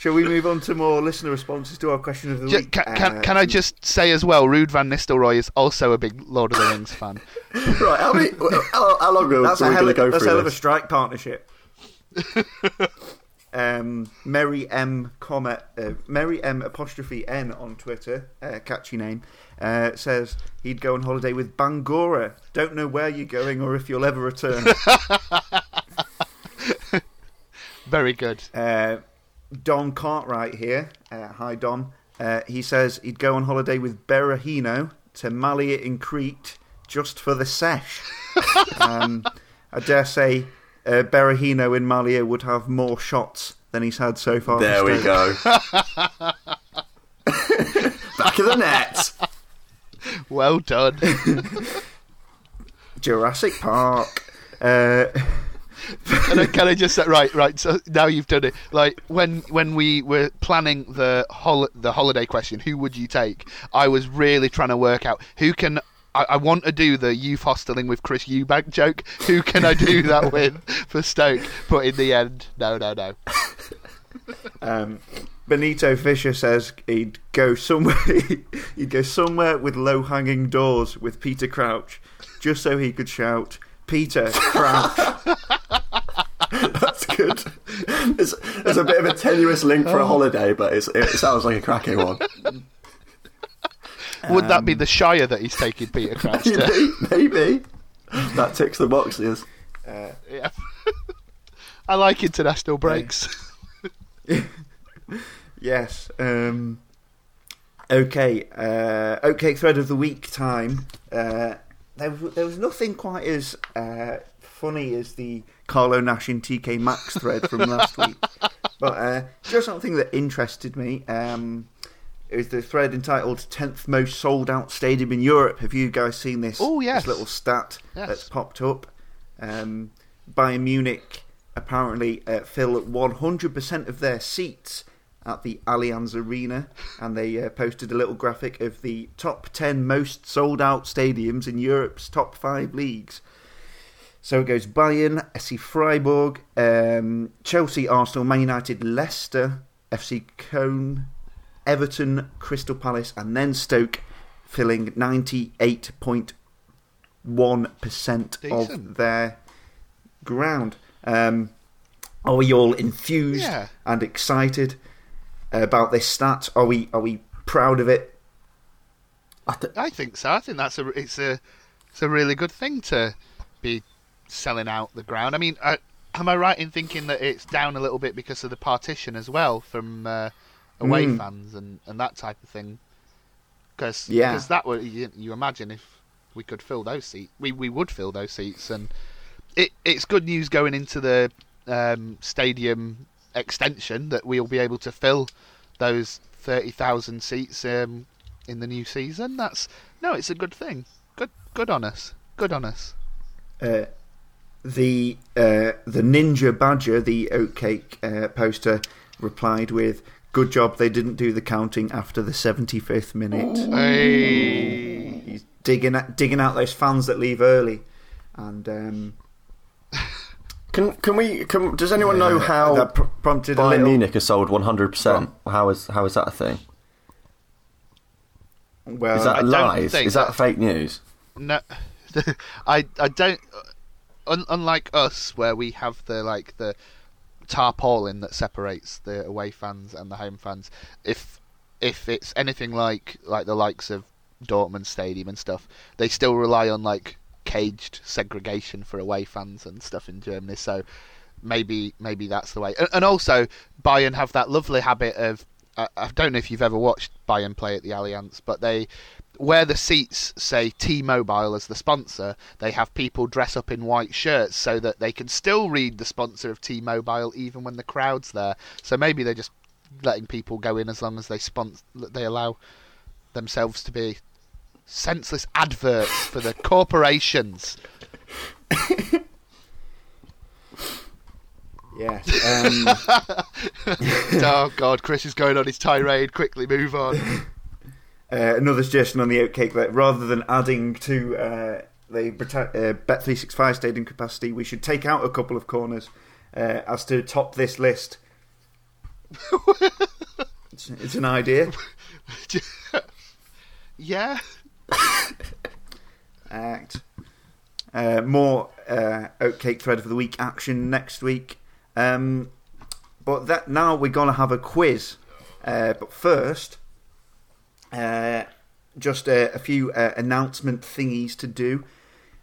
Shall 0.04 0.12
we 0.12 0.26
move 0.26 0.46
on 0.46 0.60
to 0.60 0.76
more 0.76 1.02
listener 1.02 1.32
responses 1.32 1.78
to 1.78 1.90
our 1.92 1.98
question 1.98 2.30
of 2.34 2.42
the 2.42 2.50
Ju- 2.50 2.58
week? 2.58 2.72
can, 2.72 2.84
can, 2.94 3.18
Uh, 3.20 3.22
can 3.22 3.38
I 3.38 3.46
just 3.46 3.86
say 3.86 4.12
as 4.12 4.26
well, 4.26 4.44
Ruud 4.48 4.70
Van 4.70 4.90
Nistelrooy 4.90 5.38
is 5.38 5.50
also 5.56 5.94
a 5.94 5.98
big 5.98 6.22
Lord 6.28 6.52
of 6.52 6.58
the 6.58 6.66
Rings 6.66 6.92
fan. 6.92 7.22
Right, 7.54 7.98
how, 8.02 8.12
many, 8.12 8.32
how, 8.74 8.98
how 9.00 9.14
long 9.14 9.32
are 9.32 9.42
That's 9.44 9.62
we 9.62 9.68
a 9.68 9.72
hell, 9.72 9.84
going 9.84 9.86
to 9.86 9.92
of, 9.92 9.96
go 9.96 10.12
that's 10.12 10.16
a 10.16 10.20
through 10.26 10.28
hell 10.28 10.40
of 10.42 10.46
a 10.46 10.52
strike 10.52 10.90
partnership. 10.90 11.50
um, 13.54 14.12
Mary 14.26 14.70
M. 14.70 15.14
Comma, 15.22 15.62
uh, 15.78 15.92
Mary 16.06 16.44
M. 16.44 16.62
apostrophe 16.62 17.26
N 17.26 17.54
on 17.54 17.78
Twitter, 17.78 18.30
uh, 18.42 18.60
catchy 18.66 18.98
name, 18.98 19.22
uh, 19.62 19.96
says 19.96 20.36
he'd 20.64 20.82
go 20.82 20.96
on 20.96 21.04
holiday 21.04 21.32
with 21.32 21.56
Bangora. 21.56 22.34
Don't 22.52 22.76
know 22.76 22.88
where 22.88 23.08
you're 23.08 23.26
going 23.26 23.62
or 23.62 23.74
if 23.74 23.88
you'll 23.88 24.04
ever 24.04 24.20
return. 24.20 24.66
Very 27.88 28.12
good. 28.12 28.44
uh, 28.54 28.98
Don 29.62 29.92
Cartwright 29.92 30.56
here. 30.56 30.90
Uh, 31.12 31.28
hi, 31.28 31.56
Don. 31.56 31.92
Uh, 32.20 32.42
he 32.48 32.62
says 32.62 33.00
he'd 33.04 33.20
go 33.20 33.36
on 33.36 33.44
holiday 33.44 33.78
with 33.78 34.06
Berahino 34.08 34.92
to 35.16 35.30
Malia 35.30 35.78
in 35.78 35.98
Crete 35.98 36.58
just 36.88 37.20
for 37.20 37.36
the 37.36 37.46
sesh. 37.46 38.02
um, 38.80 39.24
I 39.72 39.80
dare 39.80 40.06
say 40.06 40.46
uh, 40.86 41.04
Berahino 41.04 41.76
in 41.76 41.86
Malia 41.86 42.26
would 42.26 42.44
have 42.44 42.68
more 42.70 43.00
shots 43.00 43.56
than 43.72 43.84
he's 43.84 43.98
had 43.98 44.18
so 44.18 44.40
far. 44.40 44.60
There 44.60 44.84
we 44.84 45.02
go. 45.02 45.34
Back 48.18 48.40
of 48.40 48.46
the 48.46 48.56
net. 48.56 49.12
Well 50.30 50.60
done. 50.60 50.98
Jurassic 53.00 53.54
Park. 53.60 54.32
Uh, 54.62 55.08
can, 56.06 56.40
I, 56.40 56.46
can 56.46 56.68
I 56.68 56.76
just 56.76 56.96
say 56.96 57.06
right, 57.06 57.34
right? 57.34 57.60
So 57.60 57.80
now 57.88 58.06
you've 58.06 58.28
done 58.28 58.44
it. 58.44 58.54
Like 58.72 59.02
when 59.08 59.40
when 59.50 59.76
we 59.76 60.02
were 60.02 60.30
planning 60.42 60.86
the 60.92 61.26
hol- 61.30 61.70
the 61.76 61.92
holiday 61.92 62.26
question, 62.26 62.60
who 62.60 62.78
would 62.78 62.96
you 62.96 63.08
take? 63.08 63.48
I 63.74 63.88
was 63.88 64.08
really 64.08 64.50
trying 64.50 64.70
to 64.70 64.78
work 64.78 65.06
out 65.06 65.22
who 65.38 65.54
can. 65.54 65.80
I, 66.16 66.26
I 66.30 66.38
want 66.38 66.64
to 66.66 66.72
do 66.72 66.96
the 66.96 67.16
youth 67.16 67.42
hosteling 67.42 67.88
with 67.88 68.04
Chris 68.04 68.26
Eubank 68.26 68.70
joke. 68.70 69.04
Who 69.28 69.42
can 69.42 69.66
I 69.66 69.74
do 69.74 70.02
that 70.04 70.32
with 70.32 70.64
for 70.88 71.02
Stoke? 71.02 71.42
But 71.70 71.86
in 71.86 71.96
the 71.96 72.14
end, 72.14 72.48
no, 72.58 72.78
no, 72.78 72.94
no. 72.94 73.16
Um, 74.62 75.00
Benito 75.48 75.96
Fisher 75.96 76.34
says 76.34 76.74
he'd 76.88 77.20
go 77.32 77.56
somewhere. 77.56 77.96
he'd 78.76 78.90
go 78.90 79.02
somewhere 79.02 79.58
with 79.58 79.76
low-hanging 79.76 80.50
doors 80.50 80.98
with 80.98 81.20
Peter 81.20 81.48
Crouch, 81.48 82.02
just 82.40 82.64
so 82.64 82.78
he 82.78 82.94
could 82.94 83.10
shout, 83.10 83.58
"Peter 83.88 84.30
Crouch." 84.32 84.98
That's 86.80 87.06
good. 87.08 87.44
It's, 88.20 88.36
there's 88.62 88.78
a 88.78 88.84
bit 88.84 89.00
of 89.00 89.06
a 89.06 89.14
tenuous 89.14 89.64
link 89.64 89.88
for 89.88 90.00
a 90.00 90.06
holiday, 90.06 90.54
but 90.54 90.74
it's, 90.74 90.88
it 90.90 91.10
sounds 91.10 91.46
like 91.46 91.58
a 91.58 91.62
cracking 91.62 91.98
one. 91.98 92.20
Would 94.30 94.48
that 94.50 94.64
be 94.64 94.76
the 94.76 94.86
Shire 94.86 95.26
that 95.26 95.42
he's 95.42 95.56
taking 95.56 95.88
Peter 95.88 96.16
Crouch 96.16 96.44
to? 96.44 96.94
maybe, 97.10 97.28
maybe. 97.30 97.66
That 98.36 98.54
ticks 98.54 98.78
the 98.78 98.88
boxes. 98.88 99.46
yeah. 99.88 100.50
I 101.90 101.96
like 101.96 102.24
international 102.24 102.78
breaks. 102.78 103.52
yes. 105.60 106.12
Um, 106.20 106.80
okay. 107.90 108.48
Uh, 108.56 109.28
okay. 109.28 109.56
Thread 109.56 109.78
of 109.80 109.88
the 109.88 109.96
week 109.96 110.32
time. 110.32 110.86
Uh, 111.12 111.56
there, 111.98 112.12
there 112.12 112.46
was 112.46 112.58
nothing 112.58 112.94
quite 112.96 113.26
as 113.26 113.58
uh, 113.76 114.18
funny 114.64 114.96
as 114.96 115.16
the 115.16 115.44
Carlo 115.68 116.00
Nash 116.00 116.30
and 116.30 116.42
TK 116.42 116.80
Maxx 116.80 117.18
thread 117.18 117.50
from 117.50 117.60
last 117.70 117.98
week, 117.98 118.16
but 118.80 118.94
uh, 118.98 119.24
just 119.44 119.66
something 119.66 119.96
that 119.96 120.16
interested 120.16 120.78
me. 120.78 121.04
Um, 121.10 121.68
it 122.30 122.38
was 122.38 122.48
the 122.48 122.62
thread 122.62 122.94
entitled 122.94 123.40
10th 123.50 123.90
most 123.90 124.18
sold 124.18 124.50
out 124.50 124.72
stadium 124.72 125.12
in 125.12 125.20
Europe. 125.20 125.60
Have 125.60 125.74
you 125.74 125.92
guys 125.92 126.16
seen 126.18 126.40
this? 126.40 126.60
Oh, 126.62 126.80
yes. 126.80 127.04
This 127.04 127.08
little 127.10 127.26
stat 127.26 127.78
Yes. 127.94 128.08
that's 128.08 128.30
popped 128.30 128.62
up. 128.62 128.88
Um, 129.38 129.92
Bayern 130.34 130.62
Munich 130.62 131.24
apparently 131.58 132.24
uh, 132.26 132.40
fill 132.40 132.82
100% 132.82 133.88
of 133.90 134.00
their 134.00 134.22
seats 134.22 134.86
at 135.26 135.44
the 135.44 135.60
Allianz 135.68 136.16
Arena, 136.16 136.70
and 137.02 137.18
they 137.18 137.38
uh, 137.44 137.50
posted 137.50 137.92
a 137.92 137.96
little 137.96 138.14
graphic 138.16 138.62
of 138.62 138.82
the 138.82 139.10
top 139.18 139.50
10 139.50 139.86
most 139.86 140.26
sold 140.26 140.62
out 140.62 140.86
stadiums 140.86 141.50
in 141.50 141.58
Europe's 141.58 142.08
top 142.08 142.34
five 142.34 142.74
leagues. 142.74 143.20
So 144.26 144.40
it 144.40 144.46
goes 144.46 144.66
Bayern, 144.66 145.22
SC 145.38 145.60
Freiburg, 145.60 146.40
um, 146.56 147.32
Chelsea, 147.44 147.90
Arsenal, 147.90 148.24
Man 148.24 148.40
United, 148.40 148.82
Leicester, 148.82 149.62
FC 149.92 150.24
Cologne, 150.38 151.08
Everton, 151.68 152.32
Crystal 152.40 152.74
Palace, 152.74 153.12
and 153.18 153.36
then 153.36 153.54
Stoke, 153.54 154.00
filling 154.46 154.92
98.1% 154.94 156.34
Decent. 157.82 158.38
of 158.52 158.96
their 158.96 159.38
ground. 160.24 160.78
Um, 161.04 161.50
are 162.24 162.36
we 162.38 162.54
all 162.54 162.74
enthused 162.74 163.42
Yeah. 163.42 163.68
and 163.86 164.02
excited 164.02 164.76
about 165.52 165.92
this 165.92 166.08
stat? 166.08 166.48
Are 166.56 166.66
we 166.66 166.88
are 166.94 167.02
we 167.02 167.22
proud 167.46 167.82
of 167.82 167.90
it? 167.90 168.18
I 169.46 169.54
th- 169.56 169.74
I 169.76 169.90
think 169.90 170.16
so. 170.16 170.32
I 170.32 170.40
think 170.40 170.58
that's 170.58 170.80
a 170.80 170.88
it's 170.98 171.20
a 171.20 171.42
it's 171.90 172.02
a 172.02 172.08
really 172.08 172.36
good 172.36 172.52
thing 172.54 172.80
to 172.84 173.14
be 173.62 173.84
selling 174.34 174.68
out 174.68 174.94
the 174.96 175.04
ground. 175.04 175.36
I 175.36 175.38
mean, 175.38 175.58
I, 175.64 175.78
am 176.16 176.28
I 176.28 176.36
right 176.36 176.58
in 176.58 176.72
thinking 176.72 177.08
that 177.08 177.22
it's 177.22 177.46
down 177.46 177.76
a 177.76 177.80
little 177.80 178.00
bit 178.00 178.16
because 178.16 178.44
of 178.44 178.50
the 178.50 178.56
partition 178.58 179.16
as 179.16 179.30
well 179.30 179.62
from 179.62 180.06
uh, 180.08 180.30
away 180.80 181.06
Mm. 181.06 181.18
fans 181.18 181.54
and, 181.54 181.80
and 181.86 182.00
that 182.00 182.16
type 182.16 182.38
of 182.44 182.50
thing? 182.50 182.80
Because 183.76 184.10
Yeah. 184.10 184.34
Cause 184.34 184.48
that 184.48 184.66
would 184.66 184.84
you, 184.84 185.12
you 185.16 185.34
imagine 185.34 185.72
if 185.72 186.00
we 186.36 186.44
could 186.44 186.62
fill 186.62 186.84
those 186.84 187.06
seats, 187.06 187.32
we 187.40 187.52
we 187.52 187.70
would 187.70 187.92
fill 187.92 188.12
those 188.12 188.32
seats, 188.32 188.70
and 188.70 188.90
it 189.56 189.72
it's 189.86 190.06
good 190.06 190.26
news 190.26 190.50
going 190.50 190.74
into 190.74 191.00
the 191.00 191.32
um, 191.68 192.18
stadium 192.22 193.06
extension 193.36 194.10
that 194.10 194.26
we'll 194.26 194.48
be 194.48 194.60
able 194.60 194.78
to 194.80 194.92
fill 194.92 195.30
those 195.80 196.20
thirty 196.40 196.72
thousand 196.72 197.24
seats 197.24 197.64
um, 197.66 198.06
in 198.48 198.60
the 198.60 198.68
new 198.68 198.84
season. 198.86 199.38
That's 199.38 199.68
no, 200.02 200.14
it's 200.14 200.30
a 200.30 200.36
good 200.36 200.54
thing. 200.54 200.86
Good, 201.16 201.30
good 201.54 201.70
on 201.70 201.84
us. 201.84 202.14
Good 202.38 202.52
on 202.52 202.66
us. 202.66 202.94
uh, 203.62 203.86
the 204.64 205.18
uh, 205.36 205.74
the 205.86 206.02
Ninja 206.02 206.58
Badger, 206.58 207.02
the 207.02 207.30
oatcake 207.32 207.98
uh, 208.04 208.28
poster, 208.30 208.82
replied 209.20 209.72
with, 209.72 210.02
"Good 210.32 210.52
job 210.52 210.78
they 210.78 210.90
didn't 210.90 211.16
do 211.16 211.34
the 211.34 211.42
counting 211.42 211.92
after 211.92 212.22
the 212.22 212.34
seventy 212.34 212.80
fifth 212.80 213.14
minute." 213.14 213.58
Hey. 213.70 215.20
He's 215.26 215.46
digging 215.64 215.96
at, 215.96 216.16
digging 216.18 216.40
out 216.40 216.56
those 216.56 216.74
fans 216.74 217.06
that 217.08 217.20
leave 217.20 217.42
early, 217.42 217.82
and 218.36 218.68
um, 218.70 219.14
can 220.72 220.94
can 220.98 221.16
we? 221.16 221.46
Can, 221.46 221.76
does 221.76 221.92
anyone 221.92 222.18
know 222.18 222.38
uh, 222.38 222.40
how 222.40 222.76
that 222.76 222.96
pr- 222.96 223.04
prompted 223.22 223.58
a 223.60 223.62
Bayern 223.62 223.70
little. 223.70 223.88
Munich 223.88 224.14
has 224.14 224.26
sold 224.26 224.50
100? 224.50 224.90
percent 224.94 225.30
How 225.46 225.70
is 225.70 225.88
how 225.88 226.06
is 226.06 226.14
that 226.14 226.28
a 226.28 226.32
thing? 226.32 226.60
Well, 228.86 229.18
Is 229.18 229.24
that 229.24 229.36
I 229.38 229.40
a 229.40 229.42
don't 229.44 229.52
lie? 229.52 229.80
Is 229.80 229.92
that 229.92 230.14
that- 230.14 230.36
fake 230.36 230.58
news? 230.58 231.00
No, 231.38 231.60
I 232.68 232.86
I 233.00 233.08
don't. 233.08 233.40
Un, 234.26 234.46
unlike 234.50 234.90
us, 234.94 235.36
where 235.38 235.56
we 235.56 235.72
have 235.72 236.04
the 236.06 236.24
like 236.24 236.56
the 236.58 236.76
tarpaulin 237.48 238.22
that 238.22 238.34
separates 238.34 239.00
the 239.00 239.26
away 239.26 239.52
fans 239.52 239.94
and 239.94 240.10
the 240.10 240.16
home 240.18 240.38
fans. 240.38 240.72
If 241.04 241.40
if 241.82 242.08
it's 242.08 242.34
anything 242.36 242.72
like 242.72 243.18
like 243.24 243.46
the 243.46 243.56
likes 243.56 243.90
of 243.90 244.06
Dortmund 244.44 244.86
Stadium 244.86 245.28
and 245.28 245.38
stuff, 245.38 245.68
they 245.98 246.08
still 246.08 246.36
rely 246.36 246.70
on 246.70 246.84
like 246.84 247.18
caged 247.46 248.00
segregation 248.04 248.84
for 248.84 249.00
away 249.00 249.26
fans 249.26 249.66
and 249.66 249.84
stuff 249.84 250.08
in 250.08 250.22
Germany. 250.22 250.56
So 250.56 250.84
maybe 251.42 251.94
maybe 252.00 252.28
that's 252.28 252.54
the 252.54 252.62
way. 252.62 252.74
And, 252.80 252.88
and 252.94 253.06
also 253.06 253.48
Bayern 253.82 254.14
have 254.14 254.32
that 254.32 254.50
lovely 254.50 254.82
habit 254.82 255.16
of 255.16 255.46
I, 255.78 255.88
I 255.98 256.10
don't 256.14 256.32
know 256.32 256.40
if 256.40 256.52
you've 256.52 256.62
ever 256.62 256.78
watched 256.78 257.12
Bayern 257.28 257.56
play 257.56 257.76
at 257.76 257.84
the 257.84 257.90
Allianz, 257.90 258.42
but 258.46 258.62
they 258.62 258.88
where 259.38 259.66
the 259.66 259.78
seats 259.78 260.34
say 260.38 260.70
T-Mobile 260.70 261.56
as 261.56 261.68
the 261.68 261.76
sponsor, 261.76 262.36
they 262.60 262.72
have 262.72 262.94
people 262.94 263.28
dress 263.28 263.58
up 263.58 263.72
in 263.72 263.86
white 263.86 264.14
shirts 264.14 264.56
so 264.56 264.80
that 264.80 265.00
they 265.00 265.12
can 265.12 265.28
still 265.28 265.70
read 265.70 265.98
the 265.98 266.06
sponsor 266.06 266.52
of 266.52 266.62
T-Mobile 266.62 267.34
even 267.36 267.64
when 267.64 267.76
the 267.76 267.84
crowd's 267.84 268.32
there. 268.32 268.56
So 268.82 268.98
maybe 268.98 269.24
they're 269.24 269.34
just 269.34 269.52
letting 270.04 270.28
people 270.28 270.58
go 270.58 270.78
in 270.78 270.90
as 270.90 271.02
long 271.02 271.18
as 271.18 271.28
they 271.28 271.38
sponsor, 271.38 271.84
they 271.94 272.26
allow 272.26 272.58
themselves 273.34 273.84
to 273.84 273.92
be 273.92 274.18
senseless 274.86 275.48
adverts 275.56 276.26
for 276.26 276.40
the 276.40 276.54
corporations. 276.54 277.78
Yes. 281.98 282.28
Um, 282.46 282.86
oh 284.44 284.72
God, 284.76 285.04
Chris 285.04 285.26
is 285.26 285.34
going 285.34 285.58
on 285.58 285.66
his 285.66 285.78
tirade. 285.78 286.34
Quickly, 286.34 286.66
move 286.66 286.96
on. 286.96 287.46
Uh, 288.34 288.56
another 288.56 288.82
suggestion 288.82 289.22
on 289.22 289.30
the 289.30 289.38
oatcake 289.38 289.74
that 289.74 289.94
rather 289.94 290.26
than 290.26 290.44
adding 290.50 290.96
to 290.96 291.38
uh, 291.38 291.82
the 292.10 292.30
uh, 292.30 292.94
Bet365 293.06 293.76
stadium 293.76 294.06
capacity, 294.06 294.52
we 294.52 294.64
should 294.64 294.82
take 294.82 295.06
out 295.06 295.24
a 295.24 295.30
couple 295.30 295.56
of 295.56 295.68
corners 295.68 296.10
uh, 296.58 296.82
as 296.88 297.06
to 297.06 297.22
top 297.22 297.54
this 297.54 297.78
list. 297.78 298.18
it's, 300.72 300.90
it's 300.90 301.14
an 301.14 301.26
idea. 301.26 301.72
yeah. 303.98 304.40
Act. 306.50 307.02
Uh, 307.94 308.22
more 308.22 308.72
uh, 308.90 309.28
oatcake 309.40 309.80
thread 309.80 310.02
for 310.02 310.10
the 310.10 310.16
week 310.16 310.36
action 310.40 310.90
next 310.90 311.22
week. 311.22 311.60
Um, 311.96 312.50
but 313.24 313.46
that 313.46 313.68
now 313.68 313.96
we're 313.96 314.12
going 314.12 314.28
to 314.28 314.34
have 314.34 314.52
a 314.52 314.58
quiz. 314.58 315.18
Uh, 315.64 315.94
but 315.94 316.12
first, 316.12 316.80
uh, 317.94 318.44
just 318.98 319.28
a, 319.28 319.54
a 319.54 319.60
few 319.60 319.92
uh, 319.92 320.14
announcement 320.18 320.82
thingies 320.82 321.36
to 321.38 321.48
do. 321.48 321.84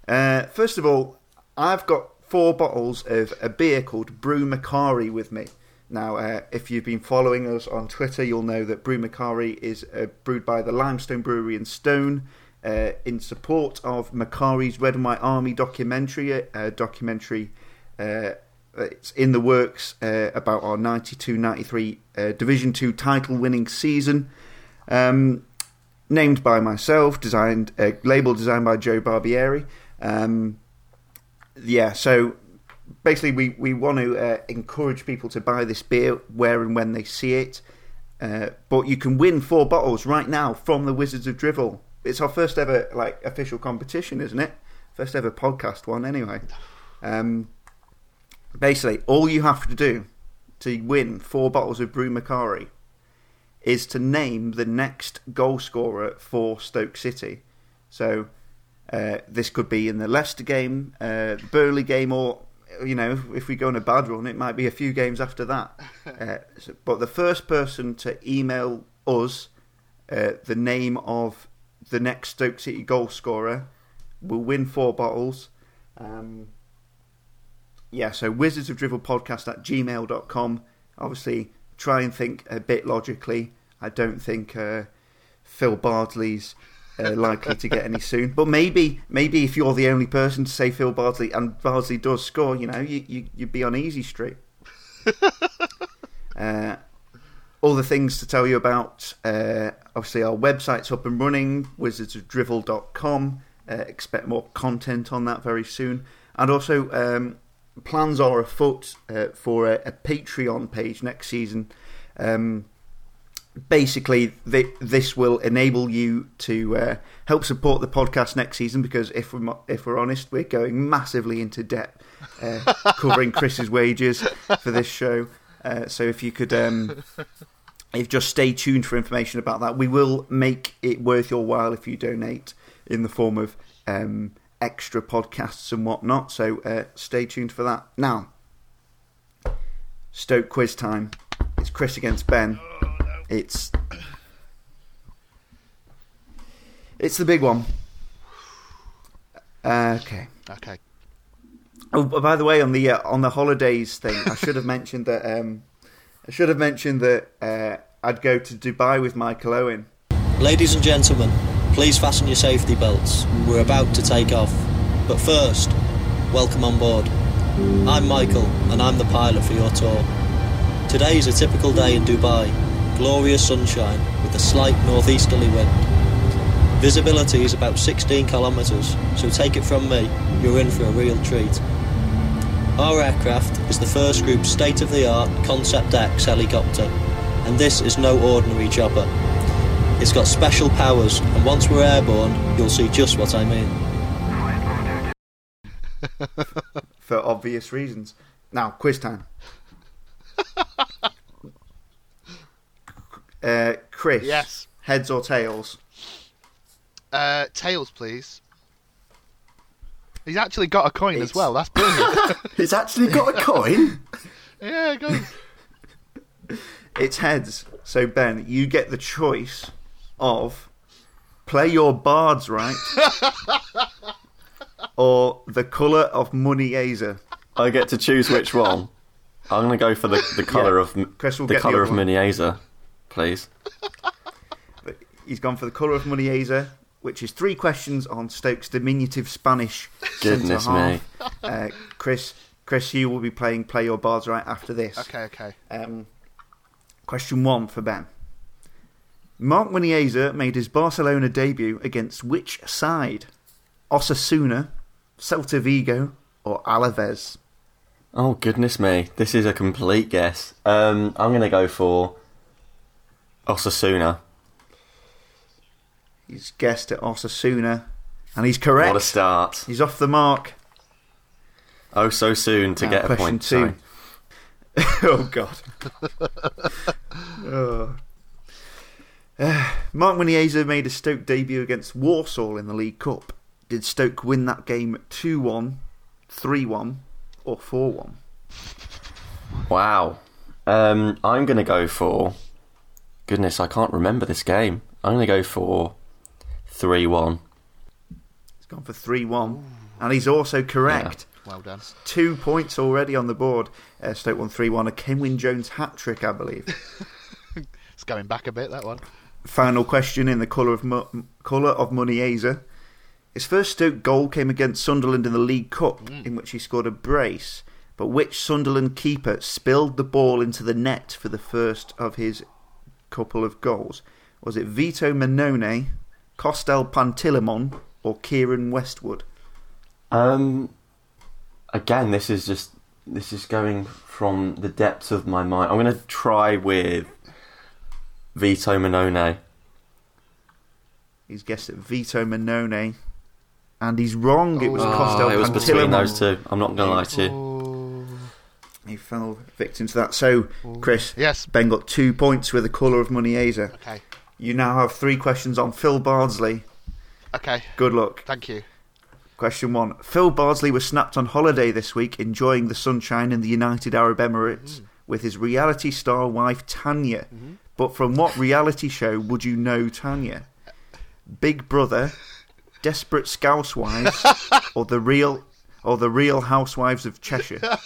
Uh, 0.08 0.44
first 0.44 0.78
of 0.78 0.86
all, 0.86 1.18
I've 1.56 1.86
got 1.86 2.10
four 2.22 2.54
bottles 2.54 3.04
of 3.06 3.34
a 3.42 3.48
beer 3.48 3.82
called 3.82 4.20
Brew 4.20 4.48
Macari 4.48 5.10
with 5.10 5.30
me. 5.32 5.46
Now, 5.88 6.16
uh, 6.16 6.42
if 6.52 6.70
you've 6.70 6.84
been 6.84 7.00
following 7.00 7.46
us 7.46 7.66
on 7.66 7.88
Twitter, 7.88 8.22
you'll 8.22 8.42
know 8.42 8.64
that 8.64 8.84
Brew 8.84 8.98
Macari 8.98 9.58
is 9.58 9.84
uh, 9.92 10.06
brewed 10.24 10.46
by 10.46 10.62
the 10.62 10.72
Limestone 10.72 11.20
Brewery 11.20 11.56
in 11.56 11.64
Stone 11.64 12.28
uh, 12.64 12.92
in 13.04 13.18
support 13.18 13.80
of 13.82 14.12
Macari's 14.12 14.80
Red 14.80 14.94
and 14.94 15.04
White 15.04 15.20
Army 15.20 15.52
documentary. 15.52 16.30
A 16.54 16.70
documentary 16.70 17.50
uh, 17.98 18.30
it's 18.76 19.10
in 19.12 19.32
the 19.32 19.40
works 19.40 19.96
uh, 20.00 20.30
about 20.34 20.62
our 20.62 20.76
92-93 20.76 21.98
uh, 22.16 22.32
Division 22.32 22.72
Two 22.72 22.92
title-winning 22.92 23.66
season. 23.66 24.30
Um, 24.88 25.44
named 26.10 26.42
by 26.42 26.60
myself, 26.60 27.20
designed, 27.20 27.72
uh, 27.78 27.92
label 28.02 28.34
designed 28.34 28.64
by 28.64 28.76
Joe 28.76 29.00
Barbieri. 29.00 29.66
Um, 30.02 30.58
yeah, 31.62 31.92
so 31.92 32.36
basically, 33.04 33.32
we, 33.32 33.50
we 33.50 33.72
want 33.72 33.98
to 33.98 34.18
uh, 34.18 34.38
encourage 34.48 35.06
people 35.06 35.28
to 35.30 35.40
buy 35.40 35.64
this 35.64 35.82
beer 35.82 36.16
where 36.34 36.62
and 36.62 36.74
when 36.74 36.92
they 36.92 37.04
see 37.04 37.34
it. 37.34 37.62
Uh, 38.20 38.50
but 38.68 38.86
you 38.86 38.96
can 38.96 39.16
win 39.16 39.40
four 39.40 39.66
bottles 39.66 40.04
right 40.04 40.28
now 40.28 40.52
from 40.52 40.84
the 40.84 40.92
Wizards 40.92 41.26
of 41.26 41.36
Drivel. 41.36 41.80
It's 42.04 42.20
our 42.20 42.28
first 42.28 42.58
ever 42.58 42.88
like 42.94 43.24
official 43.24 43.58
competition, 43.58 44.20
isn't 44.20 44.38
it? 44.38 44.52
First 44.94 45.14
ever 45.14 45.30
podcast 45.30 45.86
one, 45.86 46.04
anyway. 46.04 46.40
Um, 47.02 47.48
basically, 48.58 48.98
all 49.06 49.28
you 49.28 49.42
have 49.42 49.66
to 49.68 49.74
do 49.74 50.06
to 50.60 50.80
win 50.82 51.18
four 51.18 51.50
bottles 51.50 51.80
of 51.80 51.92
Brew 51.92 52.10
Macari 52.10 52.68
is 53.62 53.86
to 53.86 53.98
name 53.98 54.52
the 54.52 54.64
next 54.64 55.20
goal 55.32 55.58
scorer 55.58 56.14
for 56.18 56.60
Stoke 56.60 56.96
City. 56.96 57.42
So 57.90 58.28
uh, 58.92 59.18
this 59.28 59.50
could 59.50 59.68
be 59.68 59.88
in 59.88 59.98
the 59.98 60.08
Leicester 60.08 60.42
game, 60.42 60.94
uh, 61.00 61.36
Burnley 61.50 61.82
game, 61.82 62.12
or 62.12 62.40
you 62.84 62.94
know, 62.94 63.20
if 63.34 63.48
we 63.48 63.56
go 63.56 63.68
on 63.68 63.76
a 63.76 63.80
bad 63.80 64.08
run, 64.08 64.26
it 64.26 64.36
might 64.36 64.56
be 64.56 64.66
a 64.66 64.70
few 64.70 64.92
games 64.92 65.20
after 65.20 65.44
that. 65.44 65.78
Uh, 66.20 66.38
so, 66.58 66.74
but 66.84 66.98
the 66.98 67.06
first 67.06 67.46
person 67.46 67.94
to 67.94 68.18
email 68.28 68.84
us 69.06 69.48
uh, 70.10 70.32
the 70.44 70.56
name 70.56 70.96
of 70.98 71.48
the 71.88 72.00
next 72.00 72.30
Stoke 72.30 72.58
City 72.58 72.82
goal 72.82 73.08
scorer 73.08 73.68
will 74.20 74.42
win 74.42 74.66
four 74.66 74.92
bottles. 74.92 75.50
Um, 75.96 76.48
yeah, 77.90 78.10
so 78.10 78.30
Wizards 78.30 78.70
of 78.70 78.76
Drivel 78.76 79.00
podcast 79.00 79.46
at 79.48 79.62
gmail.com. 79.62 80.62
Obviously, 80.98 81.52
try 81.80 82.02
and 82.02 82.14
think 82.14 82.44
a 82.50 82.60
bit 82.60 82.86
logically. 82.86 83.52
I 83.80 83.88
don't 83.88 84.20
think 84.20 84.54
uh, 84.54 84.84
Phil 85.42 85.76
Bardsley's 85.76 86.54
uh, 86.98 87.12
likely 87.12 87.56
to 87.56 87.68
get 87.68 87.84
any 87.84 87.98
soon, 88.12 88.32
but 88.32 88.46
maybe 88.46 89.00
maybe 89.08 89.42
if 89.44 89.56
you're 89.56 89.74
the 89.74 89.88
only 89.88 90.06
person 90.06 90.44
to 90.44 90.50
say 90.50 90.70
Phil 90.70 90.92
Bardsley 90.92 91.32
and 91.32 91.60
Bardsley 91.60 91.96
does 91.96 92.24
score, 92.24 92.54
you 92.54 92.66
know, 92.66 92.80
you, 92.80 93.04
you 93.08 93.26
you'd 93.34 93.52
be 93.52 93.64
on 93.64 93.74
easy 93.74 94.02
street. 94.02 94.36
uh, 96.36 96.76
all 97.62 97.74
the 97.74 97.82
things 97.82 98.18
to 98.18 98.26
tell 98.26 98.46
you 98.46 98.56
about. 98.56 99.14
Uh, 99.24 99.70
obviously, 99.96 100.22
our 100.22 100.36
website's 100.36 100.92
up 100.92 101.06
and 101.06 101.18
running, 101.18 101.66
wizardsofdrivel.com. 101.78 103.42
Uh, 103.70 103.74
expect 103.74 104.26
more 104.26 104.46
content 104.54 105.12
on 105.12 105.24
that 105.24 105.42
very 105.42 105.64
soon. 105.64 106.04
And 106.36 106.50
also, 106.50 106.90
um, 106.90 107.38
plans 107.84 108.20
are 108.20 108.40
afoot 108.40 108.94
uh, 109.08 109.28
for 109.28 109.66
a, 109.66 109.80
a, 109.86 109.92
Patreon 109.92 110.70
page 110.70 111.02
next 111.02 111.28
season. 111.28 111.70
Um, 112.16 112.66
basically, 113.68 114.32
th- 114.50 114.74
this 114.80 115.16
will 115.16 115.38
enable 115.38 115.90
you 115.90 116.28
to 116.38 116.76
uh, 116.76 116.96
help 117.26 117.44
support 117.44 117.80
the 117.80 117.88
podcast 117.88 118.36
next 118.36 118.56
season 118.56 118.82
because 118.82 119.10
if 119.12 119.32
we're, 119.32 119.54
if 119.68 119.86
we're 119.86 119.98
honest, 119.98 120.30
we're 120.30 120.44
going 120.44 120.88
massively 120.88 121.40
into 121.40 121.62
debt 121.62 122.00
uh, 122.42 122.60
covering 122.96 123.32
Chris's 123.32 123.70
wages 123.70 124.22
for 124.60 124.70
this 124.70 124.86
show. 124.86 125.26
Uh, 125.64 125.86
so 125.86 126.04
if 126.04 126.22
you 126.22 126.32
could, 126.32 126.52
um, 126.52 127.02
if 127.92 128.08
just 128.08 128.28
stay 128.28 128.52
tuned 128.52 128.86
for 128.86 128.96
information 128.96 129.38
about 129.38 129.60
that, 129.60 129.76
we 129.76 129.88
will 129.88 130.26
make 130.30 130.74
it 130.82 131.02
worth 131.02 131.30
your 131.30 131.44
while 131.44 131.72
if 131.72 131.86
you 131.86 131.96
donate 131.96 132.54
in 132.86 133.02
the 133.02 133.08
form 133.08 133.36
of 133.36 133.56
um, 133.86 134.32
extra 134.60 135.00
podcasts 135.02 135.72
and 135.72 135.84
whatnot. 135.84 136.30
So 136.32 136.60
uh, 136.62 136.84
stay 136.94 137.26
tuned 137.26 137.52
for 137.52 137.62
that. 137.62 137.86
Now, 137.96 138.28
Stoke 140.12 140.48
quiz 140.48 140.74
time. 140.74 141.10
It's 141.58 141.70
Chris 141.70 141.96
against 141.96 142.26
Ben. 142.26 142.58
It's 143.28 143.70
it's 146.98 147.16
the 147.16 147.24
big 147.24 147.42
one. 147.42 147.64
Uh, 149.64 149.98
okay. 150.00 150.26
Okay. 150.50 150.78
Oh, 151.92 152.02
by 152.04 152.34
the 152.34 152.44
way, 152.44 152.60
on 152.60 152.72
the 152.72 152.90
uh, 152.90 153.08
on 153.08 153.20
the 153.20 153.30
holidays 153.30 153.98
thing, 153.98 154.16
I 154.26 154.34
should 154.34 154.56
have 154.56 154.64
mentioned 154.76 155.06
that. 155.06 155.24
Um, 155.24 155.62
I 156.26 156.32
should 156.32 156.48
have 156.48 156.58
mentioned 156.58 157.00
that 157.00 157.28
uh, 157.40 157.76
I'd 158.02 158.20
go 158.20 158.38
to 158.38 158.54
Dubai 158.54 159.00
with 159.00 159.14
Michael 159.14 159.54
Owen. 159.54 159.86
Ladies 160.38 160.74
and 160.74 160.82
gentlemen, 160.82 161.30
please 161.74 161.98
fasten 161.98 162.26
your 162.26 162.36
safety 162.36 162.74
belts. 162.74 163.26
We're 163.46 163.60
about 163.60 163.94
to 163.94 164.02
take 164.02 164.32
off. 164.32 164.52
But 165.06 165.18
first, 165.18 165.70
welcome 166.32 166.64
on 166.64 166.78
board. 166.78 167.08
I'm 167.88 168.06
Michael, 168.08 168.46
and 168.70 168.82
I'm 168.82 168.98
the 168.98 169.04
pilot 169.06 169.44
for 169.44 169.52
your 169.52 169.70
tour. 169.70 170.04
Today 170.88 171.18
is 171.18 171.26
a 171.26 171.32
typical 171.32 171.72
day 171.72 171.94
in 171.94 172.04
Dubai. 172.04 172.50
Glorious 172.96 173.46
sunshine 173.46 174.00
with 174.22 174.34
a 174.34 174.38
slight 174.38 174.76
northeasterly 174.86 175.48
wind. 175.48 175.70
Visibility 176.80 177.44
is 177.44 177.54
about 177.54 177.78
16 177.78 178.26
kilometres, 178.26 178.96
so 179.16 179.30
take 179.30 179.56
it 179.56 179.64
from 179.64 179.88
me, 179.88 180.10
you're 180.42 180.58
in 180.60 180.70
for 180.70 180.84
a 180.84 180.90
real 180.90 181.22
treat. 181.22 181.60
Our 182.78 183.02
aircraft 183.02 183.58
is 183.70 183.78
the 183.78 183.86
first 183.86 184.24
group 184.24 184.46
state 184.46 184.80
of 184.80 184.90
the 184.90 185.06
art 185.06 185.30
Concept 185.44 185.94
X 185.94 186.24
helicopter, 186.24 186.84
and 187.44 187.58
this 187.58 187.80
is 187.80 187.98
no 187.98 188.18
ordinary 188.18 188.68
chopper. 188.68 189.06
It's 190.00 190.12
got 190.14 190.26
special 190.26 190.70
powers, 190.70 191.20
and 191.20 191.44
once 191.44 191.68
we're 191.68 191.84
airborne, 191.84 192.32
you'll 192.56 192.70
see 192.70 192.88
just 192.88 193.18
what 193.18 193.34
I 193.34 193.44
mean. 193.44 193.68
For 197.00 197.18
obvious 197.18 197.70
reasons. 197.70 198.14
Now, 198.50 198.70
quiz 198.70 198.98
time. 198.98 199.26
uh, 203.42 203.74
Chris. 203.90 204.24
Yes. 204.24 204.68
Heads 204.80 205.10
or 205.10 205.20
tails? 205.20 205.76
Uh, 207.12 207.44
tails, 207.52 207.90
please. 207.90 208.40
He's 210.24 210.38
actually 210.38 210.68
got 210.68 210.86
a 210.86 210.90
coin 210.90 211.16
It's- 211.16 211.28
as 211.30 211.34
well. 211.34 211.52
That's 211.52 211.68
brilliant. 211.68 212.36
He's 212.56 212.72
actually 212.72 213.08
got 213.08 213.28
a 213.28 213.42
coin. 213.42 214.00
yeah, 214.62 214.96
go. 214.96 215.20
It's 216.98 217.18
heads. 217.18 217.66
So 217.84 218.06
Ben, 218.06 218.46
you 218.48 218.66
get 218.66 218.90
the 218.90 218.96
choice 218.96 219.70
of 220.20 220.68
play 221.46 221.66
your 221.66 221.92
bards 221.92 222.48
right 222.48 222.76
or 224.96 225.42
the 225.46 225.64
colour 225.64 226.02
of 226.02 226.30
Muniesa. 226.32 227.18
I 227.56 227.70
get 227.70 227.88
to 227.88 227.98
choose 227.98 228.30
which 228.30 228.54
one. 228.54 228.88
I'm 229.50 229.66
going 229.66 229.78
to 229.78 229.84
go 229.84 229.94
for 229.94 230.08
the, 230.08 230.22
the 230.36 230.44
colour 230.44 230.76
Yeah. 230.76 230.82
of 230.82 230.96
m- 230.96 231.14
Chris 231.18 231.40
will 231.40 231.46
the 231.48 231.54
get 231.54 231.62
colour 231.62 231.82
other 231.82 231.84
of 231.84 231.90
one. 231.90 232.06
Muniesa, 232.06 232.58
please. 233.08 233.48
He's 235.26 235.40
gone 235.40 235.56
for 235.56 235.64
the 235.64 235.70
colour 235.70 235.92
of 235.92 236.02
Muniesa, 236.04 236.68
which 237.02 237.22
is 237.22 237.30
three 237.32 237.54
questions 237.54 238.06
on 238.06 238.28
Stoke's 238.28 238.68
diminutive 238.68 239.28
Spanish 239.28 239.88
Goodness 240.22 240.64
centre 240.64 241.00
half. 241.20 241.34
Uh, 241.42 241.68
Chris, 241.98 242.34
Chris, 242.66 242.92
you 242.94 243.08
will 243.08 243.20
be 243.20 243.30
playing 243.30 243.64
play 243.64 243.84
your 243.84 243.98
bards 243.98 244.26
right 244.28 244.46
after 244.46 244.72
this. 244.74 244.98
Okay, 244.98 245.22
okay. 245.24 245.52
Um, 245.70 246.06
question 247.06 247.42
one 247.44 247.66
for 247.68 247.80
Ben. 247.80 248.06
Marc 249.42 249.70
Muniesa 249.70 250.34
made 250.34 250.54
his 250.54 250.68
Barcelona 250.68 251.28
debut 251.30 251.80
against 251.82 252.22
which 252.22 252.60
side? 252.66 253.24
Osasuna, 253.90 254.68
Celta 255.18 255.58
Vigo, 255.58 256.12
or 256.44 256.62
Alaves? 256.64 257.38
Oh 258.12 258.34
goodness 258.34 258.78
me, 258.78 259.08
this 259.16 259.34
is 259.34 259.46
a 259.46 259.54
complete 259.54 260.10
guess. 260.10 260.52
Um, 260.66 261.14
I'm 261.16 261.30
going 261.30 261.40
to 261.40 261.48
go 261.48 261.68
for 261.68 262.16
Osasuna. 263.46 264.18
He's 266.28 266.52
guessed 266.58 266.92
at 266.92 267.00
Osasuna, 267.00 267.84
and 268.36 268.44
he's 268.44 268.58
correct. 268.58 268.92
What 268.92 268.96
a 268.96 269.04
start! 269.04 269.64
He's 269.66 269.80
off 269.80 269.98
the 269.98 270.06
mark. 270.06 270.52
Oh, 271.94 272.10
so 272.10 272.34
soon 272.34 272.74
to 272.76 272.84
Now, 272.84 272.90
get 272.90 273.10
a 273.10 273.16
point. 273.16 273.42
two. 273.42 273.74
Sorry. 274.76 274.86
oh 275.02 275.28
God. 275.32 275.56
oh. 277.44 277.96
Uh, 279.40 279.72
Marc 279.92 280.18
Muniesa 280.18 280.66
made 280.66 280.86
a 280.86 280.90
Stoke 280.90 281.24
debut 281.24 281.62
against 281.62 281.96
Walsall 281.96 282.58
in 282.58 282.66
the 282.66 282.74
League 282.74 282.98
Cup. 282.98 283.32
Did 283.68 283.84
Stoke 283.84 284.22
win 284.22 284.44
that 284.46 284.66
game 284.66 284.98
2 285.08 285.40
1, 285.40 285.80
3 286.28 286.66
1, 286.66 287.00
or 287.44 287.56
4 287.56 287.92
1? 287.92 288.16
Wow. 289.68 290.18
Um, 290.66 291.18
I'm 291.24 291.46
going 291.46 291.56
to 291.56 291.64
go 291.64 291.88
for. 291.88 292.34
Goodness, 293.26 293.58
I 293.58 293.66
can't 293.66 293.92
remember 293.92 294.26
this 294.26 294.42
game. 294.42 294.82
I'm 295.02 295.14
going 295.14 295.26
to 295.26 295.26
go 295.26 295.42
for 295.42 295.94
three-one. 296.66 297.38
He's 298.58 298.66
gone 298.66 298.82
for 298.82 298.92
3 298.92 299.24
1. 299.24 299.64
And 300.00 300.12
he's 300.12 300.28
also 300.28 300.62
correct. 300.62 301.26
Well 301.46 301.60
done. 301.60 301.80
Two 302.04 302.36
points 302.36 302.78
already 302.78 303.14
on 303.16 303.26
the 303.28 303.34
board. 303.34 303.68
Uh, 304.02 304.14
Stoke 304.14 304.38
won 304.38 304.48
3 304.48 304.68
1. 304.68 304.88
A 304.88 304.90
Kenwyn 304.90 305.38
Jones 305.38 305.70
hat 305.70 305.96
trick, 305.96 306.24
I 306.24 306.32
believe. 306.32 306.66
It's 308.00 308.04
going 308.06 308.26
back 308.26 308.46
a 308.46 308.52
bit, 308.52 308.70
that 308.70 308.82
one. 308.82 308.98
Final 309.44 309.84
question 309.84 310.28
in 310.28 310.38
the 310.38 310.46
colour 310.46 310.72
of 310.72 310.84
Mu- 310.84 311.24
colour 311.42 311.70
of 311.70 311.90
Muniesa. 311.90 312.62
His 313.32 313.46
first 313.46 313.72
Stoke 313.72 314.02
goal 314.02 314.28
came 314.28 314.50
against 314.50 314.84
Sunderland 314.84 315.26
in 315.26 315.32
the 315.32 315.38
League 315.38 315.70
Cup, 315.70 316.08
in 316.10 316.34
which 316.34 316.50
he 316.50 316.58
scored 316.58 316.86
a 316.86 316.90
brace. 316.90 317.62
But 317.96 318.08
which 318.08 318.40
Sunderland 318.40 318.96
keeper 318.96 319.40
spilled 319.40 319.96
the 319.96 320.04
ball 320.04 320.40
into 320.40 320.62
the 320.62 320.74
net 320.74 321.16
for 321.18 321.28
the 321.28 321.38
first 321.38 321.92
of 321.98 322.16
his 322.16 322.42
couple 323.10 323.44
of 323.44 323.60
goals? 323.60 324.02
Was 324.42 324.56
it 324.56 324.66
Vito 324.66 325.12
Mannone, 325.12 325.86
Costel 326.36 326.84
Pantilimon, 326.84 327.78
or 328.02 328.16
Keiren 328.16 328.70
Westwood? 328.70 329.22
Um, 330.10 330.70
again, 331.72 332.10
this 332.10 332.30
is 332.30 332.46
just 332.46 332.70
this 333.06 333.32
is 333.32 333.46
going 333.46 333.84
from 333.84 334.56
the 334.56 334.68
depths 334.68 335.10
of 335.10 335.26
my 335.26 335.42
mind. 335.42 335.70
I'm 335.70 335.78
going 335.78 335.94
to 335.94 336.06
try 336.06 336.56
with 336.56 337.06
Vito 338.34 338.78
Mannone. 338.78 339.38
He's 341.28 341.42
guessed 341.42 341.68
at 341.68 341.76
Vito 341.76 342.24
Mannone, 342.24 342.94
and 343.80 343.98
he's 343.98 344.14
wrong. 344.14 344.62
It 344.62 344.68
was 344.68 344.82
Oh, 344.82 344.92
Costel 344.92 345.30
it 345.30 345.36
was 345.36 345.50
between 345.50 345.90
those 345.90 346.18
two. 346.18 346.38
I'm 346.46 346.58
not 346.58 346.74
going 346.76 346.88
to 346.88 346.94
lie 346.94 347.04
to 347.04 347.22
you. 347.22 347.30
Ooh. 347.30 348.06
He 348.86 348.96
fell 348.96 349.38
victim 349.56 349.86
to 349.88 349.94
that. 349.94 350.14
So, 350.14 350.48
Chris, 350.80 351.14
Yes. 351.16 351.46
Ben 351.46 351.68
got 351.68 351.86
two 351.86 352.12
points 352.12 352.52
with 352.52 352.64
the 352.64 352.68
colour 352.68 353.00
of 353.00 353.08
Muniesa. 353.08 353.72
Okay. 353.74 354.00
You 354.38 354.54
now 354.54 354.74
have 354.78 354.92
three 354.92 355.16
questions 355.16 355.58
on 355.58 355.70
Phil 355.70 356.00
Bardsley. 356.00 356.64
Okay. 357.34 357.62
Good 357.76 357.92
luck. 357.92 358.24
Thank 358.26 358.48
you. 358.48 358.62
Question 359.36 359.72
one. 359.72 359.94
Phil 360.02 360.30
Bardsley 360.30 360.70
was 360.70 360.84
snapped 360.84 361.16
on 361.16 361.26
holiday 361.26 361.70
this 361.70 361.94
week, 361.94 362.18
enjoying 362.18 362.68
the 362.68 362.74
sunshine 362.74 363.32
in 363.32 363.40
the 363.42 363.48
United 363.48 363.94
Arab 363.94 364.18
Emirates 364.18 364.80
mm. 364.80 364.84
with 365.06 365.22
his 365.22 365.38
reality 365.38 365.90
star 365.90 366.26
wife 366.26 366.66
Tanya. 366.66 367.26
Mm-hmm. 367.32 367.52
But 367.80 367.96
from 367.96 368.14
what 368.14 368.36
reality 368.36 368.90
show 368.90 369.18
would 369.18 369.42
you 369.42 369.56
know 369.56 369.88
Tanya? 369.88 370.42
Big 371.40 371.66
Brother, 371.66 372.12
Desperate 372.82 373.26
Scousewives, 373.26 374.22
or 374.74 374.84
the 374.84 375.00
real, 375.00 375.42
or 375.82 375.96
the 375.96 376.10
Real 376.10 376.42
Housewives 376.42 377.06
of 377.06 377.22
Cheshire? 377.22 377.58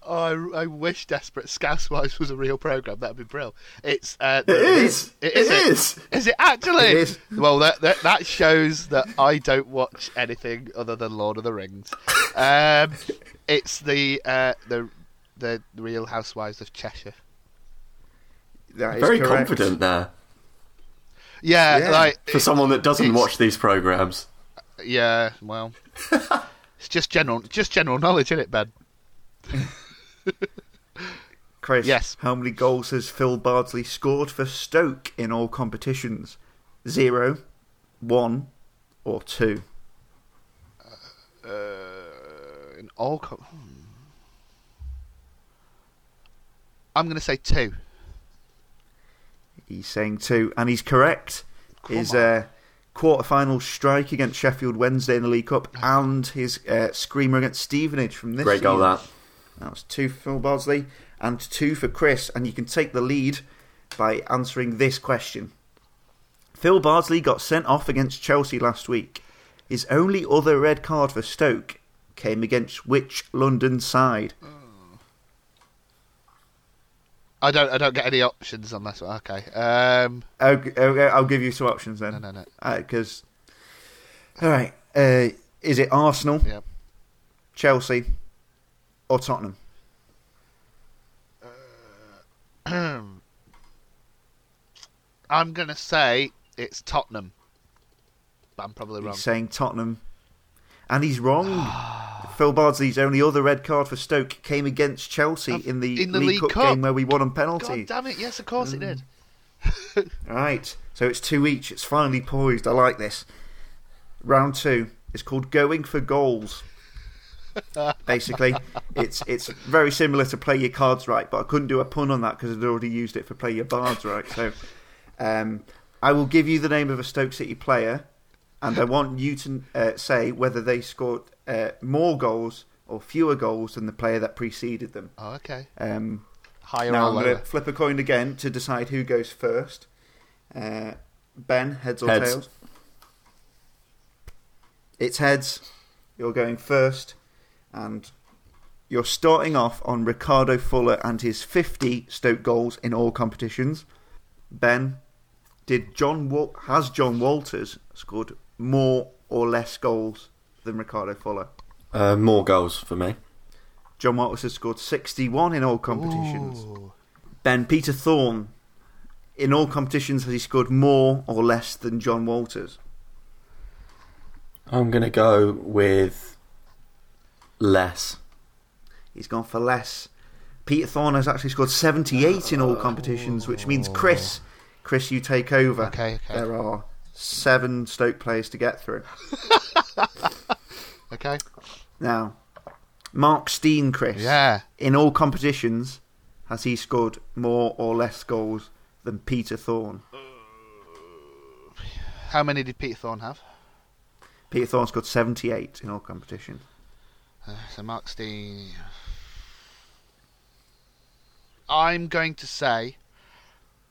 Oh, 0.00 0.52
I, 0.54 0.62
I 0.62 0.66
wish 0.66 1.06
Desperate 1.06 1.48
Scousewives 1.48 2.20
was 2.20 2.30
a 2.30 2.36
real 2.36 2.56
program. 2.56 3.00
That'd 3.00 3.16
be 3.16 3.24
brilliant. 3.24 3.56
It's 3.82 4.16
uh, 4.20 4.44
It 4.46 4.54
is. 4.54 5.12
It 5.20 5.36
It 5.36 5.36
is. 5.36 5.50
it? 5.50 5.66
is. 5.66 6.00
Is 6.12 6.26
it 6.28 6.34
actually? 6.38 6.84
It 6.86 6.96
is. 6.96 7.18
Well, 7.36 7.58
that, 7.58 7.80
that 7.80 8.00
that 8.02 8.24
shows 8.24 8.86
that 8.86 9.08
I 9.18 9.38
don't 9.38 9.66
watch 9.66 10.12
anything 10.16 10.68
other 10.76 10.94
than 10.94 11.16
Lord 11.18 11.36
of 11.36 11.44
the 11.44 11.52
Rings. 11.52 11.92
Um, 12.36 12.92
it's 13.48 13.80
the 13.80 14.22
uh, 14.24 14.52
the 14.68 14.88
the 15.38 15.62
Real 15.74 16.06
Housewives 16.06 16.60
of 16.60 16.72
Cheshire. 16.72 17.14
That 18.76 18.96
is 18.96 19.00
Very 19.00 19.18
correct. 19.18 19.48
confident 19.48 19.80
there 19.80 20.10
Yeah, 21.42 21.78
Yeah. 21.78 21.90
like 21.90 22.18
for 22.30 22.38
someone 22.40 22.68
that 22.70 22.82
doesn't 22.82 23.12
watch 23.14 23.38
these 23.38 23.56
programs. 23.56 24.26
yeah. 24.84 25.30
Well, 25.42 25.72
it's 26.12 26.88
just 26.88 27.10
general 27.10 27.40
just 27.40 27.72
general 27.72 27.98
knowledge, 27.98 28.32
isn't 28.32 28.40
it, 28.40 28.50
Ben? 28.50 28.72
Chris, 31.60 31.86
Yes. 31.86 32.16
how 32.20 32.34
many 32.34 32.50
goals 32.52 32.90
has 32.90 33.08
Phil 33.08 33.36
Bardsley 33.36 33.82
scored 33.82 34.30
for 34.30 34.46
Stoke 34.46 35.12
in 35.18 35.32
all 35.32 35.48
competitions? 35.48 36.36
Zero, 36.88 37.38
one, 38.00 38.46
or 39.04 39.20
two? 39.22 39.62
Uh, 41.44 41.48
in 42.78 42.88
all. 42.96 43.18
Co- 43.18 43.36
hmm. 43.36 43.58
I'm 46.94 47.06
going 47.06 47.16
to 47.16 47.20
say 47.20 47.36
two. 47.36 47.74
He's 49.66 49.86
saying 49.86 50.18
two, 50.18 50.52
and 50.56 50.68
he's 50.68 50.82
correct. 50.82 51.44
his 51.88 52.14
uh, 52.14 52.44
quarter-final 52.94 53.60
strike 53.60 54.12
against 54.12 54.38
Sheffield 54.38 54.76
Wednesday 54.76 55.16
in 55.16 55.22
the 55.22 55.28
League 55.28 55.46
Cup, 55.46 55.68
and 55.82 56.26
his 56.26 56.64
uh, 56.66 56.92
screamer 56.92 57.38
against 57.38 57.60
Stevenage 57.60 58.16
from 58.16 58.34
this. 58.34 58.44
Great 58.44 58.62
goal 58.62 58.76
season. 58.76 58.90
that. 58.90 59.60
That 59.60 59.70
was 59.70 59.82
two 59.84 60.08
for 60.08 60.20
Phil 60.20 60.38
Bardsley 60.38 60.86
and 61.20 61.40
two 61.40 61.74
for 61.74 61.88
Chris, 61.88 62.30
and 62.30 62.46
you 62.46 62.52
can 62.52 62.66
take 62.66 62.92
the 62.92 63.00
lead 63.00 63.40
by 63.96 64.22
answering 64.28 64.78
this 64.78 64.98
question. 64.98 65.52
Phil 66.54 66.80
Bardsley 66.80 67.20
got 67.20 67.40
sent 67.40 67.66
off 67.66 67.88
against 67.88 68.22
Chelsea 68.22 68.58
last 68.58 68.88
week. 68.88 69.22
His 69.68 69.86
only 69.90 70.24
other 70.30 70.60
red 70.60 70.82
card 70.82 71.12
for 71.12 71.22
Stoke 71.22 71.80
came 72.14 72.42
against 72.42 72.86
which 72.86 73.24
London 73.32 73.80
side? 73.80 74.34
I 77.46 77.50
don't. 77.52 77.70
I 77.70 77.78
don't 77.78 77.94
get 77.94 78.06
any 78.06 78.22
options 78.22 78.72
on 78.72 78.82
this 78.82 79.00
one. 79.00 79.16
Okay. 79.18 79.44
Um, 79.52 80.24
Okay, 80.40 80.72
okay, 80.76 81.06
I'll 81.08 81.24
give 81.24 81.42
you 81.42 81.52
some 81.52 81.68
options 81.68 82.00
then. 82.00 82.14
no, 82.14 82.18
no, 82.18 82.32
no. 82.32 82.44
Because, 82.76 83.22
all 84.42 84.48
right, 84.48 84.72
uh, 84.96 85.28
is 85.62 85.78
it 85.78 85.90
Arsenal, 85.92 86.40
Yeah. 86.44 86.60
Chelsea, 87.54 88.06
or 89.08 89.20
Tottenham? 89.20 89.56
I'm 92.66 93.20
going 95.52 95.68
to 95.68 95.76
say 95.76 96.32
it's 96.56 96.82
Tottenham. 96.82 97.30
But 98.56 98.64
I'm 98.64 98.74
probably 98.74 99.02
wrong. 99.02 99.14
He's 99.14 99.22
saying 99.22 99.48
Tottenham, 99.48 100.00
and 100.90 101.04
he's 101.04 101.20
wrong. 101.20 101.46
Phil 102.36 102.52
Bardsley's 102.52 102.98
only 102.98 103.20
other 103.22 103.42
red 103.42 103.64
card 103.64 103.88
for 103.88 103.96
Stoke 103.96 104.38
came 104.42 104.66
against 104.66 105.10
Chelsea 105.10 105.52
Of- 105.54 105.66
in 105.66 105.80
the, 105.80 106.02
in 106.02 106.12
the 106.12 106.18
League, 106.20 106.28
League 106.28 106.40
Cup, 106.40 106.50
Cup. 106.50 106.62
game 106.74 106.82
where 106.82 106.92
we 106.92 107.04
won 107.04 107.22
on 107.22 107.28
God 107.28 107.36
penalty. 107.36 107.84
damn 107.84 108.06
it! 108.06 108.18
Yes, 108.18 108.38
of 108.38 108.46
course 108.46 108.72
it 108.72 108.80
did. 108.80 109.02
Right, 110.28 110.76
so 110.94 111.06
it's 111.06 111.18
two 111.18 111.46
each. 111.46 111.72
It's 111.72 111.82
finally 111.82 112.20
poised. 112.20 112.66
I 112.68 112.72
like 112.72 112.98
this. 112.98 113.24
Round 114.22 114.54
two 114.54 114.90
is 115.14 115.22
called 115.22 115.50
going 115.50 115.82
for 115.84 115.98
goals. 116.00 116.62
Basically, 118.06 118.54
it's 118.94 119.22
it's 119.26 119.48
very 119.48 119.90
similar 119.90 120.26
to 120.26 120.36
play 120.36 120.56
your 120.56 120.68
cards 120.70 121.08
right, 121.08 121.30
but 121.30 121.40
I 121.40 121.42
couldn't 121.44 121.68
do 121.68 121.80
a 121.80 121.84
pun 121.86 122.10
on 122.10 122.20
that 122.20 122.38
because 122.38 122.56
I'd 122.56 122.62
already 122.64 122.90
used 122.90 123.16
it 123.16 123.26
for 123.26 123.34
play 123.34 123.50
your 123.52 123.64
bards 123.64 124.04
right. 124.04 124.28
So, 124.30 124.52
um, 125.18 125.64
I 126.02 126.12
will 126.12 126.26
give 126.26 126.46
you 126.46 126.58
the 126.58 126.68
name 126.68 126.90
of 126.90 127.00
a 127.00 127.04
Stoke 127.04 127.32
City 127.32 127.54
player, 127.54 128.04
and 128.60 128.78
I 128.78 128.84
want 128.84 129.18
you 129.18 129.36
to 129.36 129.64
uh, 129.74 129.96
say 129.96 130.32
whether 130.32 130.60
they 130.60 130.82
scored 130.82 131.22
uh, 131.46 131.70
more 131.80 132.16
goals 132.18 132.64
or 132.86 133.00
fewer 133.00 133.34
goals 133.34 133.74
than 133.74 133.86
the 133.86 133.92
player 133.92 134.18
that 134.18 134.36
preceded 134.36 134.92
them. 134.92 135.10
Oh, 135.18 135.34
okay. 135.34 135.66
Um, 135.78 136.24
Higher 136.62 136.90
Now 136.92 137.06
or 137.06 137.08
I'm 137.18 137.24
going 137.24 137.36
to 137.38 137.44
flip 137.44 137.66
a 137.66 137.72
coin 137.72 137.98
again 137.98 138.36
to 138.36 138.50
decide 138.50 138.88
who 138.88 139.02
goes 139.04 139.30
first. 139.32 139.86
Uh, 140.54 140.92
ben, 141.36 141.72
heads 141.76 142.02
or 142.02 142.08
Heads. 142.08 142.30
tails? 142.32 142.48
It's 144.98 145.18
heads. 145.18 145.60
You're 146.16 146.32
going 146.32 146.56
first, 146.56 147.14
and 147.72 148.10
you're 148.88 149.04
starting 149.04 149.54
off 149.54 149.82
on 149.84 150.04
Ricardo 150.04 150.56
Fuller 150.58 150.98
and 151.04 151.20
his 151.20 151.42
50 151.42 152.06
Stoke 152.08 152.42
goals 152.42 152.78
in 152.82 152.94
all 152.94 153.10
competitions. 153.10 153.84
Ben, 154.50 154.96
did 155.66 155.94
John 155.94 156.28
Wal- 156.30 156.54
has 156.62 156.88
John 156.88 157.20
Walters 157.20 157.78
scored 157.92 158.32
more 158.56 159.10
or 159.28 159.48
less 159.48 159.76
goals 159.76 160.30
than 160.66 160.76
Ricardo 160.76 161.14
Fuller? 161.14 161.48
Uh, 161.92 162.16
more 162.16 162.44
goals 162.44 162.78
for 162.78 162.96
me. 162.96 163.16
John 163.98 164.16
Walters 164.16 164.42
has 164.42 164.52
scored 164.52 164.78
61 164.78 165.54
in 165.54 165.64
all 165.64 165.78
competitions. 165.78 166.58
Ooh. 166.64 166.92
Ben 167.42 167.64
Peter 167.64 167.92
Thorne, 167.92 168.48
in 169.36 169.52
all 169.52 169.66
competitions, 169.66 170.24
has 170.24 170.32
he 170.32 170.38
scored 170.38 170.68
more 170.68 171.24
or 171.26 171.42
less 171.42 171.76
than 171.76 172.00
John 172.00 172.26
Walters? 172.26 172.78
I'm 174.66 174.90
going 174.90 175.04
to 175.04 175.10
go 175.10 175.52
with 175.52 176.36
less. 177.58 178.16
He's 179.14 179.28
gone 179.28 179.44
for 179.44 179.60
less. 179.60 180.08
Peter 180.66 180.86
Thorne 180.86 181.14
has 181.14 181.28
actually 181.28 181.50
scored 181.50 181.70
78 181.70 182.52
in 182.52 182.60
all 182.60 182.74
competitions, 182.74 183.46
which 183.46 183.66
means 183.66 183.88
Chris, 183.88 184.40
Chris, 184.82 185.10
you 185.10 185.20
take 185.20 185.52
over. 185.52 185.84
Okay, 185.86 186.16
okay. 186.16 186.34
There 186.34 186.54
are 186.54 186.84
seven 187.12 187.86
Stoke 187.86 188.18
players 188.18 188.50
to 188.50 188.58
get 188.58 188.80
through. 188.80 189.04
Okay. 191.12 191.38
Now, 192.00 192.36
Mark 193.12 193.48
Stein, 193.48 193.92
Chris, 193.92 194.20
Yeah. 194.22 194.62
in 194.78 194.94
all 194.96 195.10
competitions, 195.10 196.00
has 196.46 196.64
he 196.64 196.76
scored 196.76 197.18
more 197.34 197.74
or 197.78 197.94
less 197.96 198.24
goals 198.24 198.70
than 199.04 199.20
Peter 199.20 199.56
Thorne? 199.56 200.02
How 202.30 202.42
many 202.42 202.62
did 202.62 202.78
Peter 202.78 202.96
Thorne 202.96 203.20
have? 203.20 203.40
Peter 204.50 204.66
Thorne 204.66 204.86
scored 204.86 205.06
78 205.06 205.80
in 205.82 205.90
all 205.90 206.00
competitions. 206.00 206.62
Uh, 207.46 207.54
so 207.74 207.82
Mark 207.82 208.08
Stein. 208.08 208.70
I'm 211.68 212.08
going 212.08 212.34
to 212.36 212.46
say 212.46 212.96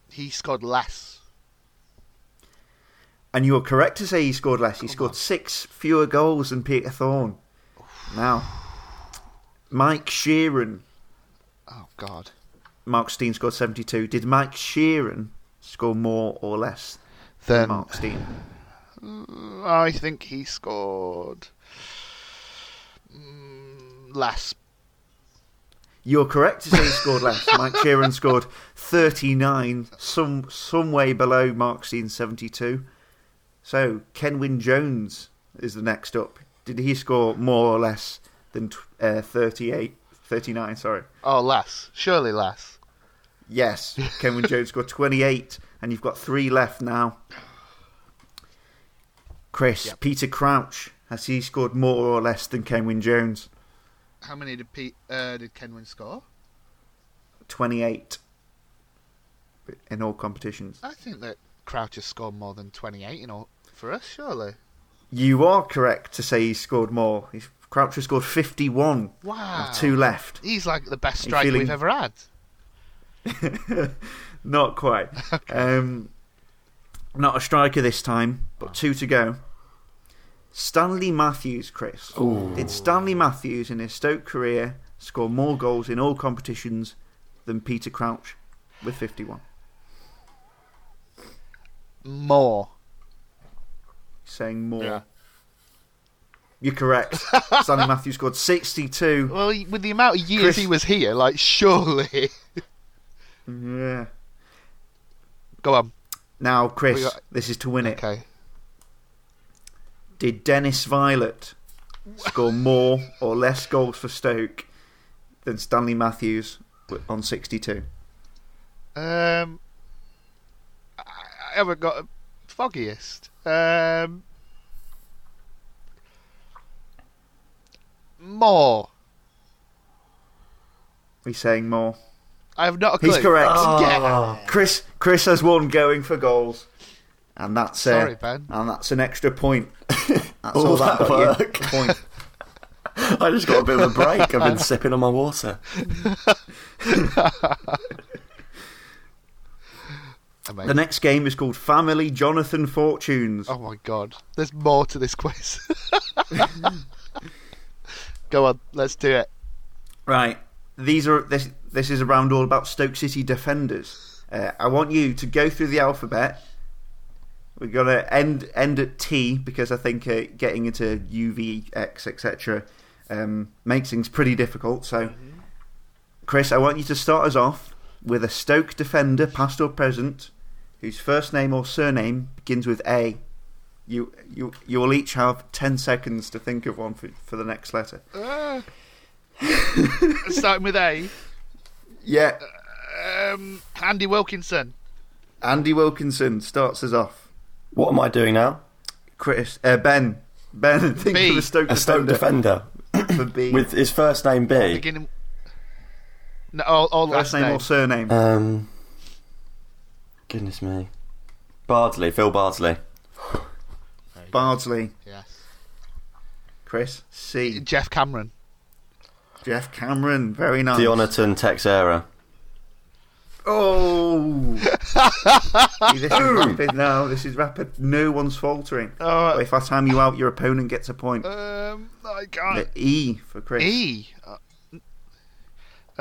he 0.09 0.29
scored 0.29 0.63
less. 0.63 1.14
And 3.35 3.45
you're 3.45 3.59
correct 3.59 3.97
to 3.97 4.07
say 4.07 4.23
he 4.23 4.31
scored 4.31 4.61
less. 4.61 4.79
He 4.79 4.87
scored 4.87 5.13
six 5.13 5.65
fewer 5.65 6.07
goals 6.07 6.51
than 6.51 6.63
Peter 6.63 6.89
Thorne. 6.89 7.35
Now, 8.15 8.41
Mike 9.69 10.05
Sheron, 10.05 10.79
Oh 11.69 11.87
God. 11.97 12.31
Mark 12.85 13.09
Stein 13.09 13.33
scored 13.33 13.53
72. 13.53 14.07
Did 14.07 14.23
Mike 14.23 14.53
Sheron 14.53 15.31
score 15.59 15.93
more 15.93 16.37
or 16.41 16.57
less 16.57 16.97
than 17.45 17.67
Mark 17.67 17.93
Stein? 17.93 18.25
I 19.65 19.91
think 19.91 20.23
he 20.23 20.45
scored 20.45 21.49
mm, 23.13 24.15
less. 24.15 24.55
You're 26.05 26.25
correct 26.25 26.63
to 26.63 26.69
say 26.69 26.83
he 26.83 26.89
scored 26.89 27.21
less. 27.21 27.45
Mike 27.57 27.73
Sheron 27.73 28.13
scored 28.13 28.45
39, 28.75 29.89
some 29.97 30.47
some 30.49 30.93
way 30.93 31.11
below 31.11 31.51
Mark 31.51 31.83
Stein's 31.83 32.15
72. 32.15 32.85
So, 33.65 34.01
Kenwyn 34.13 34.59
Jones 34.59 35.29
is 35.57 35.73
the 35.73 35.81
next 35.81 36.15
up. 36.15 36.37
Did 36.65 36.77
he 36.77 36.93
score 36.93 37.35
more 37.35 37.73
or 37.75 37.79
less 37.79 38.19
than 38.51 38.71
uh, 39.01 39.21
38, 39.23 39.95
39, 40.13 40.75
sorry? 40.75 41.01
Oh, 41.23 41.41
less. 41.41 41.89
Surely 41.91 42.31
less. 42.31 42.77
Yes, 43.49 43.95
Kenwyn 44.21 44.47
Jones 44.47 44.69
scored 44.69 44.87
28, 44.87 45.57
and 45.81 45.91
you've 45.91 46.01
got 46.01 46.15
three 46.15 46.47
left 46.47 46.79
now. 46.79 47.17
Chris, 49.51 49.87
Yep. 49.87 49.99
Peter 49.99 50.27
Crouch, 50.27 50.91
has 51.09 51.25
he 51.25 51.41
scored 51.41 51.73
more 51.73 52.05
or 52.05 52.21
less 52.21 52.45
than 52.45 52.61
Kenwyn 52.61 53.01
Jones? 53.01 53.49
How 54.21 54.35
many 54.35 54.55
did 54.55 54.71
Pete, 54.73 54.95
uh, 55.09 55.37
did 55.37 55.55
Kenwyn 55.55 55.87
score? 55.87 56.21
28 57.47 58.19
in 59.89 60.03
all 60.03 60.13
competitions. 60.13 60.79
I 60.83 60.93
think 60.93 61.19
that 61.21 61.37
Crouch 61.65 61.95
has 61.95 62.05
scored 62.05 62.35
more 62.35 62.53
than 62.53 62.69
28 62.69 63.19
in 63.21 63.31
all 63.31 63.49
for 63.75 63.91
us. 63.91 64.05
Surely. 64.05 64.53
You 65.11 65.45
are 65.45 65.63
correct 65.63 66.13
to 66.13 66.23
say 66.23 66.41
he 66.41 66.53
scored 66.53 66.91
more. 66.91 67.27
He's, 67.31 67.49
Crouch 67.69 67.95
has 67.95 68.05
scored 68.05 68.23
51 68.23 69.11
Wow. 69.23 69.71
two 69.73 69.95
left. 69.95 70.39
He's 70.43 70.65
like 70.65 70.85
the 70.85 70.97
best 70.97 71.21
striker 71.23 71.45
feeling- 71.47 71.59
we've 71.61 71.69
ever 71.69 71.89
had. 71.89 72.13
Not 74.43 74.75
quite. 74.75 75.09
Um, 75.49 76.09
not 77.15 77.35
a 77.37 77.39
striker 77.39 77.81
this 77.81 78.01
time, 78.01 78.45
but 78.59 78.73
two 78.73 78.93
to 78.95 79.07
go. 79.07 79.37
Stanley 80.51 81.11
Matthews, 81.11 81.71
Chris. 81.71 82.11
Did 82.55 82.69
Stanley 82.69 83.15
Matthews 83.15 83.69
in 83.71 83.79
his 83.79 83.93
Stoke 83.93 84.25
career 84.25 84.77
score 84.97 85.29
more 85.29 85.57
goals 85.57 85.87
in 85.89 85.97
all 85.99 86.13
competitions 86.15 86.95
than 87.45 87.61
Peter 87.61 87.89
Crouch 87.89 88.35
with 88.83 88.95
51? 88.95 89.39
More. 92.03 92.69
Saying 94.25 94.67
more. 94.69 94.83
Yeah. 94.83 95.01
You're 96.61 96.73
correct. 96.73 97.15
Stanley 97.61 97.87
Matthews 97.87 98.15
scored 98.15 98.35
62. 98.35 99.29
Well, 99.31 99.53
with 99.69 99.81
the 99.81 99.91
amount 99.91 100.19
of 100.19 100.29
years 100.29 100.43
Chris- 100.43 100.55
he 100.57 100.67
was 100.67 100.83
here, 100.83 101.13
like 101.13 101.37
surely. 101.37 102.29
Yeah. 103.47 104.05
Go 105.61 105.75
on. 105.75 105.91
Now, 106.39 106.67
Chris, 106.67 107.03
got- 107.03 107.21
this 107.31 107.49
is 107.49 107.57
to 107.57 107.69
win 107.69 107.85
it. 107.85 108.03
Okay. 108.03 108.23
Did 110.17 110.43
Dennis 110.43 110.85
Viollet 110.85 111.53
score 112.17 112.51
more 112.53 112.99
or 113.19 113.35
less 113.35 113.65
goals 113.67 113.97
for 113.97 114.07
Stoke 114.07 114.65
than 115.43 115.57
Stanley 115.57 115.93
Matthews 115.93 116.59
on 117.09 117.21
62? 117.21 117.83
Um, 118.95 119.59
I, 120.97 121.03
haven't 121.55 121.79
got 121.81 121.97
a 121.97 122.07
foggiest. 122.57 123.29
Um, 123.45 124.23
more. 128.19 128.89
He's 131.25 131.37
saying 131.37 131.69
more. 131.69 131.95
I 132.57 132.65
have 132.65 132.79
not 132.79 132.95
a 132.95 132.97
clue. 132.99 133.09
He's 133.09 133.17
correct. 133.21 133.51
Yeah. 133.53 134.39
Chris 134.47 134.83
Chris 134.99 135.25
has 135.25 135.43
one 135.43 135.67
going 135.67 136.03
for 136.03 136.15
goals. 136.17 136.67
And 137.37 137.57
that's 137.57 137.85
uh, 137.85 137.91
Sorry, 138.01 138.15
Ben. 138.15 138.45
And 138.49 138.69
that's 138.69 138.91
an 138.91 138.99
extra 139.01 139.29
point. 139.29 139.69
That's 140.45 140.57
All 140.57 140.67
all 140.67 140.77
that 140.77 140.99
that 140.99 141.09
work. 141.09 141.53
Point. 141.55 142.01
I 143.21 143.31
just 143.31 143.47
got 143.47 143.63
a 143.63 143.65
bit 143.65 143.79
of 143.79 143.91
a 143.91 143.93
break. 143.93 144.21
I've 144.21 144.43
been 144.43 144.57
sipping 144.59 144.93
on 144.93 144.99
my 144.99 145.09
water. 145.09 145.59
Amazing. 150.47 150.67
The 150.67 150.73
next 150.75 150.99
game 150.99 151.25
is 151.25 151.33
called 151.33 151.57
Family 151.57 152.11
Jonathan 152.11 152.67
Fortunes. 152.67 153.49
Oh 153.49 153.57
my 153.57 153.75
god. 153.83 154.15
There's 154.35 154.53
more 154.53 154.85
to 154.87 154.99
this 154.99 155.15
quiz. 155.15 155.59
Go 158.29 158.45
on, 158.45 158.59
let's 158.73 158.95
do 158.95 159.11
it. 159.11 159.29
Right. 160.05 160.37
These 160.77 161.07
are 161.07 161.23
this 161.23 161.49
this 161.71 161.89
is 161.89 162.01
a 162.01 162.05
round 162.05 162.31
all 162.31 162.43
about 162.43 162.67
Stoke 162.67 162.95
City 162.95 163.23
defenders. 163.23 164.23
Uh, 164.31 164.51
I 164.59 164.67
want 164.67 164.91
you 164.91 165.13
to 165.13 165.25
go 165.25 165.49
through 165.49 165.67
the 165.67 165.79
alphabet. 165.79 166.41
We're 167.59 167.67
gonna 167.67 168.05
end 168.11 168.49
end 168.55 168.79
at 168.79 168.99
T 168.99 169.37
because 169.37 169.71
I 169.71 169.77
think 169.77 170.07
uh, 170.07 170.23
getting 170.37 170.65
into 170.65 171.01
U, 171.09 171.33
V, 171.33 171.65
X, 171.73 172.05
etc. 172.05 172.63
Um, 173.09 173.51
makes 173.63 173.89
things 173.89 174.09
pretty 174.09 174.35
difficult. 174.35 174.85
So, 174.85 175.11
Chris, 176.25 176.51
I 176.51 176.57
want 176.57 176.77
you 176.77 176.83
to 176.85 176.95
start 176.95 177.27
us 177.27 177.35
off 177.35 177.73
with 178.03 178.23
a 178.23 178.29
Stoke 178.29 178.75
defender, 178.75 179.27
past 179.27 179.61
or 179.61 179.69
present, 179.69 180.31
whose 180.85 180.99
first 180.99 181.33
name 181.33 181.51
or 181.51 181.65
surname 181.65 182.29
begins 182.35 182.67
with 182.67 182.79
A. 182.87 183.17
You 183.87 184.13
you 184.33 184.51
you 184.67 184.79
will 184.79 184.93
each 184.93 185.13
have 185.15 185.51
ten 185.51 185.77
seconds 185.79 186.29
to 186.29 186.39
think 186.39 186.67
of 186.67 186.77
one 186.77 186.93
for, 186.93 187.09
for 187.23 187.35
the 187.35 187.43
next 187.43 187.73
letter. 187.73 188.01
Uh, 188.13 188.61
starting 190.29 190.63
with 190.63 190.75
A. 190.75 191.09
Yeah, 192.03 192.37
Um, 193.03 193.61
Andy 193.81 194.05
Wilkinson. 194.05 194.75
Andy 195.41 195.73
Wilkinson 195.73 196.39
starts 196.39 196.83
us 196.83 196.93
off. 196.93 197.29
What 197.73 197.89
am 197.89 197.99
I 197.99 198.09
doing 198.09 198.35
now? 198.35 198.61
Chris, 199.17 199.57
uh, 199.63 199.77
Ben, 199.77 200.21
Ben, 200.53 200.93
think 200.93 201.15
B. 201.17 201.29
of 201.31 201.37
a 201.37 201.41
Stoke 201.41 201.71
A 201.71 201.75
Stoke 201.75 202.05
defender 202.05 202.63
defender 202.93 203.13
for 203.15 203.25
B. 203.25 203.51
with 203.57 203.71
his 203.71 203.89
first 203.91 204.23
name 204.23 204.45
B. 204.45 204.73
Beginning. 204.73 205.07
No, 206.53 206.63
all, 206.63 206.87
all 206.91 207.07
first 207.07 207.15
last 207.15 207.33
name, 207.33 207.41
name. 207.43 207.55
or 207.55 207.59
surname. 207.59 208.11
Um, 208.11 208.69
goodness 210.27 210.61
me, 210.61 210.89
Bardsley, 211.67 212.11
Phil 212.11 212.31
Bardsley. 212.31 212.77
Bardsley, 214.31 214.91
Yes. 215.05 215.39
Chris, 216.65 217.03
C. 217.09 217.59
Geoff 217.59 217.89
Cameron. 217.89 218.31
Geoff 219.43 219.71
Cameron, 219.71 220.33
very 220.33 220.61
nice. 220.63 220.79
Dionatan 220.79 221.37
Teixeira. 221.37 222.05
Oh! 223.47 224.55
See, 225.91 225.99
this 225.99 226.11
is 226.11 226.19
rapid 226.31 226.73
now. 226.73 227.05
This 227.05 227.25
is 227.25 227.35
rapid. 227.35 227.77
No 227.79 228.11
one's 228.11 228.35
faltering. 228.35 228.91
Oh. 228.99 229.37
If 229.37 229.53
I 229.53 229.59
time 229.59 229.85
you 229.85 229.99
out, 229.99 230.17
your 230.17 230.27
opponent 230.29 230.69
gets 230.69 230.89
a 230.89 230.95
point. 230.95 231.25
Um, 231.27 231.91
I 232.03 232.25
can't. 232.31 232.73
The 232.73 232.81
E 232.81 233.13
for 233.27 233.41
Chris. 233.41 233.63
E. 233.63 234.09
Uh, 234.25 234.37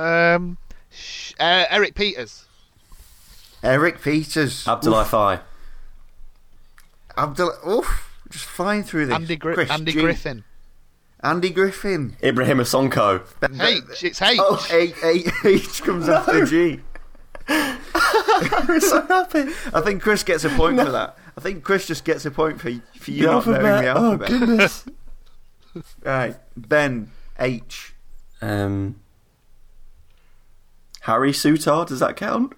Um, 0.01 0.57
sh- 0.91 1.35
uh, 1.39 1.67
Erik 1.69 1.95
Pieters. 1.95 2.45
Erik 3.65 4.01
Pieters. 4.01 4.65
Abdoulaye 4.67 5.07
Faye. 5.07 5.43
Abdul. 7.17 7.53
Oof. 7.69 8.11
Just 8.31 8.45
flying 8.47 8.83
through 8.83 9.07
this. 9.07 9.15
Andy, 9.15 9.37
Gri- 9.37 9.69
Andy 9.69 9.93
G. 9.93 10.01
Griffin. 10.01 10.45
Andy 11.23 11.51
Griffin. 11.51 12.17
Ibrahima 12.23 12.63
Sonko. 12.65 13.23
H. 13.61 14.03
It's 14.05 14.21
H. 14.21 14.39
Oh, 14.41 14.67
H, 14.71 14.95
H, 15.05 15.29
H 15.45 15.83
comes 15.83 16.09
after 16.09 16.45
G. 16.45 16.81
I'm 17.49 17.79
so 18.81 19.07
happy. 19.07 19.53
I 19.73 19.81
think 19.83 20.03
Chris 20.03 20.23
gets 20.23 20.45
a 20.45 20.49
point 20.51 20.79
for 20.81 20.91
that. 20.91 21.17
I 21.37 21.41
think 21.41 21.63
Chris 21.65 21.87
just 21.87 22.05
gets 22.05 22.25
a 22.27 22.31
point 22.31 22.61
for, 22.61 22.71
for 22.99 23.11
you 23.11 23.23
The 23.27 23.31
not 23.33 23.47
knowing 23.47 23.63
the 23.63 23.69
alphabet. 23.89 23.97
Oh, 23.97 24.05
alphabet. 24.13 24.29
goodness. 24.29 24.85
right. 26.05 26.37
Ben. 26.57 27.11
H. 27.39 27.95
um, 28.43 29.01
Harry 31.03 31.33
Souttar, 31.33 31.87
does 31.87 32.01
that 32.01 32.17
count? 32.17 32.55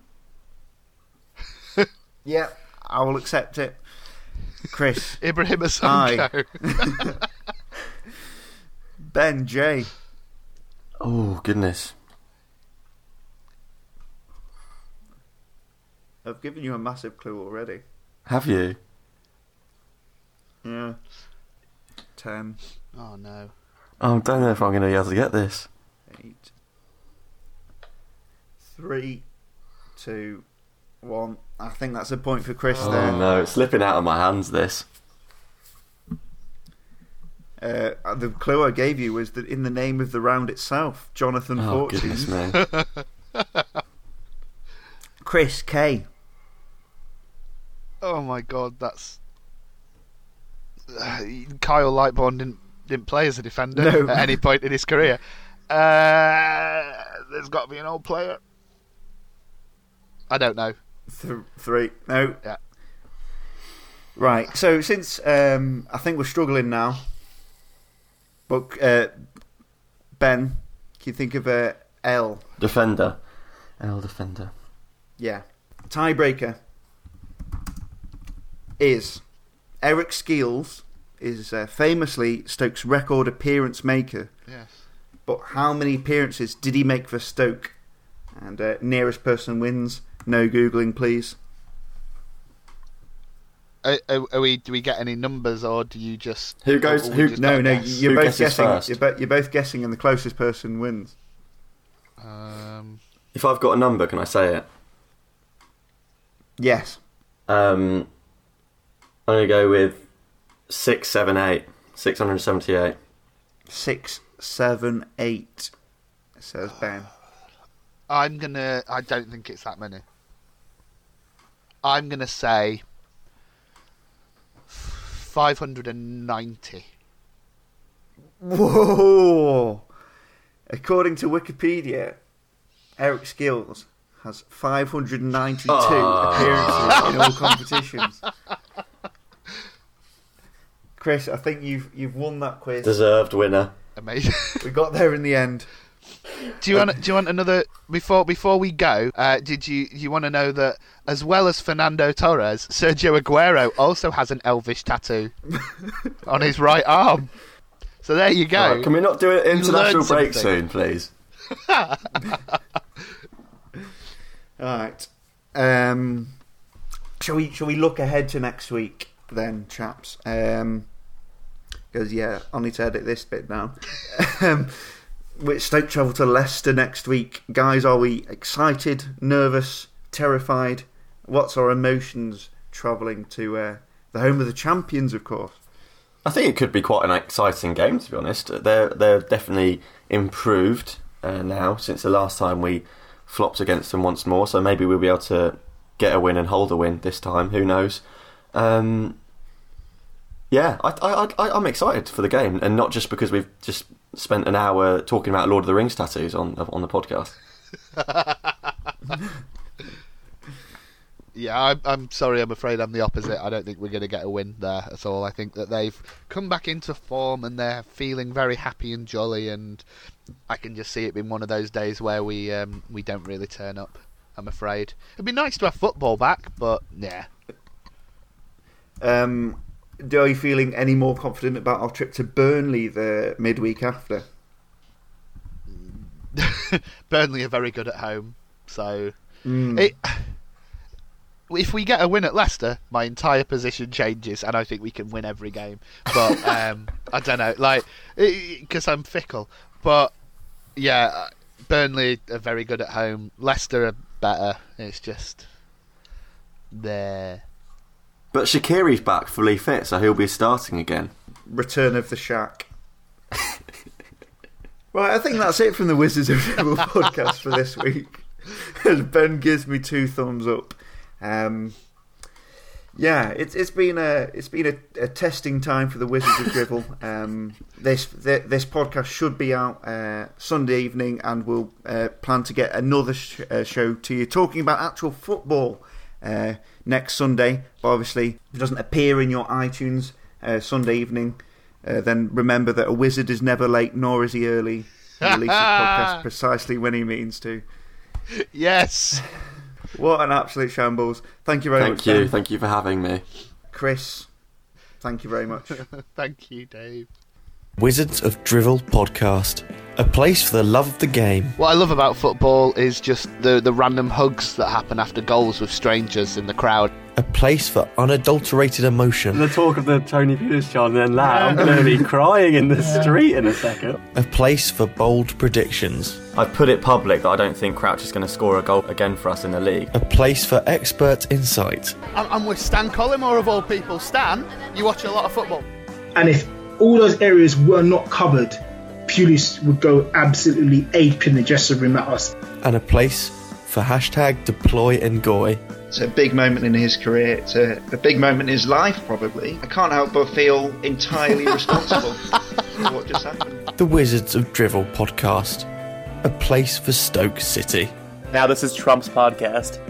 Yeah, 2.27 2.49
I 2.85 3.05
will 3.05 3.16
accept 3.16 3.57
it. 3.57 3.77
Chris. 4.72 5.16
Ibrahima 5.22 5.68
Sonko. 5.70 6.45
Ben. 8.99 9.47
J. 9.47 9.85
Oh, 11.01 11.41
goodness. 11.45 11.95
I've 16.24 16.43
given 16.43 16.64
you 16.64 16.74
a 16.74 16.79
massive 16.79 17.16
clue 17.16 17.41
already. 17.41 17.83
Have 18.24 18.47
you? 18.47 18.74
Yeah. 20.64 20.95
Ten. 22.16 22.57
oh 22.99 23.14
no. 23.14 23.51
I 24.01 24.18
don't 24.18 24.41
know 24.41 24.51
if 24.51 24.61
I'm 24.61 24.72
going 24.72 24.83
to 24.83 24.89
be 24.89 24.95
able 24.95 25.11
to 25.11 25.14
get 25.14 25.31
this. 25.31 25.68
Eight. 26.24 26.51
Three. 28.77 29.22
Two. 29.97 30.43
One. 31.01 31.37
I 31.59 31.69
think 31.71 31.95
that's 31.95 32.11
a 32.11 32.17
point 32.17 32.45
for 32.45 32.53
Chris 32.55 32.79
Oh, 32.83 32.91
there. 32.91 33.13
no, 33.13 33.41
it's 33.43 33.53
slipping 33.53 33.83
out 33.83 33.97
of 33.97 34.05
my 34.05 34.17
hands, 34.19 34.51
this. 34.51 34.85
Uh, 37.63 37.93
the 38.15 38.29
clue 38.39 38.63
I 38.65 38.71
gave 38.71 39.01
you 39.01 39.15
was 39.15 39.31
that 39.33 39.47
in 39.47 39.63
the 39.63 39.71
name 39.71 40.01
of 40.01 40.13
the 40.13 40.21
round 40.21 40.51
itself, 40.51 41.11
Jonathan 41.15 41.59
Oh, 41.59 41.89
Fortune. 41.89 42.01
goodness 42.11 42.29
me. 43.35 43.43
Chris 45.25 45.63
K. 45.63 46.05
Oh 48.03 48.21
my 48.21 48.43
god, 48.43 48.79
that's. 48.79 49.19
Uh, 51.01 51.23
Kyle 51.61 51.91
Lightbourne 51.93 52.39
didn't 52.39 52.59
didn't 52.87 53.07
play 53.07 53.27
as 53.27 53.39
a 53.39 53.43
defender 53.43 54.05
No. 54.05 54.13
at 54.13 54.19
any 54.19 54.37
point 54.37 54.63
in 54.63 54.71
his 54.71 54.85
career. 54.85 55.19
Uh, 55.69 56.93
there's 57.33 57.49
got 57.49 57.63
to 57.65 57.69
be 57.71 57.79
an 57.79 57.87
old 57.87 58.05
player. 58.05 58.39
I 60.31 60.39
don't 60.39 60.55
know. 60.57 60.75
Th- 61.23 61.41
three. 61.59 61.91
No. 62.09 62.35
Yeah. 62.45 62.57
Right. 64.17 64.55
So 64.57 64.81
since 64.81 65.21
um, 65.27 65.87
I 65.93 65.99
think 65.99 66.17
we're 66.19 66.25
struggling 66.25 66.71
now, 66.71 66.99
but 68.49 68.83
uh, 68.83 69.09
Ben, 70.19 70.57
can 70.99 71.05
you 71.05 71.13
think 71.13 71.35
of 71.35 71.47
a 71.47 71.77
L? 72.03 72.41
Defender. 72.59 73.17
L 73.81 74.01
defender. 74.01 74.51
Yeah. 75.19 75.43
Tiebreaker 75.89 76.57
is 78.79 79.21
Eric 79.83 80.13
Skeels 80.13 80.83
is 81.21 81.53
uh, 81.53 81.67
famously 81.67 82.45
Stoke's 82.47 82.85
record 82.85 83.29
appearance 83.29 83.83
maker, 83.85 84.31
Yes. 84.49 84.69
but 85.25 85.39
how 85.49 85.73
many 85.73 85.95
appearances 85.95 86.55
did 86.55 86.75
he 86.75 86.85
make 86.85 87.09
for 87.09 87.19
Stoke? 87.19 87.73
And 88.39 88.61
uh, 88.61 88.75
nearest 88.83 89.25
person 89.25 89.61
wins. 89.61 90.03
No 90.27 90.49
googling, 90.49 90.95
please. 90.95 91.37
Are, 93.85 93.99
are, 94.09 94.27
are 94.33 94.41
we? 94.41 94.57
Do 94.57 94.72
we 94.72 94.81
get 94.81 94.99
any 94.99 95.14
numbers, 95.14 95.62
or 95.62 95.85
do 95.85 95.99
you 96.01 96.16
just? 96.16 96.61
Who 96.64 96.81
goes- 96.81 97.07
who- 97.09 97.29
just 97.29 97.41
No, 97.41 97.61
no, 97.61 97.77
guess? 97.77 98.01
you're 98.03 98.12
Who 98.12 98.16
both 98.24 98.37
guessing. 98.39 98.83
You're, 98.89 98.99
bo- 98.99 99.16
you're 99.18 99.29
both 99.29 99.51
guessing, 99.53 99.85
and 99.85 99.93
the 99.93 99.97
closest 99.97 100.37
person 100.37 100.81
wins. 100.81 101.14
Um, 102.22 102.99
If 103.35 103.45
I've 103.45 103.61
got 103.61 103.72
a 103.72 103.77
number, 103.77 104.07
can 104.09 104.18
I 104.18 104.24
say 104.24 104.57
it? 104.57 104.64
Yes. 106.59 106.99
Um, 107.49 108.09
I'm 109.29 109.35
going 109.35 109.43
to 109.45 109.47
go 109.49 109.68
with 109.70 110.07
678. 110.68 111.64
678. 111.95 112.97
Six, 113.68 114.20
seven, 114.41 115.05
eight. 115.18 115.70
Says 116.39 116.70
Ben. 116.81 117.03
I'm 118.09 118.39
gonna. 118.39 118.83
I 118.89 119.01
don't 119.01 119.29
think 119.31 119.51
it's 119.51 119.64
that 119.64 119.79
many. 119.81 119.99
I'm 121.87 122.09
gonna 122.09 122.26
say 122.26 122.82
five 124.66 125.61
hundred 125.61 125.87
and 125.87 126.26
ninety. 126.26 126.84
Whoa! 128.41 129.82
According 130.68 131.14
to 131.16 131.30
Wikipedia, 131.30 132.14
Eric 132.99 133.24
Skeels 133.26 133.87
has 134.24 134.41
592 134.49 135.68
Oh. 135.70 136.32
appearances 136.32 137.14
in 137.14 137.20
all 137.20 137.30
competitions. 137.49 138.20
Chris, 140.99 141.28
I 141.28 141.37
think 141.37 141.62
you've 141.62 141.89
you've 141.95 142.16
won 142.16 142.41
that 142.41 142.59
quiz. 142.61 142.84
Deserved 142.84 143.32
winner. 143.32 143.70
Amazing. 143.97 144.34
We 144.64 144.70
got 144.70 144.93
there 144.93 145.14
in 145.14 145.22
the 145.22 145.37
end. 145.37 145.66
Do 146.61 146.71
you 146.71 146.77
want? 146.77 147.01
Do 147.01 147.11
you 147.11 147.15
want 147.15 147.29
another? 147.29 147.65
Before 147.91 148.25
before 148.25 148.59
we 148.59 148.73
go, 148.73 149.11
uh, 149.15 149.41
did 149.41 149.67
you 149.67 149.87
you 149.93 150.11
want 150.11 150.25
to 150.25 150.31
know 150.31 150.53
that 150.53 150.79
as 151.07 151.25
well 151.25 151.49
as 151.49 151.61
Fernando 151.61 152.13
Torres, 152.13 152.67
Sergio 152.69 153.19
Aguero 153.19 153.71
also 153.79 154.11
has 154.11 154.31
an 154.31 154.41
Elvish 154.45 154.83
tattoo 154.85 155.31
on 156.27 156.41
his 156.41 156.59
right 156.59 156.85
arm. 156.87 157.29
So 158.03 158.15
there 158.15 158.31
you 158.31 158.47
go. 158.47 158.75
Right, 158.75 158.83
can 158.83 158.93
we 158.93 159.01
not 159.01 159.19
do 159.19 159.33
an 159.33 159.45
international 159.45 160.05
break 160.05 160.33
soon, 160.35 160.69
please? 160.69 161.11
All 161.69 161.97
right. 164.61 165.07
Um, 165.55 166.29
shall 167.21 167.37
we 167.37 167.51
shall 167.51 167.67
we 167.67 167.77
look 167.77 167.99
ahead 167.99 168.29
to 168.31 168.41
next 168.41 168.71
week 168.71 169.11
then, 169.33 169.67
chaps? 169.69 170.19
Because 170.19 172.13
yeah, 172.13 172.41
I 172.53 172.61
need 172.61 172.75
to 172.75 172.85
edit 172.85 173.05
this 173.05 173.25
bit 173.25 173.49
now. 173.49 173.75
um, 174.41 174.69
we 175.41 175.59
Stoke 175.59 175.89
travel 175.89 176.12
to 176.14 176.26
Leicester 176.26 176.72
next 176.72 177.07
week, 177.07 177.43
guys. 177.53 177.84
Are 177.84 177.99
we 177.99 178.24
excited, 178.28 179.05
nervous, 179.20 179.89
terrified? 180.11 180.84
What's 181.26 181.57
our 181.57 181.70
emotions 181.70 182.51
travelling 182.70 183.24
to 183.26 183.57
uh, 183.57 183.76
the 184.12 184.20
home 184.20 184.41
of 184.41 184.47
the 184.47 184.53
champions? 184.53 185.12
Of 185.12 185.24
course. 185.24 185.53
I 186.24 186.30
think 186.30 186.49
it 186.49 186.57
could 186.57 186.72
be 186.72 186.82
quite 186.82 187.05
an 187.05 187.11
exciting 187.11 187.74
game, 187.74 187.99
to 187.99 188.11
be 188.11 188.16
honest. 188.16 188.49
They're 188.64 188.89
they're 188.89 189.20
definitely 189.20 189.80
improved 190.09 190.97
uh, 191.22 191.43
now 191.43 191.76
since 191.76 192.03
the 192.03 192.11
last 192.11 192.39
time 192.39 192.61
we 192.61 192.82
flopped 193.24 193.61
against 193.61 193.93
them 193.93 194.03
once 194.03 194.26
more. 194.26 194.47
So 194.47 194.61
maybe 194.61 194.87
we'll 194.87 194.99
be 194.99 195.09
able 195.09 195.18
to 195.18 195.57
get 195.99 196.14
a 196.14 196.20
win 196.20 196.37
and 196.37 196.49
hold 196.49 196.70
a 196.70 196.76
win 196.76 197.01
this 197.01 197.20
time. 197.20 197.51
Who 197.51 197.64
knows? 197.64 198.01
Um, 198.55 199.18
yeah, 200.51 200.78
I, 200.82 201.28
I'm 201.39 201.66
excited 201.66 202.09
for 202.09 202.22
the 202.22 202.28
game, 202.28 202.59
and 202.62 202.76
not 202.76 202.93
just 202.93 203.11
because 203.11 203.32
we've 203.32 203.49
just 203.61 203.84
spent 204.17 204.49
an 204.49 204.57
hour 204.57 205.01
talking 205.01 205.33
about 205.33 205.49
Lord 205.49 205.62
of 205.62 205.67
the 205.67 205.75
Rings 205.75 205.95
tattoos 205.95 206.35
on 206.35 206.57
on 206.59 206.81
the 206.83 206.89
podcast. 206.89 207.33
Yeah, 211.39 211.62
I'm, 211.62 211.81
I'm 211.85 212.11
sorry. 212.11 212.41
I'm 212.41 212.51
afraid 212.51 212.81
I'm 212.81 212.93
the 212.93 213.03
opposite. 213.03 213.39
I 213.39 213.51
don't 213.51 213.67
think 213.67 213.79
we're 213.79 213.91
going 213.91 214.01
to 214.01 214.09
get 214.09 214.25
a 214.25 214.31
win 214.31 214.55
there 214.59 214.85
at 214.91 215.05
all. 215.05 215.23
I 215.23 215.31
think 215.31 215.53
that 215.53 215.69
they've 215.69 216.03
come 216.31 216.49
back 216.49 216.67
into 216.67 216.95
form 216.95 217.45
and 217.45 217.59
they're 217.59 217.83
feeling 217.83 218.33
very 218.33 218.57
happy 218.57 218.95
and 218.95 219.07
jolly. 219.07 219.51
And 219.51 219.85
I 220.49 220.57
can 220.57 220.75
just 220.75 220.91
see 220.91 221.05
it 221.05 221.12
being 221.12 221.29
one 221.29 221.43
of 221.43 221.49
those 221.49 221.71
days 221.71 222.01
where 222.01 222.25
we 222.25 222.51
um, 222.53 222.83
we 222.91 223.03
don't 223.03 223.25
really 223.25 223.47
turn 223.47 223.77
up. 223.77 223.99
I'm 224.39 224.49
afraid 224.49 224.95
it'd 225.17 225.27
be 225.27 225.33
nice 225.33 225.59
to 225.59 225.67
have 225.67 225.75
football 225.75 226.17
back, 226.17 226.47
but 226.59 226.83
yeah, 226.99 227.27
Um, 229.03 229.62
do 230.07 230.21
are 230.21 230.29
you 230.29 230.35
feeling 230.35 230.75
any 230.75 230.95
more 230.95 231.15
confident 231.15 231.57
about 231.57 231.81
our 231.81 231.91
trip 231.91 232.13
to 232.15 232.25
Burnley 232.25 232.89
the 232.89 233.35
midweek 233.39 233.83
after? 233.83 234.23
Burnley 237.09 237.43
are 237.45 237.49
very 237.49 237.71
good 237.71 237.89
at 237.89 237.97
home. 237.97 238.35
So 238.67 239.13
Mm. 239.45 239.79
it, 239.79 239.95
if 241.51 241.73
we 241.73 241.85
get 241.85 242.03
a 242.03 242.09
win 242.09 242.25
at 242.25 242.35
Leicester, 242.35 242.79
my 242.91 243.05
entire 243.05 243.45
position 243.45 243.93
changes, 243.93 244.43
and 244.43 244.57
I 244.57 244.65
think 244.65 244.83
we 244.83 244.91
can 244.91 245.11
win 245.11 245.25
every 245.25 245.53
game. 245.53 245.79
But 246.13 246.45
um, 246.49 246.89
I 247.13 247.21
don't 247.21 247.39
know, 247.39 247.55
like 247.59 247.85
because 248.17 248.89
I'm 248.89 249.05
fickle. 249.05 249.49
But 249.85 250.13
yeah, 250.75 251.29
Burnley 251.69 252.19
are 252.31 252.39
very 252.39 252.65
good 252.65 252.81
at 252.81 252.89
home. 252.89 253.31
Leicester 253.39 253.87
are 253.87 253.95
better. 254.21 254.57
It's 254.79 254.99
just 254.99 255.47
there. 256.73 257.45
But 258.37 258.45
Shaqiri's 258.45 259.01
back 259.01 259.28
fully 259.28 259.57
fit, 259.57 259.87
so 259.87 259.99
he'll 259.99 260.12
be 260.12 260.26
starting 260.26 260.78
again. 260.78 261.09
Return 261.47 261.97
of 261.97 262.11
the 262.11 262.16
Shaq. 262.16 262.64
right, 264.93 265.14
I 265.14 265.18
think 265.18 265.39
that's 265.39 265.59
it 265.59 265.74
from 265.74 265.87
the 265.87 265.97
Wizards 265.97 266.28
of 266.28 266.37
Drivel 266.41 266.76
podcast 266.76 267.41
for 267.41 267.49
this 267.49 267.78
week. 267.78 268.24
As 268.84 269.01
Ben 269.01 269.41
gives 269.41 269.66
me 269.66 269.78
two 269.78 270.07
thumbs 270.07 270.47
up. 270.47 270.74
Um, 271.22 271.72
yeah, 272.99 273.30
it's 273.30 273.55
it's 273.55 273.70
been 273.70 273.97
a 273.97 274.28
it's 274.34 274.49
been 274.51 274.66
a, 274.66 275.05
a 275.05 275.09
testing 275.09 275.62
time 275.62 275.89
for 275.89 275.97
the 275.97 276.07
Wizards 276.07 276.39
of 276.41 276.47
Drivel. 276.49 276.84
Um, 277.03 277.55
this 277.78 278.05
th- 278.05 278.43
this 278.49 278.66
podcast 278.66 279.07
should 279.07 279.39
be 279.39 279.55
out 279.55 279.82
uh, 279.89 280.26
Sunday 280.37 280.82
evening, 280.82 281.22
and 281.24 281.47
we'll 281.47 281.72
uh, 281.87 282.09
plan 282.20 282.43
to 282.43 282.53
get 282.53 282.74
another 282.74 283.14
sh- 283.14 283.41
uh, 283.51 283.64
show 283.64 283.95
to 283.95 284.14
you 284.14 284.26
talking 284.26 284.61
about 284.61 284.80
actual 284.80 285.11
football 285.11 285.82
uh, 286.22 286.55
next 286.87 287.14
Sunday. 287.14 287.64
But 287.82 287.89
obviously, 287.89 288.39
if 288.49 288.55
it 288.55 288.59
doesn't 288.59 288.78
appear 288.78 289.20
in 289.20 289.28
your 289.28 289.45
iTunes 289.47 290.12
uh, 290.43 290.61
Sunday 290.61 290.97
evening, 290.97 291.41
uh, 291.87 292.01
then 292.01 292.30
remember 292.32 292.72
that 292.72 292.89
a 292.89 292.93
wizard 292.93 293.28
is 293.28 293.43
never 293.43 293.68
late, 293.68 293.95
nor 293.95 294.24
is 294.24 294.32
he 294.32 294.47
early. 294.47 294.84
He 295.18 295.24
releases 295.26 295.49
podcast 295.57 296.22
precisely 296.22 296.78
when 296.78 296.95
he 296.95 297.05
means 297.05 297.39
to. 297.41 297.62
Yes. 298.53 299.20
What 299.97 300.20
an 300.20 300.32
absolute 300.32 300.70
shambles! 300.70 301.22
Thank 301.45 301.64
you 301.64 301.70
very 301.70 301.82
Thank 301.82 301.99
much, 301.99 302.07
you, 302.07 302.14
Ben. 302.14 302.28
thank 302.28 302.51
you 302.51 302.59
for 302.59 302.66
having 302.66 303.03
me. 303.03 303.22
Chris. 303.72 304.26
Thank 305.01 305.22
you 305.22 305.30
very 305.30 305.47
much. 305.47 305.70
Thank 306.16 306.51
you, 306.51 306.66
Dave. 306.66 307.07
Wizards 307.78 308.22
of 308.22 308.43
Drivel 308.43 308.80
podcast, 308.80 309.62
a 309.99 310.05
place 310.05 310.43
for 310.43 310.57
the 310.57 310.63
love 310.63 310.89
of 310.89 310.99
the 310.99 311.07
game. 311.07 311.45
What 311.57 311.69
I 311.69 311.75
love 311.75 311.91
about 311.91 312.17
football 312.17 312.73
is 312.75 313.01
just 313.01 313.29
the 313.43 313.61
the 313.61 313.73
random 313.73 314.11
hugs 314.11 314.57
that 314.57 314.69
happen 314.69 314.99
after 314.99 315.21
goals 315.21 315.61
with 315.61 315.71
strangers 315.71 316.37
in 316.37 316.47
the 316.47 316.55
crowd. 316.55 316.91
A 317.19 317.23
place 317.23 317.67
for 317.67 317.89
unadulterated 317.97 318.85
emotion. 318.85 319.39
The 319.39 319.49
talk 319.49 319.79
of 319.79 319.87
the 319.87 320.01
Tony 320.01 320.37
Peters 320.37 320.71
chant 320.71 320.89
and 320.89 320.97
then 320.97 321.17
that, 321.17 321.43
I'm 321.43 321.57
going 321.57 321.79
to 321.79 321.83
be 321.83 321.97
crying 322.05 322.53
in 322.53 322.69
the 322.69 322.83
street 322.83 323.37
in 323.37 323.47
a 323.47 323.55
second. 323.55 323.99
A 324.17 324.23
place 324.23 324.71
for 324.71 324.87
bold 324.87 325.39
predictions. 325.39 326.21
I've 326.37 326.53
put 326.53 326.69
it 326.69 326.83
public 326.83 327.23
that 327.23 327.31
I 327.31 327.37
don't 327.37 327.57
think 327.57 327.75
Crouch 327.75 328.03
is 328.03 328.13
going 328.13 328.27
to 328.27 328.31
score 328.31 328.59
a 328.59 328.63
goal 328.63 328.85
again 328.85 329.17
for 329.17 329.31
us 329.31 329.45
in 329.45 329.53
the 329.53 329.61
league. 329.61 329.89
A 329.95 330.01
place 330.01 330.45
for 330.45 330.63
expert 330.67 331.27
insight. 331.33 331.95
I'm, 332.15 332.31
I'm 332.31 332.45
with 332.45 332.59
Stan 332.59 332.91
Collymore 332.91 333.39
of 333.39 333.49
all 333.49 333.63
people. 333.63 333.99
Stan, 333.99 334.47
you 334.75 334.85
watch 334.85 335.05
a 335.05 335.11
lot 335.11 335.25
of 335.25 335.33
football. 335.33 335.65
And 336.17 336.29
if 336.29 336.47
all 336.79 336.99
those 336.99 337.19
areas 337.23 337.57
were 337.57 337.83
not 337.83 338.11
covered, 338.11 338.55
Pulis 339.07 339.63
would 339.63 339.81
go 339.81 340.11
absolutely 340.15 340.87
ape 340.95 341.27
in 341.27 341.35
the 341.35 341.43
dressing 341.43 341.79
room 341.79 341.97
at 341.97 342.09
us. 342.09 342.35
And 342.63 342.77
a 342.77 342.81
place 342.81 343.29
for 343.67 343.83
hashtag 343.83 344.45
deploy 344.45 344.97
and 344.97 345.23
goy. 345.23 345.59
It's 345.89 346.01
a 346.01 346.09
big 346.09 346.35
moment 346.35 346.67
in 346.67 346.75
his 346.75 346.97
career. 346.97 347.37
It's 347.39 347.55
a, 347.55 347.81
a 347.93 347.97
big 347.97 348.19
moment 348.19 348.43
in 348.43 348.49
his 348.49 348.67
life, 348.67 349.01
probably. 349.07 349.59
I 349.63 349.67
can't 349.67 349.93
help 349.93 350.13
but 350.13 350.29
feel 350.31 350.69
entirely 350.85 351.47
responsible 351.53 352.13
for 352.15 352.93
what 352.93 353.07
just 353.07 353.25
happened. 353.25 353.69
The 353.77 353.87
Wizards 353.87 354.35
of 354.35 354.53
Drivel 354.53 354.85
podcast, 354.93 355.65
a 356.25 356.31
place 356.41 356.79
for 356.79 356.93
Stoke 356.93 357.41
City. 357.41 357.89
Now, 358.33 358.47
this 358.47 358.63
is 358.63 358.75
Trump's 358.75 359.09
podcast. 359.09 359.81